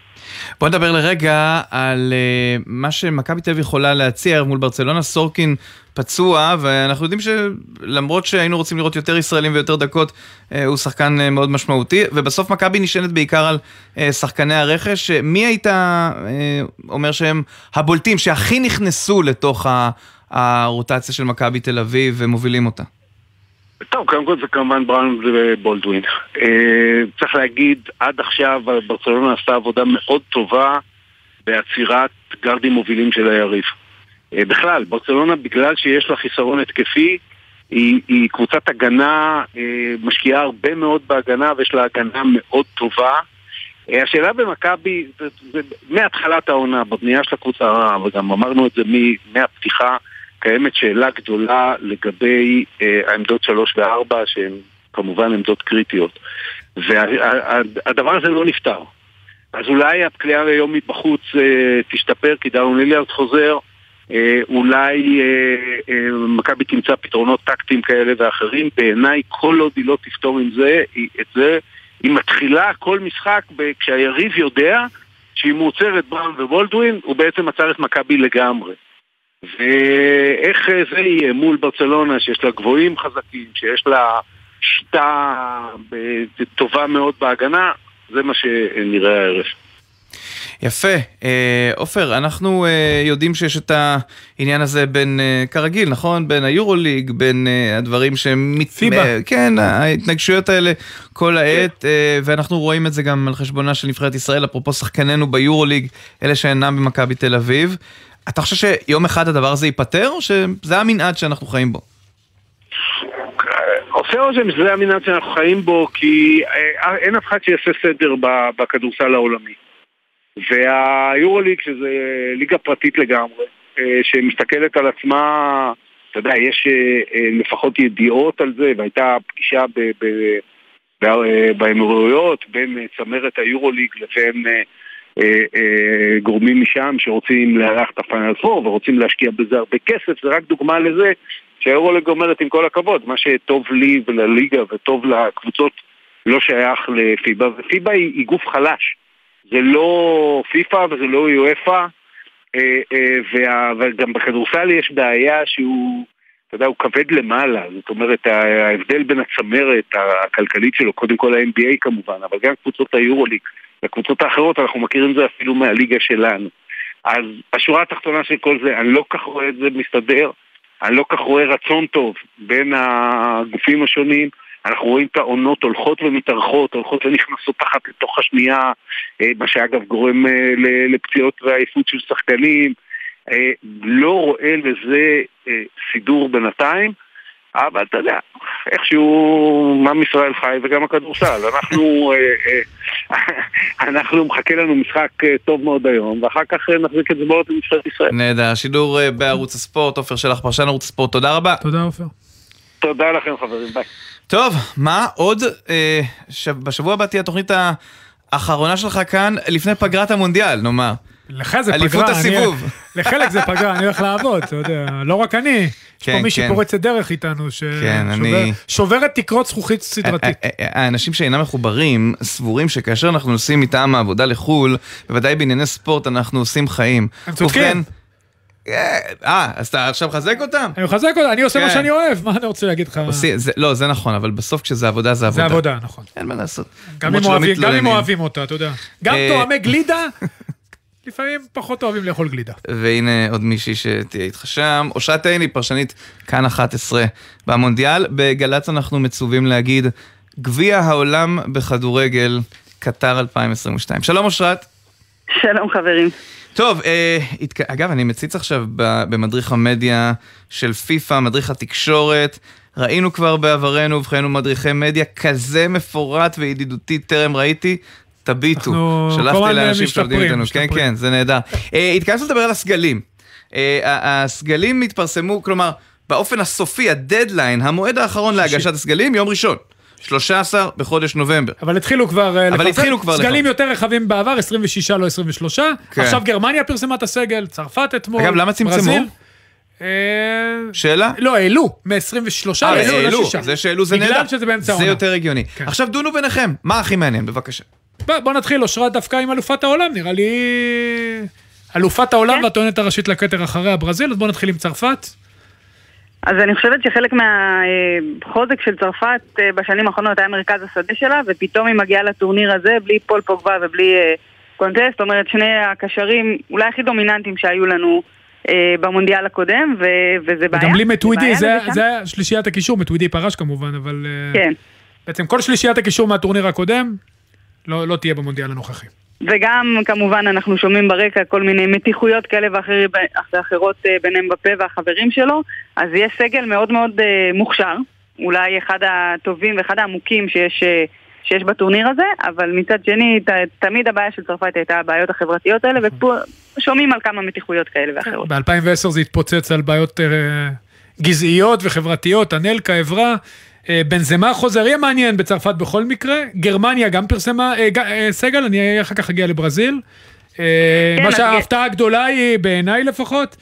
בוא 0.61 0.69
נדבר 0.69 0.93
לרגע 0.93 1.61
על 1.71 2.13
uh, 2.13 2.63
מה 2.67 2.91
שמכבי 2.91 3.41
תל 3.41 3.51
אביב 3.51 3.61
יכולה 3.61 3.95
להציע 3.95 4.43
מול 4.43 4.59
ברצלונה. 4.59 5.03
סורקין 5.03 5.57
פצוע, 5.95 6.55
ואנחנו 6.61 7.05
יודעים 7.05 7.21
שלמרות 7.21 8.27
שהיינו 8.27 8.57
רוצים 8.57 8.79
לראות 8.79 8.97
יותר 8.97 9.17
ישראלים 9.17 9.53
ויותר 9.55 9.77
דקות, 9.77 10.11
uh, 10.13 10.57
הוא 10.67 10.77
שחקן 10.77 11.33
מאוד 11.35 11.51
משמעותי, 11.51 12.03
ובסוף 12.13 12.51
מכבי 12.51 12.81
נשענת 12.81 13.13
בעיקר 13.13 13.45
על 13.45 13.59
שחקני 14.13 14.55
הרכש. 14.55 15.11
מי 15.11 15.47
היית 15.47 15.67
אומר 16.89 17.13
שהם 17.13 17.43
הבולטים 17.75 18.19
שהכי 18.19 18.61
נכנסו 18.61 19.23
לתוך 19.23 19.67
הרוטציה 20.31 21.15
של 21.15 21.25
מכבי 21.25 21.61
תל 21.61 21.79
אביב 21.79 22.15
ומובילים 22.19 22.67
אותה? 22.67 22.83
טוב, 23.85 24.07
קודם 24.07 24.25
כל 24.25 24.41
זה 24.41 24.47
כמובן 24.47 24.87
בראון 24.87 25.21
ובולדווין. 25.25 26.03
אה, 26.41 27.03
צריך 27.21 27.35
להגיד, 27.35 27.89
עד 28.01 28.21
עכשיו 28.21 28.63
ברצלונה 28.87 29.33
עשתה 29.33 29.55
עבודה 29.55 29.85
מאוד 29.85 30.23
טובה 30.33 30.79
בעצירת 31.47 32.11
גרדים 32.43 32.73
מובילים 32.73 33.13
של 33.13 33.29
היריב. 33.29 33.65
אה, 34.35 34.45
בכלל, 34.45 34.85
ברצלונה 34.85 35.37
בגלל 35.37 35.77
שיש 35.77 36.11
לה 36.11 36.17
חיסרון 36.17 36.61
התקפי, 36.61 37.19
היא, 37.71 38.01
היא 38.09 38.29
קבוצת 38.29 38.69
הגנה, 38.69 39.45
אה, 39.57 39.95
משקיעה 40.03 40.43
הרבה 40.43 40.75
מאוד 40.75 41.03
בהגנה 41.07 41.53
ויש 41.57 41.75
לה 41.75 41.85
הגנה 41.85 42.23
מאוד 42.25 42.67
טובה. 42.75 43.13
השאלה 43.89 44.33
במכבי, 44.33 45.07
מהתחלת 45.91 46.49
העונה, 46.49 46.85
בבנייה 46.85 47.21
של 47.25 47.35
הקבוצה, 47.35 47.97
וגם 48.05 48.33
אמרנו 48.33 48.67
את 48.67 48.73
זה 48.73 48.83
מהפתיחה, 49.33 49.97
קיימת 50.41 50.75
שאלה 50.75 51.11
גדולה 51.11 51.75
לגבי 51.81 52.65
אה, 52.83 53.01
העמדות 53.07 53.43
3 53.43 53.75
ו-4 53.77 54.15
שהן 54.27 54.53
כמובן 54.93 55.33
עמדות 55.33 55.63
קריטיות. 55.63 56.19
והדבר 56.77 58.07
וה, 58.07 58.17
הזה 58.17 58.29
לא 58.29 58.45
נפתר. 58.45 58.79
אז 59.53 59.67
אולי 59.69 60.05
הפקלייה 60.05 60.43
היום 60.43 60.73
מבחוץ 60.73 61.21
אה, 61.37 61.81
תשתפר 61.93 62.35
כי 62.41 62.51
דאון 62.51 62.79
ליליארד 62.79 63.09
חוזר 63.09 63.59
אה, 64.11 64.41
אולי 64.49 65.21
אה, 65.21 65.95
אה, 65.95 66.11
מכבי 66.29 66.65
תמצא 66.65 66.95
פתרונות 67.01 67.41
טקטיים 67.45 67.83
כאלה 67.83 68.13
ואחרים. 68.19 68.69
בעיניי 68.77 69.23
כל 69.29 69.61
עוד 69.61 69.73
היא 69.77 69.85
לא 69.85 69.99
תפתור 70.05 70.39
עם 70.39 70.51
זה, 70.57 70.83
את 71.21 71.27
זה 71.35 71.59
היא 72.03 72.13
מתחילה 72.13 72.75
כל 72.79 73.01
משחק 73.01 73.43
כשהיריב 73.81 74.39
יודע 74.39 74.85
שאם 75.35 75.57
הוא 75.57 75.67
עוצר 75.67 75.99
את 75.99 76.05
בראון 76.09 76.35
ובולדווין 76.39 77.01
הוא 77.05 77.17
בעצם 77.17 77.49
עצר 77.49 77.71
את 77.71 77.79
מכבי 77.79 78.17
לגמרי 78.17 78.75
ואיך 79.43 80.69
זה 80.93 81.01
יהיה 81.01 81.33
מול 81.33 81.57
ברצלונה 81.57 82.21
שיש 82.21 82.45
לה 82.45 82.51
גבוהים 82.51 82.99
חזקים, 82.99 83.47
שיש 83.55 83.85
לה 83.87 84.21
שיטה 84.61 85.35
טובה 86.55 86.87
מאוד 86.87 87.15
בהגנה, 87.21 87.73
זה 88.11 88.23
מה 88.23 88.35
שנראה 88.35 89.21
הערב. 89.21 89.45
יפה. 90.63 90.95
אה, 91.25 91.71
עופר, 91.77 92.17
אנחנו 92.17 92.67
אה, 92.67 93.03
יודעים 93.05 93.35
שיש 93.35 93.57
את 93.57 93.71
העניין 94.39 94.61
הזה 94.61 94.87
בין, 94.87 95.21
אה, 95.21 95.45
כרגיל, 95.51 95.89
נכון? 95.89 96.29
בין 96.29 96.45
היורוליג, 96.45 97.11
בין 97.11 97.47
הדברים 97.79 98.17
שהם... 98.17 98.59
פיבה. 98.79 99.23
כן, 99.23 99.59
ההתנגשויות 99.59 100.49
האלה 100.49 100.73
כל 101.13 101.37
העת, 101.37 101.85
ואנחנו 102.25 102.59
רואים 102.59 102.87
את 102.87 102.93
זה 102.93 103.03
גם 103.03 103.29
על 103.29 103.35
חשבונה 103.35 103.75
של 103.75 103.89
נבחרת 103.89 104.15
ישראל, 104.15 104.45
אפרופו 104.45 104.73
שחקנינו 104.73 105.27
ביורוליג, 105.27 105.89
אלה 106.23 106.35
שאינם 106.35 106.77
במכבי 106.77 107.15
תל 107.15 107.35
אביב. 107.35 107.77
אתה 108.29 108.41
חושב 108.41 108.57
שיום 108.57 109.05
אחד 109.05 109.29
הדבר 109.29 109.53
הזה 109.53 109.67
ייפתר, 109.67 110.09
או 110.09 110.21
שזה 110.21 110.81
המנעד 110.81 111.17
שאנחנו 111.19 111.47
חיים 111.47 111.73
בו? 111.73 111.81
עושה 113.91 114.21
רושם 114.21 114.51
שזה 114.51 114.73
המנעד 114.73 115.05
שאנחנו 115.05 115.33
חיים 115.33 115.61
בו, 115.61 115.87
כי 115.87 116.41
אה, 116.45 116.97
אין 116.97 117.17
אף 117.17 117.25
אחד 117.25 117.39
שיעשה 117.43 117.71
סדר 117.83 118.15
בכדורסל 118.57 119.15
העולמי. 119.15 119.55
והיורוליג, 120.51 121.61
שזה 121.61 121.89
ליגה 122.37 122.59
פרטית 122.59 122.99
לגמרי, 122.99 123.45
אה, 123.79 124.01
שמסתכלת 124.03 124.77
על 124.77 124.87
עצמה, 124.87 125.73
אתה 126.11 126.19
יודע, 126.19 126.37
יש 126.37 126.67
אה, 126.67 127.29
לפחות 127.33 127.79
ידיעות 127.79 128.41
על 128.41 128.53
זה, 128.57 128.73
והייתה 128.77 129.17
פגישה 129.27 129.65
באמירויות 131.57 132.45
בין 132.49 132.87
צמרת 132.97 133.39
היורוליג 133.39 133.91
לבין 134.01 134.45
גורמים 136.23 136.61
משם 136.61 136.97
שרוצים 136.99 137.59
לארח 137.59 137.91
את 137.95 137.99
הפיינל 137.99 138.35
פור 138.35 138.67
ורוצים 138.67 138.99
להשקיע 138.99 139.31
בזה 139.31 139.59
הרבה 139.59 139.79
כסף, 139.87 140.23
זה 140.23 140.29
רק 140.29 140.43
דוגמה 140.43 140.79
לזה 140.79 141.13
שהאירולג 141.61 142.09
אומרת 142.09 142.41
עם 142.41 142.49
כל 142.49 142.65
הכבוד, 142.65 143.03
מה 143.07 143.17
שטוב 143.17 143.65
לי 143.71 144.03
ולליגה 144.07 144.63
וטוב 144.63 145.07
לקבוצות 145.07 145.73
לא 146.27 146.41
שייך 146.41 146.89
לפיבה, 146.89 147.49
ופיבה 147.59 147.93
היא, 147.93 148.13
היא 148.15 148.27
גוף 148.27 148.47
חלש, 148.47 148.97
זה 149.51 149.61
לא 149.61 150.43
פיפא 150.51 150.87
וזה 150.91 151.07
לא 151.07 151.31
יואפה, 151.31 151.87
אה, 152.55 152.81
אה, 152.93 153.73
וגם 153.79 154.13
בכדורסל 154.13 154.71
יש 154.71 154.91
בעיה 154.91 155.43
שהוא, 155.47 156.07
אתה 156.47 156.55
יודע, 156.55 156.67
הוא 156.67 156.77
כבד 156.79 157.11
למעלה. 157.11 157.63
זאת 157.75 157.91
אומרת, 157.91 158.27
ההבדל 158.27 159.03
בין 159.03 159.21
הצמרת 159.21 159.85
הכלכלית 159.95 160.75
שלו, 160.75 160.93
קודם 160.93 161.17
כל 161.17 161.35
ה-NBA 161.35 161.77
כמובן, 161.81 162.23
אבל 162.31 162.39
גם 162.43 162.55
קבוצות 162.63 162.95
היורוליג 162.95 163.41
והקבוצות 163.83 164.23
האחרות, 164.23 164.59
אנחנו 164.59 164.81
מכירים 164.81 165.11
את 165.11 165.17
זה 165.17 165.27
אפילו 165.27 165.55
מהליגה 165.55 165.97
שלנו. 166.01 166.49
אז 167.05 167.25
השורה 167.53 167.83
התחתונה 167.83 168.25
של 168.25 168.37
כל 168.37 168.59
זה, 168.65 168.79
אני 168.79 168.93
לא 168.93 169.05
כך 169.11 169.23
רואה 169.23 169.49
את 169.49 169.57
זה 169.57 169.69
מסתדר, 169.71 170.31
אני 170.83 170.97
לא 170.97 171.05
כך 171.09 171.21
רואה 171.21 171.45
רצון 171.45 171.87
טוב 171.87 172.15
בין 172.39 172.73
הגופים 172.77 173.83
השונים. 173.83 174.29
אנחנו 174.65 174.87
רואים 174.87 175.07
את 175.13 175.17
העונות 175.17 175.63
הולכות 175.63 176.03
ומתארכות, 176.03 176.75
הולכות 176.75 177.07
ונכנסות 177.07 177.57
תחת 177.59 177.89
לתוך 177.89 178.19
השנייה, 178.19 178.73
אה, 179.21 179.31
מה 179.39 179.49
שאגב 179.49 179.83
גורם 179.85 180.27
אה, 180.27 180.55
לפציעות 180.89 181.43
ועייפות 181.43 181.89
של 181.89 181.99
שחקנים. 181.99 182.75
אה, 183.31 183.53
לא 183.83 184.11
רואה 184.11 184.55
לזה 184.57 185.23
סידור 185.93 186.29
בינתיים. 186.29 186.93
אבל 187.67 187.85
אתה 187.91 187.97
יודע, 187.97 188.19
איכשהו 188.73 189.85
עם 189.91 190.03
ישראל 190.03 190.35
חי 190.35 190.57
וגם 190.63 190.85
הכדורסל. 190.85 191.41
אנחנו, 191.55 192.13
אנחנו 193.89 194.25
מחכה 194.25 194.55
לנו 194.55 194.75
משחק 194.75 195.09
טוב 195.45 195.63
מאוד 195.63 195.87
היום, 195.87 196.23
ואחר 196.23 196.45
כך 196.49 196.59
נחזיק 196.83 197.11
את 197.11 197.17
זה 197.17 197.25
בעוד 197.29 197.47
במשטרת 197.49 197.87
ישראל. 197.87 198.11
נהדר, 198.13 198.55
שידור 198.55 198.99
בערוץ 199.11 199.55
הספורט, 199.55 199.97
עופר 199.97 200.17
שלח, 200.17 200.41
פרשן 200.41 200.69
ערוץ 200.69 200.85
הספורט, 200.85 201.13
תודה 201.13 201.37
רבה. 201.37 201.55
תודה 201.61 201.83
עופר. 201.83 202.05
תודה 202.79 203.13
לכם 203.13 203.35
חברים, 203.41 203.69
ביי. 203.75 203.85
טוב, 204.27 204.55
מה 204.77 205.07
עוד? 205.17 205.43
אה, 205.71 206.01
ש... 206.29 206.49
בשבוע 206.49 206.93
הבא 206.93 207.07
תהיה 207.07 207.21
התוכנית 207.21 207.51
האחרונה 208.33 208.77
שלך 208.77 209.01
כאן, 209.11 209.35
לפני 209.49 209.75
פגרת 209.75 210.11
המונדיאל, 210.11 210.61
נאמר. 210.61 210.93
לך 211.29 211.57
זה 211.61 211.73
פגרה. 211.73 211.83
אליפות 211.83 212.09
הסיבוב. 212.09 212.63
אני, 212.63 212.71
לחלק 213.03 213.31
זה 213.31 213.43
פגרה, 213.43 213.77
אני 213.77 213.85
הולך 213.85 214.01
לעבוד, 214.01 214.43
אתה 214.43 214.57
יודע, 214.57 214.87
לא 215.05 215.15
רק 215.15 215.35
אני. 215.35 215.51
יש 215.51 215.71
כן, 216.01 216.13
פה 216.17 216.23
מישהי 216.23 216.43
כן. 216.43 216.55
פורצת 216.55 216.81
דרך 216.81 217.11
איתנו, 217.11 217.49
ששוברת 217.51 219.11
כן, 219.15 219.23
תקרות 219.23 219.47
זכוכית 219.47 219.83
סדרתית. 219.83 220.37
האנשים 220.59 221.13
שאינם 221.13 221.41
מחוברים, 221.41 222.15
סבורים 222.23 222.69
שכאשר 222.69 223.09
אנחנו 223.09 223.33
נוסעים 223.33 223.61
מטעם 223.61 223.95
העבודה 223.95 224.25
לחו"ל, 224.25 224.77
בוודאי 225.09 225.37
בענייני 225.37 225.67
ספורט 225.67 226.07
אנחנו 226.07 226.39
עושים 226.39 226.69
חיים. 226.69 227.09
הם 227.27 227.35
צודקים. 227.35 227.83
אה, 229.25 229.51
אז 229.57 229.67
אתה 229.67 229.89
עכשיו 229.89 230.09
מחזק 230.09 230.37
אותם? 230.41 230.71
אני 230.77 230.85
מחזק 230.85 231.09
אותם, 231.17 231.33
אני 231.33 231.43
עושה 231.43 231.61
מה 231.61 231.69
כן. 231.69 231.75
שאני 231.75 231.91
אוהב, 231.91 232.25
מה 232.25 232.31
אני 232.31 232.47
רוצה 232.47 232.67
להגיד 232.67 232.89
לך? 232.89 233.01
לא, 233.57 233.75
זה 233.75 233.87
נכון, 233.87 234.15
אבל 234.15 234.31
בסוף 234.31 234.63
כשזה 234.63 234.89
עבודה, 234.89 235.15
זה 235.15 235.27
עבודה. 235.27 235.49
זה 235.49 235.53
עבודה, 235.53 235.79
נכון. 235.83 236.05
אין 236.17 236.27
מה 236.27 236.35
לעשות. 236.35 236.67
גם 236.99 237.15
אם 237.79 237.87
אוהבים 237.87 238.21
אותה, 238.21 238.45
אתה 238.45 238.55
יודע. 238.55 238.73
גם 239.05 239.15
אה, 239.15 239.29
תואמי 239.33 239.59
גלידה, 239.59 240.05
לפעמים 241.09 241.41
פחות 241.53 241.83
אוהבים 241.83 242.05
לאכול 242.05 242.29
גלידה. 242.29 242.53
והנה 242.69 243.31
עוד 243.31 243.45
מישהי 243.45 243.75
שתהיה 243.75 244.25
איתך 244.25 244.47
שם. 244.47 244.89
אושרת 244.95 245.27
עיני, 245.27 245.49
פרשנית 245.49 245.95
כאן 246.27 246.45
11 246.45 247.05
במונדיאל. 247.47 248.07
בגל"צ 248.11 248.69
אנחנו 248.69 249.01
מצווים 249.01 249.47
להגיד, 249.47 249.87
גביע 250.41 250.79
העולם 250.79 251.39
בכדורגל, 251.53 252.41
קטר 252.79 253.21
2022. 253.21 254.03
שלום 254.03 254.25
אושרת. 254.25 254.65
שלום 255.41 255.71
חברים. 255.71 256.11
טוב, 256.55 256.81
אה, 256.85 257.19
אגב, 257.69 257.91
אני 257.91 258.05
מציץ 258.05 258.37
עכשיו 258.37 258.65
במדריך 259.09 259.53
המדיה 259.53 260.13
של 260.51 260.73
פיפ"א, 260.73 261.21
מדריך 261.21 261.51
התקשורת. 261.51 262.39
ראינו 262.77 263.13
כבר 263.13 263.37
בעברנו, 263.37 263.97
ובכן 263.97 264.33
מדריכי 264.33 264.73
מדיה 264.73 265.05
כזה 265.05 265.69
מפורט 265.69 266.37
וידידותי, 266.39 266.99
טרם 266.99 267.37
ראיתי. 267.37 267.77
תביטו, 268.33 269.09
שלחתי 269.17 269.55
לאנשים 269.55 269.87
שעובדים 269.87 270.21
איתנו, 270.21 270.45
כן, 270.53 270.67
כן, 270.75 270.95
זה 270.95 271.11
נהדר. 271.11 271.39
אה, 271.75 271.93
התכנסנו 271.93 272.27
לדבר 272.27 272.41
על 272.41 272.51
הסגלים. 272.51 273.01
אה, 273.55 273.81
הסגלים 273.85 274.83
התפרסמו, 274.83 275.43
כלומר, 275.43 275.71
באופן 276.09 276.41
הסופי, 276.41 276.91
הדדליין, 276.91 277.63
המועד 277.63 277.99
האחרון 277.99 278.35
להגשת 278.35 278.75
הסגלים, 278.75 279.15
יום 279.15 279.29
ראשון. 279.29 279.57
13 280.01 280.69
בחודש 280.77 281.15
נובמבר. 281.15 281.53
אבל 281.63 281.77
התחילו 281.77 282.09
כבר 282.09 282.39
אה, 282.39 282.49
אבל 282.49 282.67
התחילו 282.67 283.01
כבר 283.01 283.17
סגלים 283.17 283.47
יותר 283.47 283.71
רחבים 283.71 284.09
בעבר, 284.09 284.31
26 284.31 284.91
לא 284.91 285.07
23. 285.07 285.59
כן. 285.91 286.03
עכשיו 286.03 286.21
גרמניה 286.25 286.65
פרסמה 286.65 286.95
את 286.95 287.03
הסגל, 287.03 287.47
צרפת 287.47 287.91
אתמול, 287.97 288.23
אגב, 288.23 288.35
למה 288.35 288.53
צמצמו? 288.53 288.93
אה, 288.93 288.99
שאלה? 290.73 291.13
לא, 291.19 291.37
העלו, 291.37 291.69
מ-23 291.85 292.51
העלו 292.63 293.23
ל-6. 293.23 293.41
זה 293.41 293.57
שהעלו 293.57 293.85
זה 293.85 293.97
נהדר. 293.97 294.13
בגלל 294.13 294.27
שזה 294.27 294.47
באמצע 294.47 294.73
העונה. 294.73 294.85
זה 294.85 294.91
יותר 294.91 295.13
הגיוני. 295.13 295.45
כן. 295.45 295.65
עכשיו 295.65 295.89
דונו 295.89 296.13
ביניכם, 296.13 296.55
מה 296.65 296.81
הכי 296.81 296.97
מעניין? 296.97 297.27
בבקשה. 297.27 297.65
בוא 298.07 298.33
נתחיל, 298.33 298.63
אושרת 298.63 298.93
דווקא 298.93 299.17
עם 299.17 299.33
אלופת 299.33 299.65
העולם, 299.65 299.91
נראה 299.95 300.13
לי... 300.13 300.31
אלופת 301.77 302.13
העולם 302.13 302.39
כן. 302.39 302.45
והטוענת 302.45 302.79
הראשית 302.79 303.09
לכתר 303.09 303.45
אחריה 303.45 303.77
ברזיל, 303.77 304.11
אז 304.11 304.19
בוא 304.19 304.29
נתחיל 304.29 304.49
עם 304.49 304.55
צרפת. 304.55 305.07
אז 306.23 306.37
אני 306.43 306.55
חושבת 306.55 306.83
שחלק 306.83 307.13
מהחוזק 307.13 308.61
של 308.61 308.77
צרפת 308.77 309.21
אה, 309.41 309.53
בשנים 309.55 309.87
האחרונות 309.87 310.19
היה 310.19 310.29
מרכז 310.29 310.63
השדה 310.63 310.95
שלה, 310.95 311.21
ופתאום 311.27 311.67
היא 311.67 311.75
מגיעה 311.75 312.03
לטורניר 312.03 312.53
הזה 312.53 312.77
בלי 312.85 312.99
פול 312.99 313.21
פוגבה 313.21 313.57
ובלי 313.63 313.95
אה, 313.95 314.15
קונטסט, 314.57 314.91
זאת 314.91 315.01
אומרת 315.01 315.29
שני 315.29 315.57
הקשרים 315.57 316.39
אולי 316.51 316.65
הכי 316.65 316.83
דומיננטיים 316.83 317.37
שהיו 317.37 317.67
לנו 317.67 318.03
אה, 318.07 318.18
במונדיאל 318.81 319.27
הקודם, 319.27 319.75
וזה 320.27 320.49
בעיה. 320.49 320.63
וגם 320.63 320.73
בלי 320.73 320.85
מטווידי, 320.85 321.35
זה, 321.35 321.59
זה 321.73 321.85
היה 321.85 322.07
שלישיית 322.07 322.47
הקישור, 322.47 322.77
מטווידי 322.79 323.09
פרש 323.09 323.37
כמובן, 323.37 323.75
אבל... 323.75 324.07
כן. 324.33 324.53
בעצם 325.07 325.27
כל 325.27 325.41
שלישיית 325.41 325.79
הקישור 325.79 326.09
מהטורניר 326.09 326.47
הקודם 326.47 326.95
לא, 327.69 327.89
לא 327.89 327.97
תהיה 327.97 328.15
במונדיאל 328.15 328.51
הנוכחי. 328.51 328.87
וגם 329.21 329.77
כמובן 329.85 330.27
אנחנו 330.27 330.59
שומעים 330.59 330.89
ברקע 330.89 331.25
כל 331.25 331.43
מיני 331.43 331.67
מתיחויות 331.67 332.27
כאלה 332.27 332.49
ואחר, 332.53 332.87
ואחרות 333.33 333.77
אה, 333.87 333.97
ביניהם 334.03 334.29
בפה 334.29 334.51
והחברים 334.59 335.11
שלו, 335.11 335.43
אז 335.77 335.89
יש 335.95 336.13
סגל 336.19 336.45
מאוד 336.45 336.73
מאוד 336.73 337.01
אה, 337.01 337.31
מוכשר, 337.35 337.77
אולי 338.19 338.59
אחד 338.59 338.79
הטובים 338.83 339.57
ואחד 339.57 339.79
העמוקים 339.79 340.29
שיש, 340.29 340.63
אה, 340.63 340.85
שיש 341.29 341.43
בטורניר 341.43 341.89
הזה, 341.89 342.03
אבל 342.23 342.51
מצד 342.53 342.79
שני 342.85 343.21
ת, 343.21 343.31
תמיד 343.59 343.89
הבעיה 343.89 344.13
של 344.13 344.23
צרפת 344.23 344.57
הייתה 344.57 344.79
הבעיות 344.79 345.11
החברתיות 345.11 345.65
האלה, 345.65 345.81
ופה 345.83 346.15
שומעים 346.59 346.93
על 346.93 347.01
כמה 347.05 347.23
מתיחויות 347.23 347.69
כאלה 347.69 347.93
ואחרות. 347.97 348.29
ב-2010 348.29 348.89
זה 348.89 349.01
התפוצץ 349.01 349.53
על 349.53 349.61
בעיות 349.61 350.01
גזעיות 351.03 351.61
וחברתיות, 351.63 352.35
אנלקה, 352.35 352.75
עברה. 352.75 353.15
אה, 353.69 353.83
בנזמה 353.89 354.35
חוזר, 354.35 354.67
יהיה 354.67 354.77
מעניין 354.77 355.17
בצרפת 355.17 355.55
בכל 355.55 355.85
מקרה. 355.85 356.17
גרמניה 356.37 356.89
גם 356.89 357.07
פרסמה 357.07 357.55
אה, 357.59 358.09
סגל, 358.11 358.45
אני 358.45 358.81
אחר 358.81 358.95
כך 358.95 359.11
אגיע 359.11 359.27
לברזיל. 359.27 359.81
כן, 360.35 360.43
מה 361.03 361.13
שההפתעה 361.13 361.65
הגדולה 361.65 362.05
היא, 362.05 362.39
בעיניי 362.39 362.85
לפחות, 362.85 363.37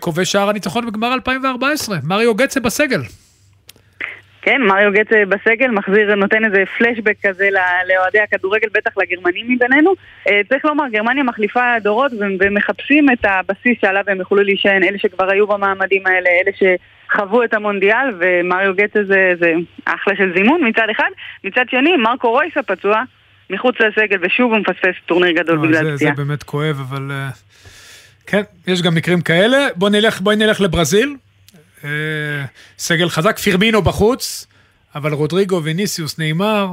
כובש 0.00 0.32
שער 0.32 0.48
הניצחון 0.48 0.86
בגמר 0.86 1.14
2014, 1.14 1.98
מריו 2.02 2.34
גצה 2.34 2.60
בסגל. 2.60 3.00
כן, 4.42 4.62
מריו 4.62 4.92
גצה 4.92 5.22
בסגל, 5.28 5.70
מחזיר, 5.70 6.14
נותן 6.14 6.44
איזה 6.44 6.64
פלשבק 6.78 7.14
כזה 7.26 7.48
לאוהדי 7.88 8.20
הכדורגל, 8.20 8.68
בטח 8.74 8.90
לגרמנים 8.96 9.46
מבינינו. 9.48 9.94
צריך 10.48 10.64
לומר, 10.64 10.84
גרמניה 10.92 11.22
מחליפה 11.22 11.78
דורות 11.82 12.12
ומחפשים 12.40 13.10
את 13.10 13.24
הבסיס 13.24 13.78
שעליו 13.80 14.04
הם 14.06 14.18
יוכלו 14.18 14.42
להישען, 14.42 14.82
אלה 14.82 14.98
שכבר 14.98 15.30
היו 15.30 15.46
במעמדים 15.46 16.06
האלה, 16.06 16.30
אלה 16.30 16.52
ש... 16.56 16.62
חוו 17.12 17.44
את 17.44 17.54
המונדיאל, 17.54 18.06
ומריו 18.18 18.74
גטה 18.74 19.04
זה, 19.04 19.32
זה 19.40 19.52
אחלה 19.84 20.16
של 20.16 20.32
זימון 20.36 20.60
מצד 20.68 20.86
אחד. 20.90 21.08
מצד 21.44 21.64
שני, 21.70 21.96
מרקו 21.96 22.30
רויס 22.30 22.56
הפצוע, 22.56 23.02
מחוץ 23.50 23.74
לסגל, 23.80 24.18
ושוב 24.22 24.52
הוא 24.52 24.60
מפספס 24.60 24.94
טורניר 25.06 25.30
גדול 25.30 25.56
לא, 25.56 25.62
בגלל 25.62 25.80
פציעה. 25.80 25.96
זה, 25.96 26.04
זה 26.16 26.24
באמת 26.24 26.42
כואב, 26.42 26.80
אבל... 26.80 27.10
Uh, 27.10 27.36
כן, 28.26 28.42
יש 28.66 28.82
גם 28.82 28.94
מקרים 28.94 29.20
כאלה. 29.20 29.66
בואי 29.76 29.92
נלך, 29.92 30.20
בוא 30.20 30.34
נלך 30.34 30.60
לברזיל. 30.60 31.16
Uh, 31.82 31.86
סגל 32.78 33.08
חזק, 33.08 33.38
פירמינו 33.38 33.82
בחוץ, 33.82 34.46
אבל 34.94 35.12
רודריגו, 35.12 35.60
וניסיוס, 35.64 36.18
נאמר, 36.18 36.68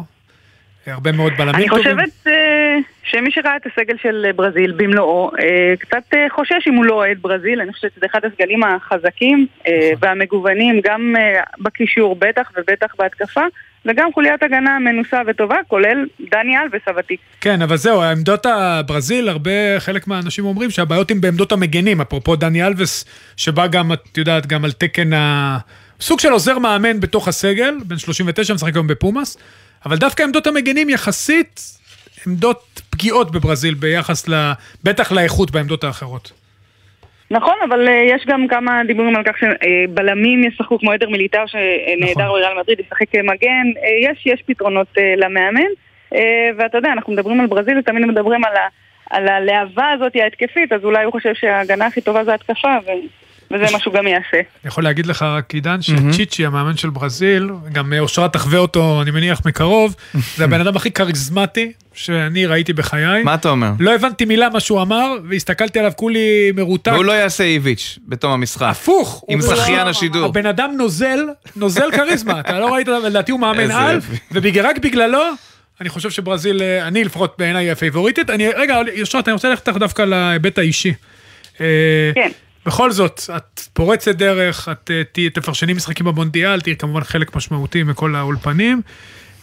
הרבה 0.87 1.11
מאוד 1.11 1.33
בלמים 1.37 1.69
טובים. 1.69 1.99
אני 1.99 2.07
חושבת... 2.07 2.27
Uh... 2.27 2.95
שמי 3.05 3.31
שראה 3.31 3.55
את 3.55 3.65
הסגל 3.65 3.97
של 4.01 4.25
ברזיל 4.35 4.71
במלואו, 4.71 5.31
אה, 5.39 5.73
קצת 5.79 6.03
אה, 6.13 6.25
חושש 6.29 6.67
אם 6.67 6.73
הוא 6.73 6.85
לא 6.85 6.93
אוהד 6.93 7.17
ברזיל, 7.21 7.61
אני 7.61 7.73
חושבת 7.73 7.91
שזה 7.95 8.05
אחד 8.05 8.25
הסגלים 8.25 8.63
החזקים 8.63 9.47
אה, 9.67 9.89
נכון. 9.93 10.09
והמגוונים, 10.09 10.81
גם 10.83 11.15
בקישור 11.59 12.15
בטח 12.15 12.51
ובטח 12.57 12.95
בהתקפה. 12.99 13.45
וגם 13.85 14.09
חוליית 14.13 14.43
הגנה 14.43 14.79
מנוסה 14.79 15.21
וטובה, 15.27 15.55
כולל 15.67 16.05
דני 16.31 16.57
אלבס 16.57 16.81
הוותיק. 16.87 17.19
כן, 17.41 17.61
אבל 17.61 17.77
זהו, 17.77 18.01
עמדות 18.01 18.45
הברזיל, 18.45 19.29
הרבה, 19.29 19.79
חלק 19.79 20.07
מהאנשים 20.07 20.45
אומרים 20.45 20.69
שהבעיות 20.69 21.11
הן 21.11 21.21
בעמדות 21.21 21.51
המגנים, 21.51 22.01
אפרופו 22.01 22.35
דני 22.35 22.67
אלבס, 22.67 23.05
שבא 23.37 23.67
גם, 23.67 23.93
את 23.93 24.17
יודעת, 24.17 24.47
גם 24.47 24.65
על 24.65 24.71
תקן 24.71 25.13
ה... 25.13 25.57
סוג 26.01 26.19
של 26.19 26.31
עוזר 26.31 26.59
מאמן 26.59 26.99
בתוך 26.99 27.27
הסגל, 27.27 27.77
בן 27.85 27.97
39, 27.97 28.53
משחק 28.53 28.75
היום 28.75 28.87
בפומאס, 28.87 29.37
אבל 29.85 29.97
דווקא 29.97 30.23
עמדות 30.23 30.47
המגנים 30.47 30.89
יחסית 30.89 31.61
עמדות 32.27 32.81
פגיעות 32.89 33.31
בברזיל 33.31 33.73
ביחס, 33.73 34.27
ל... 34.27 34.51
בטח 34.83 35.11
לאיכות 35.11 35.51
בעמדות 35.51 35.83
האחרות. 35.83 36.44
נכון, 37.31 37.55
אבל 37.69 37.87
אה, 37.87 37.91
יש 37.91 38.25
גם 38.27 38.47
כמה 38.47 38.81
דיבורים 38.87 39.15
על 39.15 39.23
כך 39.23 39.35
שבלמים 39.37 40.43
ישחקו 40.43 40.79
כמו 40.79 40.91
אדר 40.91 41.09
מיליטאו 41.09 41.45
שנעדר 41.45 42.11
נכון. 42.11 42.27
בריאל 42.27 42.57
מדריד, 42.59 42.79
ישחק 42.79 43.09
כמגן, 43.11 43.65
אה, 43.75 44.11
יש, 44.11 44.25
יש 44.25 44.41
פתרונות 44.45 44.87
אה, 44.97 45.01
למאמן, 45.17 45.69
ואתה 46.57 46.77
יודע, 46.77 46.91
אנחנו 46.91 47.13
מדברים 47.13 47.41
על 47.41 47.47
ברזיל 47.47 47.77
ותמיד 47.77 48.05
מדברים 48.05 48.45
על 48.45 48.53
על 49.09 49.27
הלהבה 49.27 49.91
הזאת 49.91 50.15
ההתקפית, 50.15 50.71
אז 50.71 50.83
אולי 50.83 51.03
הוא 51.03 51.11
חושב 51.11 51.33
שההגנה 51.33 51.85
הכי 51.85 52.01
טובה 52.01 52.23
זה 52.23 52.33
התקפה, 52.33 52.77
ו... 52.85 52.89
וזה 53.53 53.65
מה 53.71 53.79
שהוא 53.79 53.93
גם 53.93 54.07
יעשה. 54.07 54.25
אני 54.33 54.43
יכול 54.67 54.83
להגיד 54.83 55.05
לך 55.05 55.21
רק, 55.21 55.53
עידן, 55.53 55.81
שצ'יצ'י, 55.81 56.45
המאמן 56.45 56.77
של 56.77 56.89
ברזיל, 56.89 57.49
גם 57.71 57.93
אושרת 57.99 58.33
תחווה 58.33 58.59
אותו, 58.59 59.01
אני 59.01 59.11
מניח, 59.11 59.41
מקרוב, 59.45 59.95
זה 60.35 60.43
הבן 60.43 60.61
אדם 60.61 60.75
הכי 60.75 60.91
כריזמטי 60.91 61.71
שאני 61.93 62.45
ראיתי 62.45 62.73
בחיי. 62.73 63.23
מה 63.23 63.33
אתה 63.33 63.49
אומר? 63.49 63.71
לא 63.79 63.95
הבנתי 63.95 64.25
מילה 64.25 64.49
מה 64.49 64.59
שהוא 64.59 64.81
אמר, 64.81 65.13
והסתכלתי 65.29 65.79
עליו 65.79 65.91
כולי 65.95 66.51
מרותק. 66.55 66.91
והוא 66.93 67.05
לא 67.05 67.11
יעשה 67.11 67.43
איביץ' 67.43 67.99
בתום 68.07 68.31
המשחק. 68.31 68.61
הפוך. 68.71 69.25
עם 69.29 69.39
הוא- 69.39 69.47
זכיין 69.47 69.87
השידור. 69.87 70.25
הבן 70.25 70.45
אדם 70.45 70.71
נוזל, 70.77 71.19
נוזל 71.55 71.91
כריזמה, 71.91 72.39
אתה 72.39 72.59
לא 72.59 72.73
ראית, 72.73 72.87
לדעתי 72.87 73.31
הוא 73.31 73.39
מאמן 73.39 73.71
על. 73.71 73.99
ורק 74.31 74.77
בגללו, 74.77 75.19
אני 75.81 75.89
חושב 75.89 76.09
שברזיל, 76.09 76.61
אה, 76.61 76.87
אני 76.87 77.03
לפחות 77.03 77.35
בעיניי 77.39 77.71
הפייבוריטית. 77.71 78.29
אני, 78.29 78.47
רגע, 78.47 78.77
יושרת, 78.93 79.27
אני 79.27 79.33
רוצה 79.33 79.49
ללכת 79.49 79.67
איתך 79.67 79.79
דווקא 79.79 80.01
להיבט 80.01 80.57
האישי. 80.57 80.93
כן. 81.57 82.31
בכל 82.65 82.91
זאת, 82.91 83.21
את 83.37 83.59
פורצת 83.73 84.15
דרך, 84.15 84.69
את 84.71 84.91
אה, 84.91 85.29
תפרשני 85.29 85.73
משחקים 85.73 86.05
במונדיאל, 86.05 86.61
תהיי 86.61 86.75
כמובן 86.75 87.03
חלק 87.03 87.35
משמעותי 87.35 87.83
מכל 87.83 88.15
האולפנים. 88.15 88.81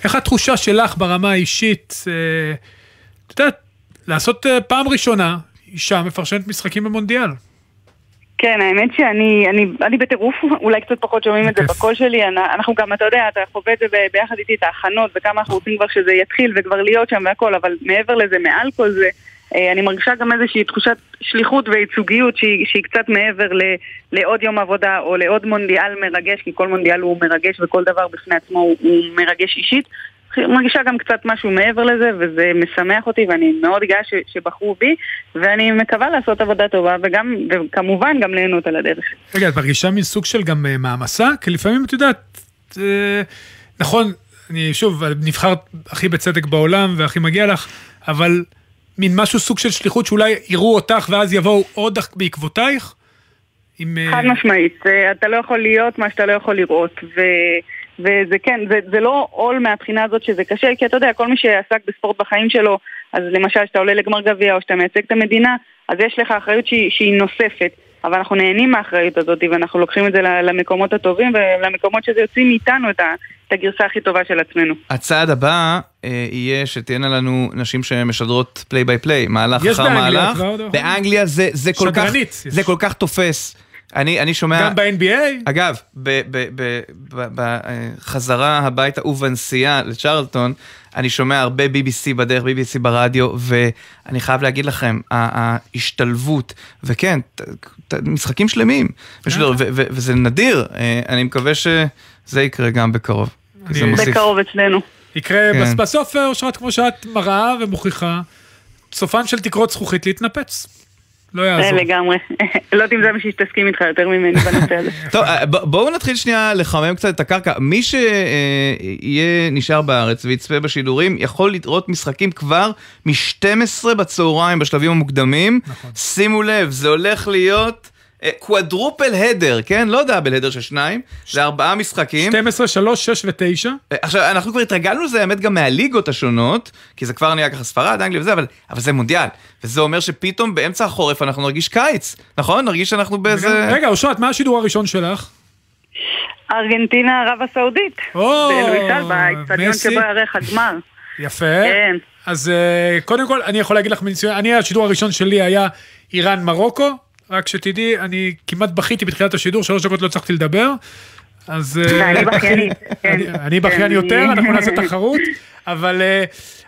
איך 0.04 0.14
התחושה 0.14 0.56
שלך 0.56 0.96
ברמה 0.98 1.30
האישית, 1.30 2.04
אה, 2.08 2.54
את 3.26 3.40
יודעת, 3.40 3.56
לעשות 4.06 4.46
אה, 4.46 4.60
פעם 4.60 4.88
ראשונה, 4.88 5.36
אישה 5.72 6.02
מפרשנת 6.02 6.48
משחקים 6.48 6.84
במונדיאל? 6.84 7.30
כן, 8.38 8.60
האמת 8.60 8.90
שאני 8.96 9.46
אני, 9.50 9.66
אני 9.82 9.98
בטירוף, 9.98 10.34
אולי 10.64 10.80
קצת 10.80 11.00
פחות 11.00 11.24
שומעים 11.24 11.48
את 11.48 11.54
זה 11.54 11.62
בקול 11.62 11.94
שלי, 11.94 12.24
אנ- 12.24 12.38
אנחנו 12.54 12.74
גם, 12.74 12.92
אתה 12.92 13.04
יודע, 13.04 13.28
אתה 13.28 13.40
חווה 13.52 13.72
את 13.72 13.78
זה 13.78 13.86
ביחד 14.12 14.34
איתי, 14.38 14.54
את 14.54 14.62
ההכנות, 14.62 15.10
וכמה 15.16 15.40
אנחנו 15.40 15.54
רוצים 15.54 15.76
כבר 15.76 15.86
שזה 15.92 16.12
יתחיל 16.12 16.52
וכבר 16.56 16.82
להיות 16.82 17.08
שם 17.08 17.22
והכל, 17.24 17.54
אבל 17.54 17.76
מעבר 17.82 18.14
לזה, 18.14 18.38
מעל 18.38 18.70
כל 18.76 18.90
זה, 18.90 19.04
אה, 19.04 19.31
אני 19.72 19.82
מרגישה 19.82 20.14
גם 20.14 20.32
איזושהי 20.32 20.64
תחושת 20.64 20.96
שליחות 21.20 21.68
וייצוגיות 21.68 22.36
שהיא, 22.36 22.66
שהיא 22.66 22.82
קצת 22.82 23.08
מעבר 23.08 23.52
ל, 23.52 23.62
לעוד 24.12 24.42
יום 24.42 24.58
עבודה 24.58 24.98
או 24.98 25.16
לעוד 25.16 25.46
מונדיאל 25.46 25.94
מרגש, 26.00 26.40
כי 26.42 26.50
כל 26.54 26.68
מונדיאל 26.68 27.00
הוא 27.00 27.18
מרגש 27.22 27.60
וכל 27.60 27.84
דבר 27.84 28.08
בפני 28.08 28.34
עצמו 28.34 28.58
הוא, 28.58 28.76
הוא 28.80 29.02
מרגש 29.16 29.56
אישית. 29.56 29.88
מרגישה 30.36 30.80
גם 30.86 30.98
קצת 30.98 31.20
משהו 31.24 31.50
מעבר 31.50 31.84
לזה, 31.84 32.10
וזה 32.18 32.52
משמח 32.54 33.06
אותי, 33.06 33.26
ואני 33.28 33.52
מאוד 33.62 33.82
גאה 33.82 34.04
ש- 34.04 34.32
שבחרו 34.32 34.76
בי, 34.80 34.94
ואני 35.34 35.70
מקווה 35.70 36.10
לעשות 36.10 36.40
עבודה 36.40 36.68
טובה, 36.68 36.96
וגם, 37.02 37.36
וכמובן 37.50 38.20
גם 38.20 38.34
ליהנות 38.34 38.66
על 38.66 38.76
הדרך. 38.76 39.04
רגע, 39.34 39.48
את 39.48 39.56
מרגישה 39.56 39.90
מין 39.90 40.02
סוג 40.02 40.24
של 40.24 40.42
גם 40.42 40.66
אה, 40.66 40.78
מעמסה? 40.78 41.28
כי 41.40 41.50
לפעמים, 41.50 41.84
את 41.84 41.92
יודעת, 41.92 42.38
אה, 42.78 43.22
נכון, 43.80 44.12
אני 44.50 44.74
שוב, 44.74 45.04
נבחרת 45.04 45.58
הכי 45.90 46.08
בצדק 46.08 46.46
בעולם 46.46 46.94
והכי 46.96 47.18
מגיע 47.18 47.46
לך, 47.46 47.66
אבל 48.08 48.44
מין 48.98 49.12
משהו, 49.16 49.38
סוג 49.38 49.58
של 49.58 49.70
שליחות 49.70 50.06
שאולי 50.06 50.34
יראו 50.48 50.74
אותך 50.74 51.08
ואז 51.10 51.34
יבואו 51.34 51.64
עוד 51.74 51.98
בעקבותייך? 52.16 52.94
עם... 53.78 53.98
אה, 53.98 54.10
חד 54.10 54.24
משמעית, 54.24 54.82
אתה 55.10 55.28
לא 55.28 55.36
יכול 55.36 55.58
להיות 55.58 55.98
מה 55.98 56.10
שאתה 56.10 56.26
לא 56.26 56.32
יכול 56.32 56.56
לראות, 56.56 57.00
ו... 57.16 57.20
וזה 57.98 58.38
כן, 58.42 58.60
זה, 58.68 58.78
זה 58.90 59.00
לא 59.00 59.28
עול 59.30 59.58
מהבחינה 59.58 60.04
הזאת 60.04 60.22
שזה 60.22 60.44
קשה, 60.44 60.68
כי 60.78 60.86
אתה 60.86 60.96
יודע, 60.96 61.12
כל 61.12 61.28
מי 61.28 61.36
שעסק 61.36 61.80
בספורט 61.86 62.18
בחיים 62.18 62.50
שלו, 62.50 62.78
אז 63.12 63.22
למשל 63.30 63.60
שאתה 63.66 63.78
עולה 63.78 63.94
לגמר 63.94 64.20
גביע 64.20 64.54
או 64.54 64.60
שאתה 64.60 64.74
מייצג 64.74 65.00
את 65.06 65.12
המדינה, 65.12 65.56
אז 65.88 65.98
יש 66.00 66.18
לך 66.18 66.30
אחריות 66.30 66.66
שהיא, 66.66 66.90
שהיא 66.90 67.14
נוספת, 67.14 67.72
אבל 68.04 68.14
אנחנו 68.14 68.36
נהנים 68.36 68.70
מהאחריות 68.70 69.18
הזאת 69.18 69.38
ואנחנו 69.50 69.80
לוקחים 69.80 70.06
את 70.06 70.12
זה 70.12 70.22
למקומות 70.22 70.92
הטובים 70.92 71.32
ולמקומות 71.34 72.04
שזה 72.04 72.20
יוצאים 72.20 72.48
מאיתנו 72.48 72.90
את, 72.90 73.00
ה, 73.00 73.14
את 73.48 73.52
הגרסה 73.52 73.84
הכי 73.86 74.00
טובה 74.00 74.20
של 74.28 74.38
עצמנו. 74.40 74.74
הצעד 74.90 75.30
הבא 75.30 75.80
אה, 76.04 76.26
יהיה 76.32 76.66
שתהיינה 76.66 77.08
לנו 77.08 77.50
נשים 77.54 77.82
שמשדרות 77.82 78.64
פליי 78.68 78.84
ביי 78.84 78.98
פליי, 78.98 79.26
מהלך 79.26 79.64
יש 79.64 79.78
אחר 79.78 79.88
באנגליה 79.88 80.22
מהלך. 80.22 80.36
כבר, 80.36 80.54
נכון? 80.54 80.70
באנגליה 80.72 81.26
זה, 81.26 81.48
זה 81.52 81.72
כל 81.72 81.90
כך. 81.94 82.12
זה 82.30 82.62
כל 82.62 82.76
כך 82.78 82.92
תופס. 82.92 83.56
אני, 83.96 84.20
אני 84.20 84.34
שומע... 84.34 84.62
גם 84.70 84.74
ב-NBA? 84.74 85.42
אגב, 85.44 85.76
בחזרה 87.34 88.58
הביתה 88.58 89.06
ובנסיעה 89.08 89.82
לצ'רלטון, 89.82 90.52
אני 90.96 91.10
שומע 91.10 91.40
הרבה 91.40 91.64
BBC 91.66 92.14
בדרך, 92.16 92.42
BBC 92.44 92.78
ברדיו, 92.82 93.30
ואני 93.38 94.20
חייב 94.20 94.42
להגיד 94.42 94.66
לכם, 94.66 95.00
ה- 95.10 95.50
ההשתלבות, 95.74 96.54
וכן, 96.84 97.20
ת- 97.34 97.40
ת- 97.88 97.94
משחקים 98.02 98.48
שלמים, 98.48 98.88
משדר, 99.26 99.50
ו- 99.50 99.54
ו- 99.72 99.86
וזה 99.90 100.14
נדיר, 100.14 100.66
אה, 100.74 101.00
אני 101.08 101.22
מקווה 101.24 101.54
שזה 101.54 102.42
יקרה 102.42 102.70
גם 102.70 102.92
בקרוב. 102.92 103.28
זה 103.70 103.86
מוסיף. 103.86 104.08
בקרוב 104.08 104.38
אצלנו. 104.38 104.80
יקרה, 105.14 105.38
כן. 105.52 105.62
בס- 105.62 105.74
בסוף, 105.74 106.16
אה, 106.16 106.26
אושרת, 106.26 106.56
כמו 106.56 106.72
שאת 106.72 107.06
מראה 107.06 107.54
ומוכיחה, 107.62 108.20
סופן 108.92 109.26
של 109.26 109.38
תקרות 109.38 109.70
זכוכית 109.70 110.06
להתנפץ. 110.06 110.66
לא 111.34 111.42
יעזור. 111.42 111.78
אה, 111.78 111.84
לגמרי. 111.84 112.16
לא 112.72 112.82
יודעת 112.82 112.92
אם 112.92 113.02
זה 113.02 113.12
מה 113.12 113.20
שתסכים 113.20 113.66
איתך 113.66 113.80
יותר 113.80 114.08
ממני 114.08 114.40
בנושא 114.44 114.76
הזה. 114.76 114.90
טוב, 115.10 115.24
אה, 115.24 115.46
בואו 115.46 115.90
נתחיל 115.90 116.16
שנייה 116.16 116.54
לחמם 116.54 116.94
קצת 116.94 117.14
את 117.14 117.20
הקרקע. 117.20 117.52
מי 117.58 117.82
שיהיה 117.82 119.50
נשאר 119.52 119.82
בארץ 119.82 120.24
ויצפה 120.24 120.60
בשידורים, 120.60 121.16
יכול 121.18 121.52
לראות 121.52 121.88
משחקים 121.88 122.32
כבר 122.32 122.70
מ-12 123.06 123.94
בצהריים 123.94 124.58
בשלבים 124.58 124.90
המוקדמים. 124.90 125.60
שימו 125.96 126.42
לב, 126.42 126.70
זה 126.70 126.88
הולך 126.88 127.28
להיות 127.28 127.91
קוואדרופל 128.38 129.14
הדר, 129.14 129.62
כן? 129.62 129.88
לא 129.88 130.02
דאבל 130.02 130.34
הדר 130.34 130.50
של 130.50 130.60
שניים, 130.60 131.00
זה 131.30 131.42
ארבעה 131.42 131.74
משחקים. 131.74 132.32
12, 132.32 132.68
3, 132.68 133.10
6 133.10 133.24
ו-9. 133.24 133.70
עכשיו, 134.02 134.30
אנחנו 134.30 134.52
כבר 134.52 134.60
התרגלנו 134.60 135.02
לזה, 135.04 135.20
האמת, 135.20 135.40
גם 135.40 135.54
מהליגות 135.54 136.08
השונות, 136.08 136.70
כי 136.96 137.06
זה 137.06 137.12
כבר 137.12 137.34
נהיה 137.34 137.50
ככה 137.50 137.64
ספרד, 137.64 138.02
אנגליה 138.02 138.20
וזה, 138.20 138.32
אבל, 138.32 138.46
אבל 138.70 138.80
זה 138.80 138.92
מונדיאל. 138.92 139.26
וזה 139.64 139.80
אומר 139.80 140.00
שפתאום 140.00 140.54
באמצע 140.54 140.84
החורף 140.84 141.22
אנחנו 141.22 141.42
נרגיש 141.42 141.68
קיץ, 141.68 142.16
נכון? 142.38 142.64
נרגיש 142.64 142.90
שאנחנו 142.90 143.18
באיזה... 143.18 143.68
רגע, 143.72 143.88
אושרת, 143.88 144.18
מה 144.18 144.28
השידור 144.28 144.58
הראשון 144.58 144.86
שלך? 144.86 145.28
ארגנטינה, 146.52 147.22
ערב 147.22 147.42
הסעודית. 147.42 147.96
או, 148.14 148.50
מסי. 149.68 149.90
שבו 149.90 150.00
יארך 150.00 150.36
הגמר. 150.36 150.72
יפה. 151.18 151.62
כן. 151.64 151.96
אז 152.26 152.48
אה, 152.48 153.00
קודם 153.04 153.28
כל, 153.28 153.42
אני 153.42 153.58
יכול 153.58 153.76
להגיד 153.76 153.92
לך 153.92 154.02
מניסיון, 154.02 154.36
אני, 154.36 154.54
השידור 154.54 154.84
הראשון 154.84 155.12
שלי 155.12 155.42
היה 155.42 155.68
איראן-מרוקו, 156.12 156.90
רק 157.32 157.48
שתדעי, 157.48 157.98
אני 157.98 158.34
כמעט 158.46 158.70
בכיתי 158.70 159.04
בתחילת 159.04 159.34
השידור, 159.34 159.62
שלוש 159.62 159.86
דקות 159.86 160.02
לא 160.02 160.06
הצלחתי 160.06 160.32
לדבר. 160.32 160.72
אז... 161.48 161.80
אה, 161.84 162.10
אני 162.10 162.24
כן. 163.02 163.34
אני- 163.40 163.60
בכיין 163.60 163.82
כן, 163.88 163.92
יותר, 163.92 164.24
אנחנו 164.24 164.52
נעשה 164.52 164.70
תחרות, 164.82 165.20
אבל 165.66 166.02
אה, 166.02 166.24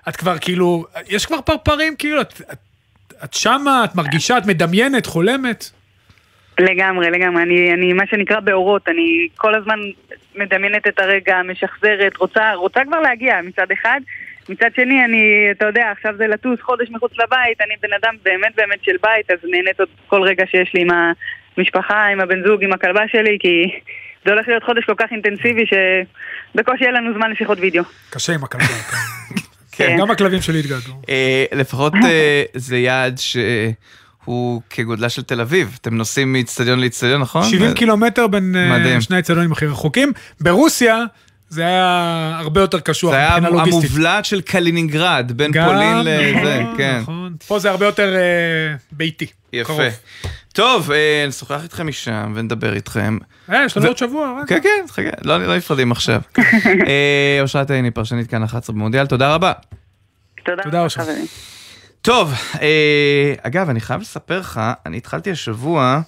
את 0.09 0.17
כבר 0.17 0.39
כאילו, 0.39 0.85
יש 1.09 1.27
כבר 1.27 1.41
פרפרים, 1.41 1.95
כאילו, 1.99 2.21
את- 2.21 2.41
שמה, 3.35 3.85
את 3.85 3.95
מרגישה, 3.95 4.39
את 4.39 4.47
מדמיינת, 4.47 5.07
חולמת. 5.07 5.71
לגמרי, 6.59 7.11
לגמרי. 7.11 7.43
אני, 7.43 7.73
אני 7.75 7.93
מה 7.93 8.07
שנקרא 8.11 8.41
באורות, 8.41 8.89
אני 8.89 9.03
כל 9.37 9.55
הזמן 9.55 9.79
מדמיינת 10.37 10.87
את 10.87 10.99
הרגע, 10.99 11.41
משחזרת, 11.53 12.17
רוצה, 12.17 12.55
רוצה 12.55 12.81
כבר 12.89 13.01
להגיע 13.01 13.41
מצד 13.45 13.67
אחד. 13.81 14.01
מצד 14.49 14.69
שני, 14.77 15.05
אני, 15.05 15.49
אתה 15.51 15.67
יודע, 15.67 15.91
עכשיו 15.93 16.13
זה 16.17 16.27
לטוס 16.27 16.61
חודש 16.61 16.91
מחוץ 16.91 17.13
לבית, 17.13 17.61
אני 17.61 17.75
בן 17.83 17.93
אדם 18.03 18.15
באמת 18.25 18.53
באמת 18.57 18.79
של 18.83 18.97
בית, 19.03 19.31
אז 19.31 19.39
נהנית 19.51 19.81
עוד 19.81 19.89
כל 20.07 20.23
רגע 20.23 20.45
שיש 20.51 20.75
לי 20.75 20.81
עם 20.81 20.89
המשפחה, 21.57 22.07
עם 22.07 22.21
הבן 22.21 22.47
זוג, 22.47 22.65
עם 22.65 22.73
הכלבה 22.73 23.03
שלי, 23.09 23.39
כי 23.41 23.81
זה 24.25 24.33
הולך 24.33 24.49
להיות 24.49 24.63
חודש 24.63 24.85
כל 24.85 24.95
כך 24.97 25.07
אינטנסיבי 25.11 25.65
שבקושי 25.67 26.85
יהיה 26.85 26.93
לנו 26.93 27.15
זמן 27.15 27.31
לשיחות 27.31 27.59
וידאו. 27.61 27.83
קשה 28.11 28.33
עם 28.33 28.45
הכלבה, 28.45 28.65
כן. 28.65 28.97
כן. 29.77 29.97
גם 30.01 30.11
הכלבים 30.11 30.43
שלי 30.43 30.59
התגעגעו. 30.59 30.95
אה, 31.09 31.45
לפחות 31.53 31.95
אה, 32.05 32.43
זה 32.55 32.77
יעד 32.77 33.19
שהוא 33.19 34.63
כגודלה 34.71 35.09
של 35.09 35.23
תל 35.23 35.41
אביב. 35.41 35.79
אתם 35.81 35.95
נוסעים 35.95 36.33
מאיצטדיון 36.33 36.81
לאיצטדיון, 36.81 37.21
נכון? 37.21 37.43
70 37.43 37.71
ו- 37.71 37.75
קילומטר 37.75 38.27
בין 38.27 38.57
אה, 38.57 38.79
מדהים. 38.79 39.01
שני 39.01 39.17
האצטדיונים 39.17 39.53
הכי 39.53 39.67
רחוקים. 39.67 40.13
ברוסיה 40.41 41.05
זה 41.55 41.63
היה 41.67 42.37
הרבה 42.41 42.61
יותר 42.61 42.81
קשוח 42.81 43.11
זה 43.11 43.17
היה 43.17 43.29
מבחינה 43.31 43.49
לוגיסטית. 43.51 43.91
המובלעת 43.91 44.25
של 44.25 44.41
קלינינגרד, 44.41 45.33
בין 45.37 45.51
גם, 45.51 45.67
פולין 45.67 45.99
לזה, 46.01 46.61
נכון, 46.63 46.75
כן. 46.77 46.99
נכון. 47.03 47.37
פה 47.47 47.59
זה 47.59 47.71
הרבה 47.71 47.87
יותר 47.87 48.15
אה, 48.17 48.77
ביתי. 48.93 49.27
יפה. 49.53 49.67
קרוב. 49.73 49.81
טוב, 50.53 50.91
אה, 50.91 51.25
נשוחח 51.29 51.63
איתכם 51.63 51.87
משם 51.87 52.33
ונדבר 52.37 52.75
איתכם. 52.75 53.19
אה, 53.53 53.65
יש 53.65 53.77
לנו 53.77 53.87
ו- 53.87 53.89
עוד 53.89 53.99
שבוע. 53.99 54.37
רגע. 54.37 54.47
כן, 54.47 54.61
כן, 54.63 54.85
חכה, 54.89 55.03
לא 55.25 55.47
לא 55.47 55.57
נפרדים 55.57 55.93
עכשיו. 55.93 56.21
אה, 56.87 57.39
אושרת 57.41 57.71
עיני, 57.71 57.91
פרשנית 57.91 58.31
כאן 58.31 58.43
11 58.43 58.75
במונדיאל, 58.77 59.07
תודה 59.07 59.35
רבה. 59.35 59.53
תודה 60.45 60.81
רבה, 60.81 60.89
חברים. 60.89 61.27
טוב, 62.03 62.33
אה, 62.63 63.35
אגב, 63.43 63.69
אני 63.71 63.81
חייב 63.81 64.01
לספר 64.01 64.41
לך, 64.41 64.61
אני 64.87 64.97
התחלתי 64.97 65.31
השבוע 65.31 66.01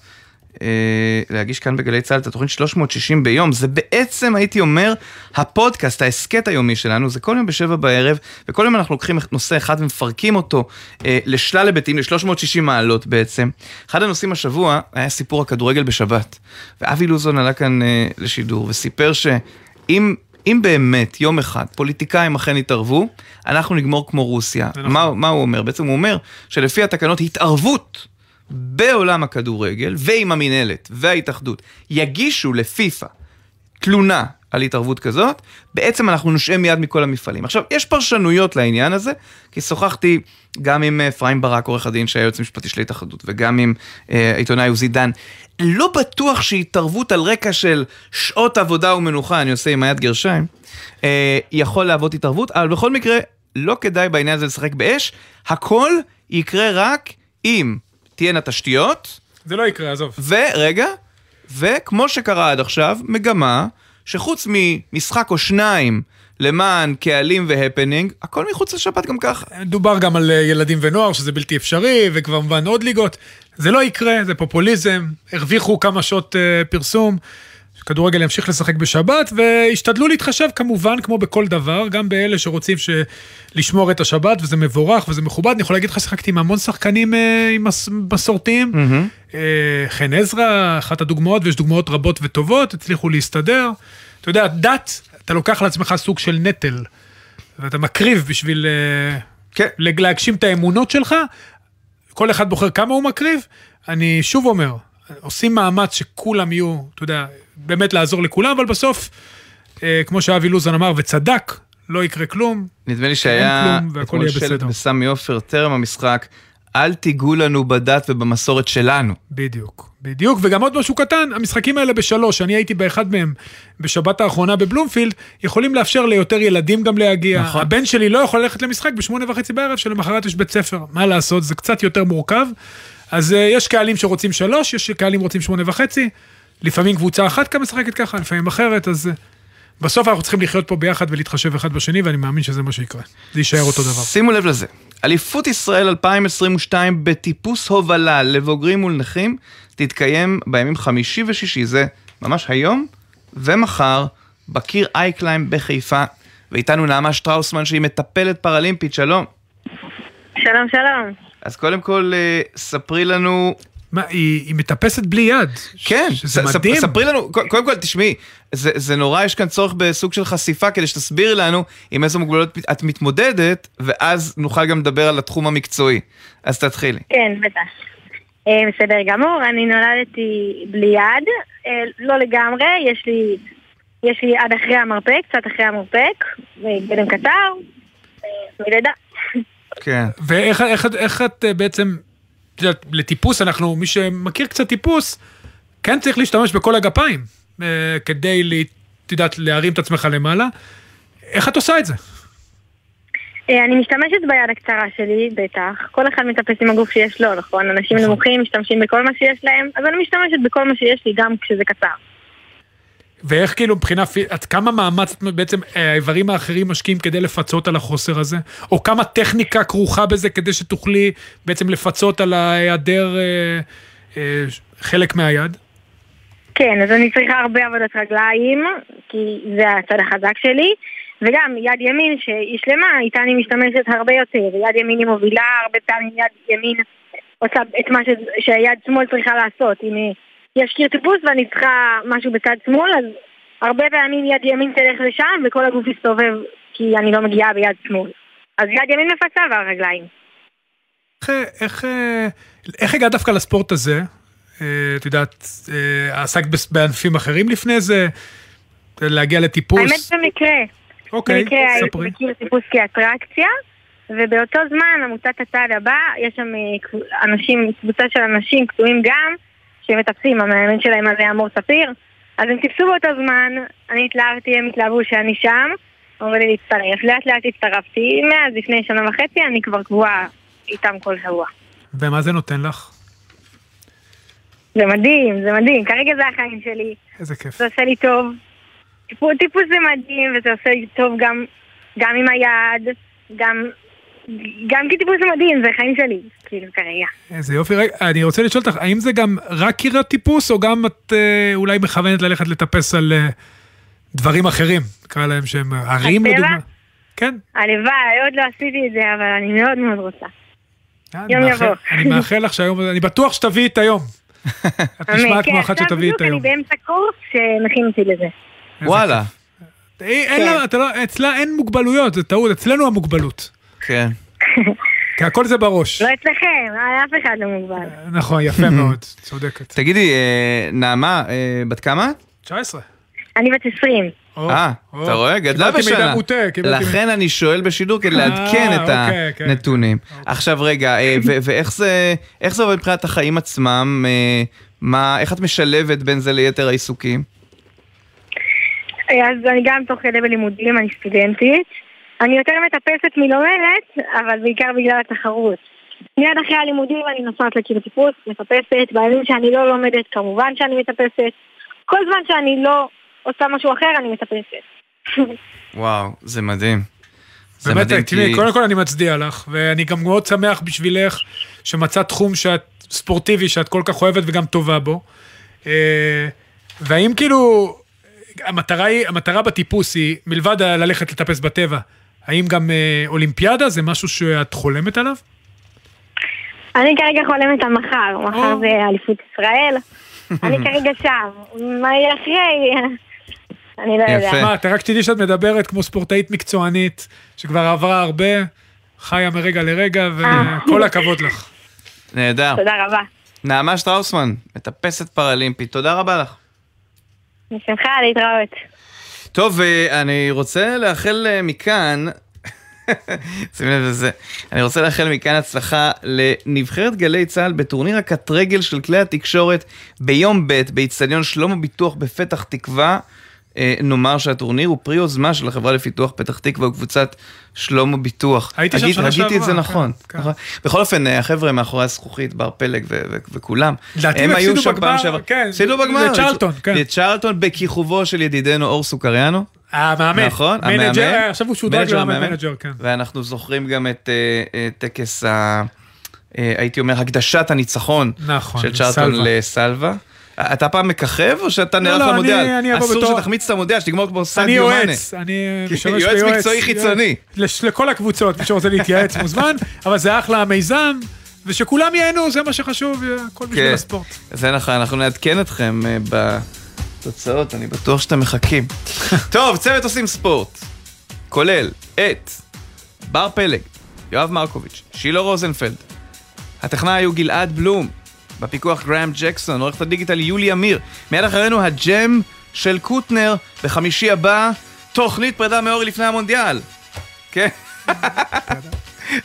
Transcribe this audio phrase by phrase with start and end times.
[1.31, 3.53] להגיש כאן בגלי צה"ל את התוכנית 360 ביום.
[3.53, 4.93] זה בעצם, הייתי אומר,
[5.35, 9.77] הפודקאסט, ההסכת היומי שלנו, זה כל יום בשבע בערב, וכל יום אנחנו לוקחים נושא אחד
[9.81, 10.65] ומפרקים אותו
[11.05, 13.51] אה, לשלל היבטים, ל-360 מעלות בעצם.
[13.91, 16.39] אחד הנושאים השבוע היה סיפור הכדורגל בשבת,
[16.81, 20.15] ואבי לוזון עלה כאן אה, לשידור וסיפר שאם
[20.47, 23.09] אם באמת יום אחד פוליטיקאים אכן יתערבו,
[23.47, 24.71] אנחנו נגמור כמו רוסיה.
[24.77, 25.63] מה, מה הוא אומר?
[25.63, 26.17] בעצם הוא אומר
[26.49, 28.07] שלפי התקנות התערבות
[28.51, 33.07] בעולם הכדורגל ועם המינהלת וההתאחדות יגישו לפיפ"א
[33.81, 35.43] תלונה על התערבות כזאת,
[35.75, 37.45] בעצם אנחנו נושעה מיד מכל המפעלים.
[37.45, 39.13] עכשיו, יש פרשנויות לעניין הזה,
[39.53, 40.21] כי שוחחתי
[40.63, 43.75] גם עם אה, אפרים ברק, עורך הדין שהיה יועץ משפטי של ההתאחדות, וגם עם
[44.11, 45.11] אה, העיתונאי עוזי דן.
[45.61, 50.47] לא בטוח שהתערבות על רקע של שעות עבודה ומנוחה, אני עושה עם היד גרשיים,
[51.05, 53.19] אה, יכול להוות התערבות, אבל בכל מקרה,
[53.57, 55.13] לא כדאי בעניין הזה לשחק באש,
[55.47, 55.91] הכל
[56.31, 57.13] יקרה רק
[57.45, 57.77] אם
[58.17, 59.21] תהיינה תשתיות.
[59.45, 60.15] זה לא יקרה, עזוב.
[60.29, 60.87] ורגע,
[61.59, 63.67] וכמו שקרה עד עכשיו, מגמה
[64.05, 66.03] שחוץ ממשחק או שניים
[66.41, 69.47] למען קהלים והפנינג, הכל מחוץ לשבת גם ככה.
[69.65, 73.17] דובר גם על אה, ילדים ונוער, שזה בלתי אפשרי, וכמובן עוד ליגות.
[73.57, 77.19] זה לא יקרה, זה פופוליזם, הרוויחו כמה שעות uh, פרסום.
[77.87, 82.91] כדורגל ימשיך לשחק בשבת, והשתדלו להתחשב כמובן, כמו בכל דבר, גם באלה שרוצים ש...
[83.55, 85.51] לשמור את השבת, וזה מבורך וזה מכובד.
[85.51, 87.89] אני יכול להגיד לך, שיחקתי עם המון שחקנים אה, עם מס...
[88.13, 88.73] מסורתיים.
[88.75, 89.35] Mm-hmm.
[89.35, 93.71] אה, חן עזרא, אחת הדוגמאות, ויש דוגמאות רבות וטובות, הצליחו להסתדר.
[94.21, 96.85] אתה יודע, דת, אתה לוקח לעצמך סוג של נטל,
[97.59, 99.19] ואתה מקריב בשביל אה,
[99.55, 99.69] כן.
[99.79, 101.15] להגשים את האמונות שלך.
[102.15, 103.41] כל אחד בוחר כמה הוא מקריב.
[103.89, 104.77] אני שוב אומר,
[105.21, 107.27] עושים מאמץ שכולם יהיו, אתה יודע,
[107.57, 109.11] באמת לעזור לכולם, אבל בסוף,
[109.83, 111.53] אה, כמו שאבי לוזון אמר, וצדק,
[111.89, 112.67] לא יקרה כלום.
[112.87, 116.27] נדמה לי שהיה אתמול שלט בסמי עופר טרם המשחק,
[116.77, 119.15] אל תיגעו לנו בדת ובמסורת שלנו.
[119.31, 123.35] בדיוק, בדיוק, וגם עוד משהו קטן, המשחקים האלה בשלוש, אני הייתי באחד מהם
[123.81, 127.43] בשבת האחרונה בבלומפילד, יכולים לאפשר ליותר ילדים גם להגיע.
[127.43, 127.61] נכון.
[127.61, 130.85] הבן שלי לא יכול ללכת למשחק בשמונה וחצי בערב, שלמחרת יש בית ספר.
[130.93, 132.47] מה לעשות, זה קצת יותר מורכב.
[133.11, 136.09] אז uh, יש קהלים שרוצים שלוש, יש קהלים שרוצים שמונה וחצי.
[136.63, 139.07] לפעמים קבוצה אחת כאן משחקת ככה, לפעמים אחרת, אז...
[139.07, 139.37] Uh,
[139.81, 143.03] בסוף אנחנו צריכים לחיות פה ביחד ולהתחשב אחד בשני, ואני מאמין שזה מה שיקרה.
[143.33, 144.03] זה יישאר אותו דבר.
[144.03, 144.67] שימו לב לזה.
[145.05, 149.37] אליפות ישראל 2022 בטיפוס הובלה לבוגרים מול נכים
[149.75, 151.87] תתקיים בימים חמישי ושישי, זה
[152.23, 152.87] ממש היום
[153.33, 154.07] ומחר,
[154.49, 156.05] בקיר אייקליים בחיפה.
[156.53, 159.25] ואיתנו נעמה שטראוסמן שהיא מטפלת פרלימפית, שלום.
[160.39, 161.13] שלום, שלום.
[161.43, 163.55] אז קודם כל, אה, ספרי לנו
[163.97, 165.51] מה, היא, היא מטפסת בלי יד.
[165.85, 166.77] כן, שזה ס, מדהים.
[166.77, 168.15] ספרי לנו, קודם כל, תשמעי,
[168.53, 172.59] זה, זה נורא, יש כאן צורך בסוג של חשיפה כדי שתסבירי לנו עם איזה מוגבלות
[172.73, 176.01] את מתמודדת, ואז נוכל גם לדבר על התחום המקצועי.
[176.45, 177.01] אז תתחילי.
[177.09, 177.61] כן, בטח.
[178.49, 181.29] אה, בסדר גמור, אני נולדתי בלי יד,
[181.67, 183.37] אה, לא לגמרי, יש לי,
[184.03, 186.25] יש לי עד אחרי המרפק, קצת אחרי המרפק,
[186.89, 187.53] גדם קצר,
[188.25, 188.29] אה,
[188.69, 188.91] מלידה.
[189.81, 190.05] כן.
[190.27, 191.97] ואיך איך, איך את בעצם
[192.93, 195.19] לטיפוס אנחנו, מי שמכיר קצת טיפוס,
[195.83, 197.21] כן צריך להשתמש בכל הגפיים,
[197.63, 197.67] אה,
[198.05, 198.65] כדי,
[199.07, 200.47] את יודעת, להרים את עצמך למעלה.
[201.33, 201.95] איך את עושה את זה?
[203.51, 205.89] אה, אני משתמשת ביד הקצרה שלי, בטח.
[205.91, 207.71] כל אחד מטפס עם הגוף שיש לו, נכון?
[207.71, 208.11] אנשים נכון.
[208.11, 211.65] נמוכים משתמשים בכל מה שיש להם, אז אני משתמשת בכל מה שיש לי, גם כשזה
[211.65, 211.87] קצר.
[213.25, 218.21] ואיך כאילו מבחינה, עד כמה מאמץ בעצם אה, האיברים האחרים משקיעים כדי לפצות על החוסר
[218.21, 218.37] הזה?
[218.73, 221.13] או כמה טכניקה כרוכה בזה כדי שתוכלי
[221.47, 223.61] בעצם לפצות על ההיעדר אה,
[224.17, 224.45] אה,
[224.79, 225.57] חלק מהיד?
[226.55, 228.65] כן, אז אני צריכה הרבה עבודת רגליים,
[229.09, 230.75] כי זה הצד החזק שלי,
[231.23, 234.57] וגם יד ימין שהיא שלמה, איתה אני משתמשת הרבה יותר.
[234.69, 236.77] יד ימין היא מובילה, הרבה פעמים יד ימין
[237.39, 238.09] עושה את מה ש...
[238.39, 239.79] שהיד שמאל צריכה לעשות.
[239.83, 240.15] אם היא...
[240.57, 243.05] יש קיר טיפוס ואני צריכה משהו בצד שמאל, אז
[243.63, 246.35] הרבה פעמים יד ימין תלך לשם וכל הגוף יסתובב
[246.75, 248.11] כי אני לא מגיעה ביד שמאל.
[248.59, 250.05] אז יד ימין מפצה והרגליים.
[251.23, 251.31] איך,
[251.61, 251.85] איך,
[252.81, 254.01] איך הגעת דווקא לספורט הזה?
[254.61, 258.07] אה, את יודעת, אה, עסקת בענפים אחרים לפני זה?
[259.01, 260.13] להגיע לטיפוס?
[260.13, 260.57] האמת במקרה.
[261.13, 262.07] אוקיי, במקרה ספרי.
[262.07, 263.49] הייתי מכיר טיפוס כאטרקציה,
[264.11, 269.35] ובאותו זמן עמותת הצעד הבא, יש שם אה, אנשים, קבוצה של אנשים קטועים גם,
[269.87, 271.93] שמטפסים, המאמן שלהם אז היה מור ספיר.
[272.39, 273.53] אז הם טיפסו באותו זמן,
[273.91, 275.69] אני התלהבתי, הם התלהבו שאני שם,
[276.23, 277.05] אמרו לי להצטרף.
[277.05, 280.27] לאט לאט הצטרפתי, מאז לפני שנה וחצי אני כבר קבועה
[280.69, 281.47] איתם כל שבוע.
[281.95, 282.91] ומה זה נותן לך?
[284.75, 286.95] זה מדהים, זה מדהים, כרגע זה החיים שלי.
[287.21, 287.57] איזה כיף.
[287.57, 288.27] זה עושה לי טוב.
[289.09, 291.45] טיפוס, טיפוס זה מדהים, וזה עושה לי טוב גם,
[291.99, 292.97] גם עם היד,
[293.37, 293.71] גם
[294.67, 297.37] גם כטיפוס מדהים, זה חיים שלי, כאילו כרגע.
[297.39, 300.87] איזה יופי, רגע, אני רוצה לשאול אותך, האם זה גם רק קריאת טיפוס, או גם
[300.87, 303.29] את אה, אולי מכוונת ללכת לטפס על אה,
[304.15, 306.59] דברים אחרים, נקרא להם שהם ערים לדוגמה?
[307.17, 307.35] כן.
[307.55, 310.27] הלוואי, עוד לא עשיתי את זה, אבל אני מאוד מאוד רוצה.
[311.15, 311.75] אה, יום יבוא.
[311.91, 314.01] אני מאחל לך שהיום, אני בטוח שתביאי את היום.
[315.03, 316.41] את נשמעת כמו אחת שתביאי את היום.
[316.41, 318.27] אני באמצע קורס שמכין אותי לזה.
[318.83, 319.23] וואלה.
[320.01, 323.56] לה, אתה לא, אצלה אין מוגבלויות, זה טעות, אצלנו המוגבלות.
[323.87, 324.09] כן.
[325.17, 326.03] כי הכל זה בראש.
[326.03, 326.47] לא אצלכם,
[327.05, 327.87] אף אחד לא מוגבל.
[328.13, 329.73] נכון, יפה מאוד, צודקת.
[329.73, 332.11] תגידי, אה, נעמה, אה, בת כמה?
[332.11, 332.25] את?
[332.45, 332.81] 19.
[333.37, 334.11] אני בת 20.
[334.39, 334.73] אה,
[335.03, 335.39] אתה רואה?
[335.39, 336.15] גדלה בשנה.
[336.65, 339.99] לכן אני שואל בשידור כדי לעדכן אה, את אוקיי, כן, הנתונים.
[340.27, 341.71] עכשיו רגע, ואיך
[342.55, 344.05] זה עובד מבחינת החיים עצמם?
[344.81, 347.23] מה, איך את משלבת בין זה ליתר העיסוקים?
[349.11, 351.86] אז אני גם תוך כדי בלימודים, אני סטודנטית.
[352.21, 355.59] אני יותר מטפסת מלומדת, אבל בעיקר בגלל התחרות.
[356.19, 361.33] מיד אחרי הלימודים אני נוסעת לקילו טיפוס, מטפסת, בימים שאני לא לומדת כמובן שאני מטפסת.
[361.85, 362.89] כל זמן שאני לא
[363.23, 364.65] עושה משהו אחר אני מטפסת.
[365.75, 366.79] וואו, זה מדהים.
[367.59, 368.35] זה באמת, מדהים תראי, כי...
[368.35, 371.21] קודם כל אני מצדיע לך, ואני גם מאוד שמח בשבילך
[371.65, 375.01] שמצאת תחום שאת ספורטיבי, שאת כל כך אוהבת וגם טובה בו.
[375.67, 376.29] אה,
[376.81, 377.73] והאם כאילו,
[378.45, 381.79] המטרה היא, המטרה בטיפוס היא, מלבד ללכת לטפס בטבע,
[382.27, 385.17] האם גם אה, אולימפיאדה זה משהו שאת חולמת עליו?
[386.77, 389.77] אני כרגע חולמת על מחר, מחר זה אליפות ישראל.
[390.43, 391.31] אני כרגע שם.
[391.83, 392.75] מה יהיה אחרי?
[393.79, 394.43] אני לא יודעת.
[394.43, 398.25] מה, אתה רק תדעי שאת מדברת כמו ספורטאית מקצוענית, שכבר עברה הרבה,
[398.99, 401.49] חיה מרגע לרגע, וכל הכבוד לך.
[402.15, 402.57] נהדר.
[402.57, 403.01] תודה רבה.
[403.45, 406.35] נעמה שטראוסמן, מטפסת פראלימפית, תודה רבה לך.
[407.51, 408.76] בשמחה, להתראות.
[409.37, 412.07] טוב, אה, אני רוצה לאחל אה, מכאן,
[413.57, 414.11] שים לב לזה,
[414.53, 419.65] אני רוצה לאחל מכאן הצלחה לנבחרת גלי צה"ל בטורניר הקט רגל של כלי התקשורת
[420.01, 422.99] ביום ב' באיצטדיון שלמה ביטוח בפתח תקווה.
[423.59, 427.17] אה, נאמר שהטורניר הוא פרי יוזמה של החברה לפיתוח פתח תקווה וקבוצת
[427.55, 428.53] שלמה ביטוח.
[428.57, 429.93] הייתי שם שנה הגיתי את זה שעברה, נכון.
[430.09, 430.33] כן, נכון.
[430.65, 432.85] בכל אופן, אה, החבר'ה מאחורי הזכוכית, בר פלג
[433.33, 435.21] וכולם, הם היו שם פעם שעברה.
[435.21, 436.11] כן, הפסידו בגמר.
[436.13, 436.75] לצ'רלטון, כן.
[436.75, 439.45] לצ'רלטון בכיכובו של ידידנו אור סוכריאנו.
[439.73, 440.27] המאמן.
[440.27, 440.99] נכון, המאמן.
[440.99, 442.71] אה, עכשיו הוא שודרג למאמן כן.
[442.79, 444.09] ואנחנו זוכרים גם את
[444.79, 445.25] טקס
[446.35, 449.39] הייתי אומר, הקדשת הניצחון נכון, של צ'רלטון סלווה.
[449.39, 449.93] לסלווה.
[450.41, 452.39] אתה פעם מככב או שאתה נערך לא, אני- למונדיאל?
[452.59, 454.83] אני אבוא אסור בתור- שתחמיץ את המונדיאל, שתגמור כמו אני סעדיו מאנה.
[454.93, 455.33] יועץ, אני
[455.71, 456.35] משמש יועץ כיועץ.
[456.37, 457.15] מקצועי חיצוני.
[457.37, 459.57] לש- לכל הקבוצות, מי שרוצה להתייעץ מוזמן,
[459.87, 460.99] אבל זה אחלה מיזם,
[461.47, 463.75] ושכולם ייהנו, זה מה שחשוב, הכל בשביל כן.
[463.75, 464.07] הספורט.
[464.33, 465.97] זה נכון, אנחנו נעדכן אתכם אה,
[467.01, 468.67] בתוצאות, אני בטוח שאתם מחכים.
[469.31, 470.59] טוב, צוות עושים ספורט,
[471.29, 472.31] כולל את
[473.13, 473.61] בר פלג,
[474.13, 475.75] יואב מרקוביץ', שילה רוזנפלד,
[476.63, 477.89] הטכנאי הוא גלעד בלום,
[478.41, 480.79] בפיקוח גראם ג'קסון, עורכת הדיגיטל יולי אמיר,
[481.13, 482.21] מיד אחרינו הג'ם
[482.53, 483.35] של קוטנר,
[483.65, 484.51] בחמישי הבא,
[484.93, 486.61] תוכנית פרידה מאורי לפני המונדיאל.
[487.33, 487.49] כן?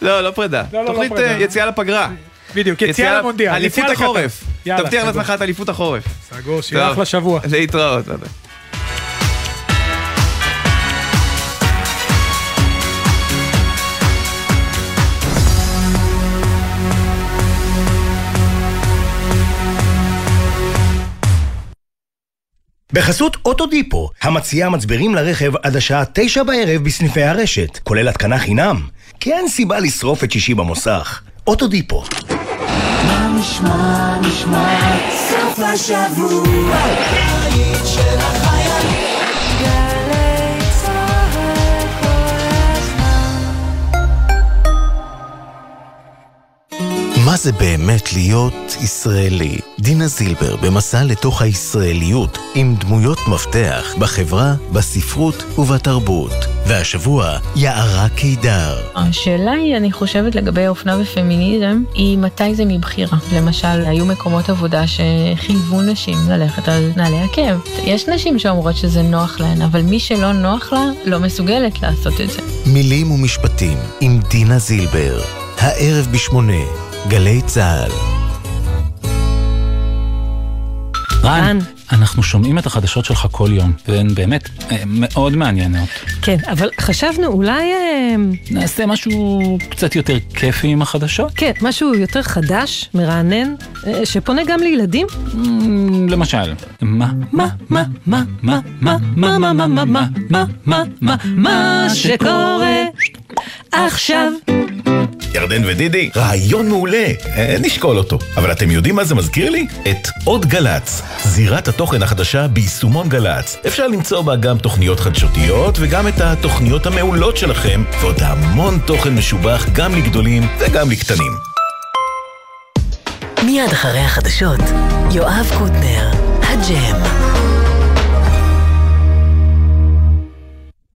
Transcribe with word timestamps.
לא, 0.02 0.22
לא 0.22 0.32
פרידה. 0.32 0.64
לא, 0.74 0.80
לא, 0.80 0.86
לא 0.86 0.92
תוכנית. 0.92 1.12
אה, 1.12 1.38
יציאה 1.40 1.66
לפגרה. 1.66 2.10
בדיוק, 2.56 2.82
יציאה 2.82 3.20
למונדיאל, 3.20 3.54
אליפות. 3.54 3.90
החורף. 3.90 4.44
תבטיח. 4.64 5.06
לעצמך 5.06 5.34
את 5.36 5.42
אליפות 5.42 5.70
החורף. 5.70 6.04
סגור, 6.30 6.62
שיהיה. 6.62 6.92
אחלה 6.92 7.06
שבוע. 7.06 7.40
להתראות. 7.52 8.06
בחסות 22.94 23.38
אוטודיפו, 23.46 24.10
המציעה 24.22 24.70
מצברים 24.70 25.16
לרכב 25.16 25.52
עד 25.64 25.76
השעה 25.76 26.04
תשע 26.14 26.44
בערב 26.44 26.84
בסניפי 26.84 27.24
הרשת, 27.24 27.80
כולל 27.84 28.08
התקנה 28.08 28.40
חינם. 28.40 28.82
כי 29.20 29.34
אין 29.34 29.48
סיבה 29.48 29.80
לשרוף 29.80 30.24
את 30.24 30.32
שישי 30.32 30.54
במוסך. 30.54 31.22
אוטודיפו. 31.48 32.04
מה 33.06 33.34
נשמע, 33.40 34.20
נשמע, 34.22 34.98
סוף 35.30 35.60
השבוע, 35.60 36.78
מה 47.32 47.38
זה 47.38 47.52
באמת 47.52 48.14
להיות 48.14 48.76
ישראלי? 48.82 49.58
דינה 49.80 50.08
זילבר 50.08 50.56
במסע 50.56 51.04
לתוך 51.04 51.42
הישראליות 51.42 52.38
עם 52.56 52.76
דמויות 52.76 53.18
מפתח 53.28 53.96
בחברה, 54.00 54.54
בספרות 54.72 55.44
ובתרבות. 55.58 56.32
והשבוע, 56.68 57.38
יערה 57.56 58.08
קידר. 58.16 58.78
השאלה 58.96 59.52
היא, 59.52 59.78
אני 59.78 59.92
חושבת 59.92 60.36
לגבי 60.36 60.68
אופנה 60.68 60.98
ופמיניזם, 61.02 61.84
היא 61.94 62.18
מתי 62.18 62.56
זה 62.56 62.66
מבחירה. 62.66 63.18
למשל, 63.36 63.86
היו 63.86 64.06
מקומות 64.06 64.50
עבודה 64.50 64.84
שחייבו 64.88 65.82
נשים 65.82 66.18
ללכת 66.30 66.68
על 66.68 66.92
נעלי 66.96 67.22
עקב. 67.22 67.82
יש 67.84 68.08
נשים 68.08 68.40
שאומרות 68.40 68.76
שזה 68.76 69.02
נוח 69.02 69.40
להן, 69.40 69.62
אבל 69.62 69.82
מי 69.82 70.00
שלא 70.00 70.34
נוח 70.34 70.74
לה, 70.74 70.86
לא 71.06 71.20
מסוגלת 71.20 71.82
לעשות 71.82 72.22
את 72.22 72.30
זה. 72.30 72.40
מילים 72.66 73.12
ומשפטים 73.12 73.78
עם 74.02 74.20
דינה 74.30 74.60
זילבר. 74.60 75.22
הערב 75.58 76.08
בשמונה, 76.12 76.91
גלי 77.08 77.42
צה"ל. 77.46 77.92
רן, 81.24 81.60
אנחנו 81.92 82.24
שומעים 82.24 82.58
את 82.58 82.66
החדשות 82.66 83.06
שלך 83.06 83.28
כל 83.32 83.50
יום, 83.52 83.72
והן 83.88 84.16
באמת 84.16 84.50
אה, 84.72 84.84
מאוד 84.86 85.36
מעניינות. 85.36 85.90
כן, 86.22 86.38
אבל 86.52 86.70
חשבנו 86.80 87.28
אולי... 87.28 87.74
אה, 87.74 88.16
נעשה 88.52 88.86
משהו 88.86 89.40
קצת 89.70 89.96
יותר 89.96 90.18
כיפי 90.34 90.68
עם 90.68 90.82
החדשות? 90.82 91.32
כן, 91.36 91.52
משהו 91.62 91.96
יותר 91.96 92.22
חדש, 92.22 92.90
מרענן, 92.94 93.54
אה, 93.88 94.06
שפונה 94.06 94.42
גם 94.48 94.60
לילדים? 94.60 95.08
למשל, 96.10 96.54
מה, 96.82 97.12
מה, 97.32 97.48
מה, 97.70 97.84
מה, 98.06 98.24
מה, 98.42 98.60
מה, 98.82 98.98
מה, 99.16 99.38
מה, 99.38 99.54
מה, 99.54 99.68
מה, 99.68 99.86
מה, 99.86 100.06
מה, 100.30 100.46
מה, 100.66 100.84
מה, 101.02 101.16
מה 101.36 101.88
שקורה 101.94 102.84
עכשיו. 103.72 104.32
ירדן 105.34 105.62
ודידי, 105.66 106.10
רעיון 106.16 106.70
מעולה, 106.70 107.08
אה, 107.38 107.56
נשקול 107.60 107.98
אותו. 107.98 108.20
אבל 108.38 108.52
אתם 108.52 108.72
יודעים 108.72 108.96
מה 108.96 109.04
זה 109.04 109.16
מזכיר 109.16 109.50
לי? 109.50 109.68
את 109.92 110.08
עוד 110.24 110.46
גל"צ, 110.46 111.02
זירת 111.24 111.68
התוכן 111.68 112.04
החדשה 112.04 112.48
ביישומון 112.48 113.10
גל"צ. 113.10 113.58
אפשר 113.68 113.88
למצוא 113.88 114.22
בה 114.22 114.36
גם 114.36 114.58
תוכניות 114.58 115.00
חדשותיות 115.00 115.78
וגם 115.80 116.08
את 116.08 116.22
התוכניות 116.22 116.86
המעולות 116.86 117.38
שלכם, 117.38 117.84
ועוד 118.02 118.18
המון 118.22 118.80
תוכן 118.86 119.16
משובח 119.16 119.66
גם 119.74 119.96
לגדולים 119.96 120.48
וגם 120.60 120.92
לקטנים. 120.92 121.34
מיד 123.46 123.72
אחרי 123.72 124.00
החדשות, 124.00 124.62
יואב 125.12 125.52
קוטנר, 125.58 126.12
הג'ם. 126.42 127.41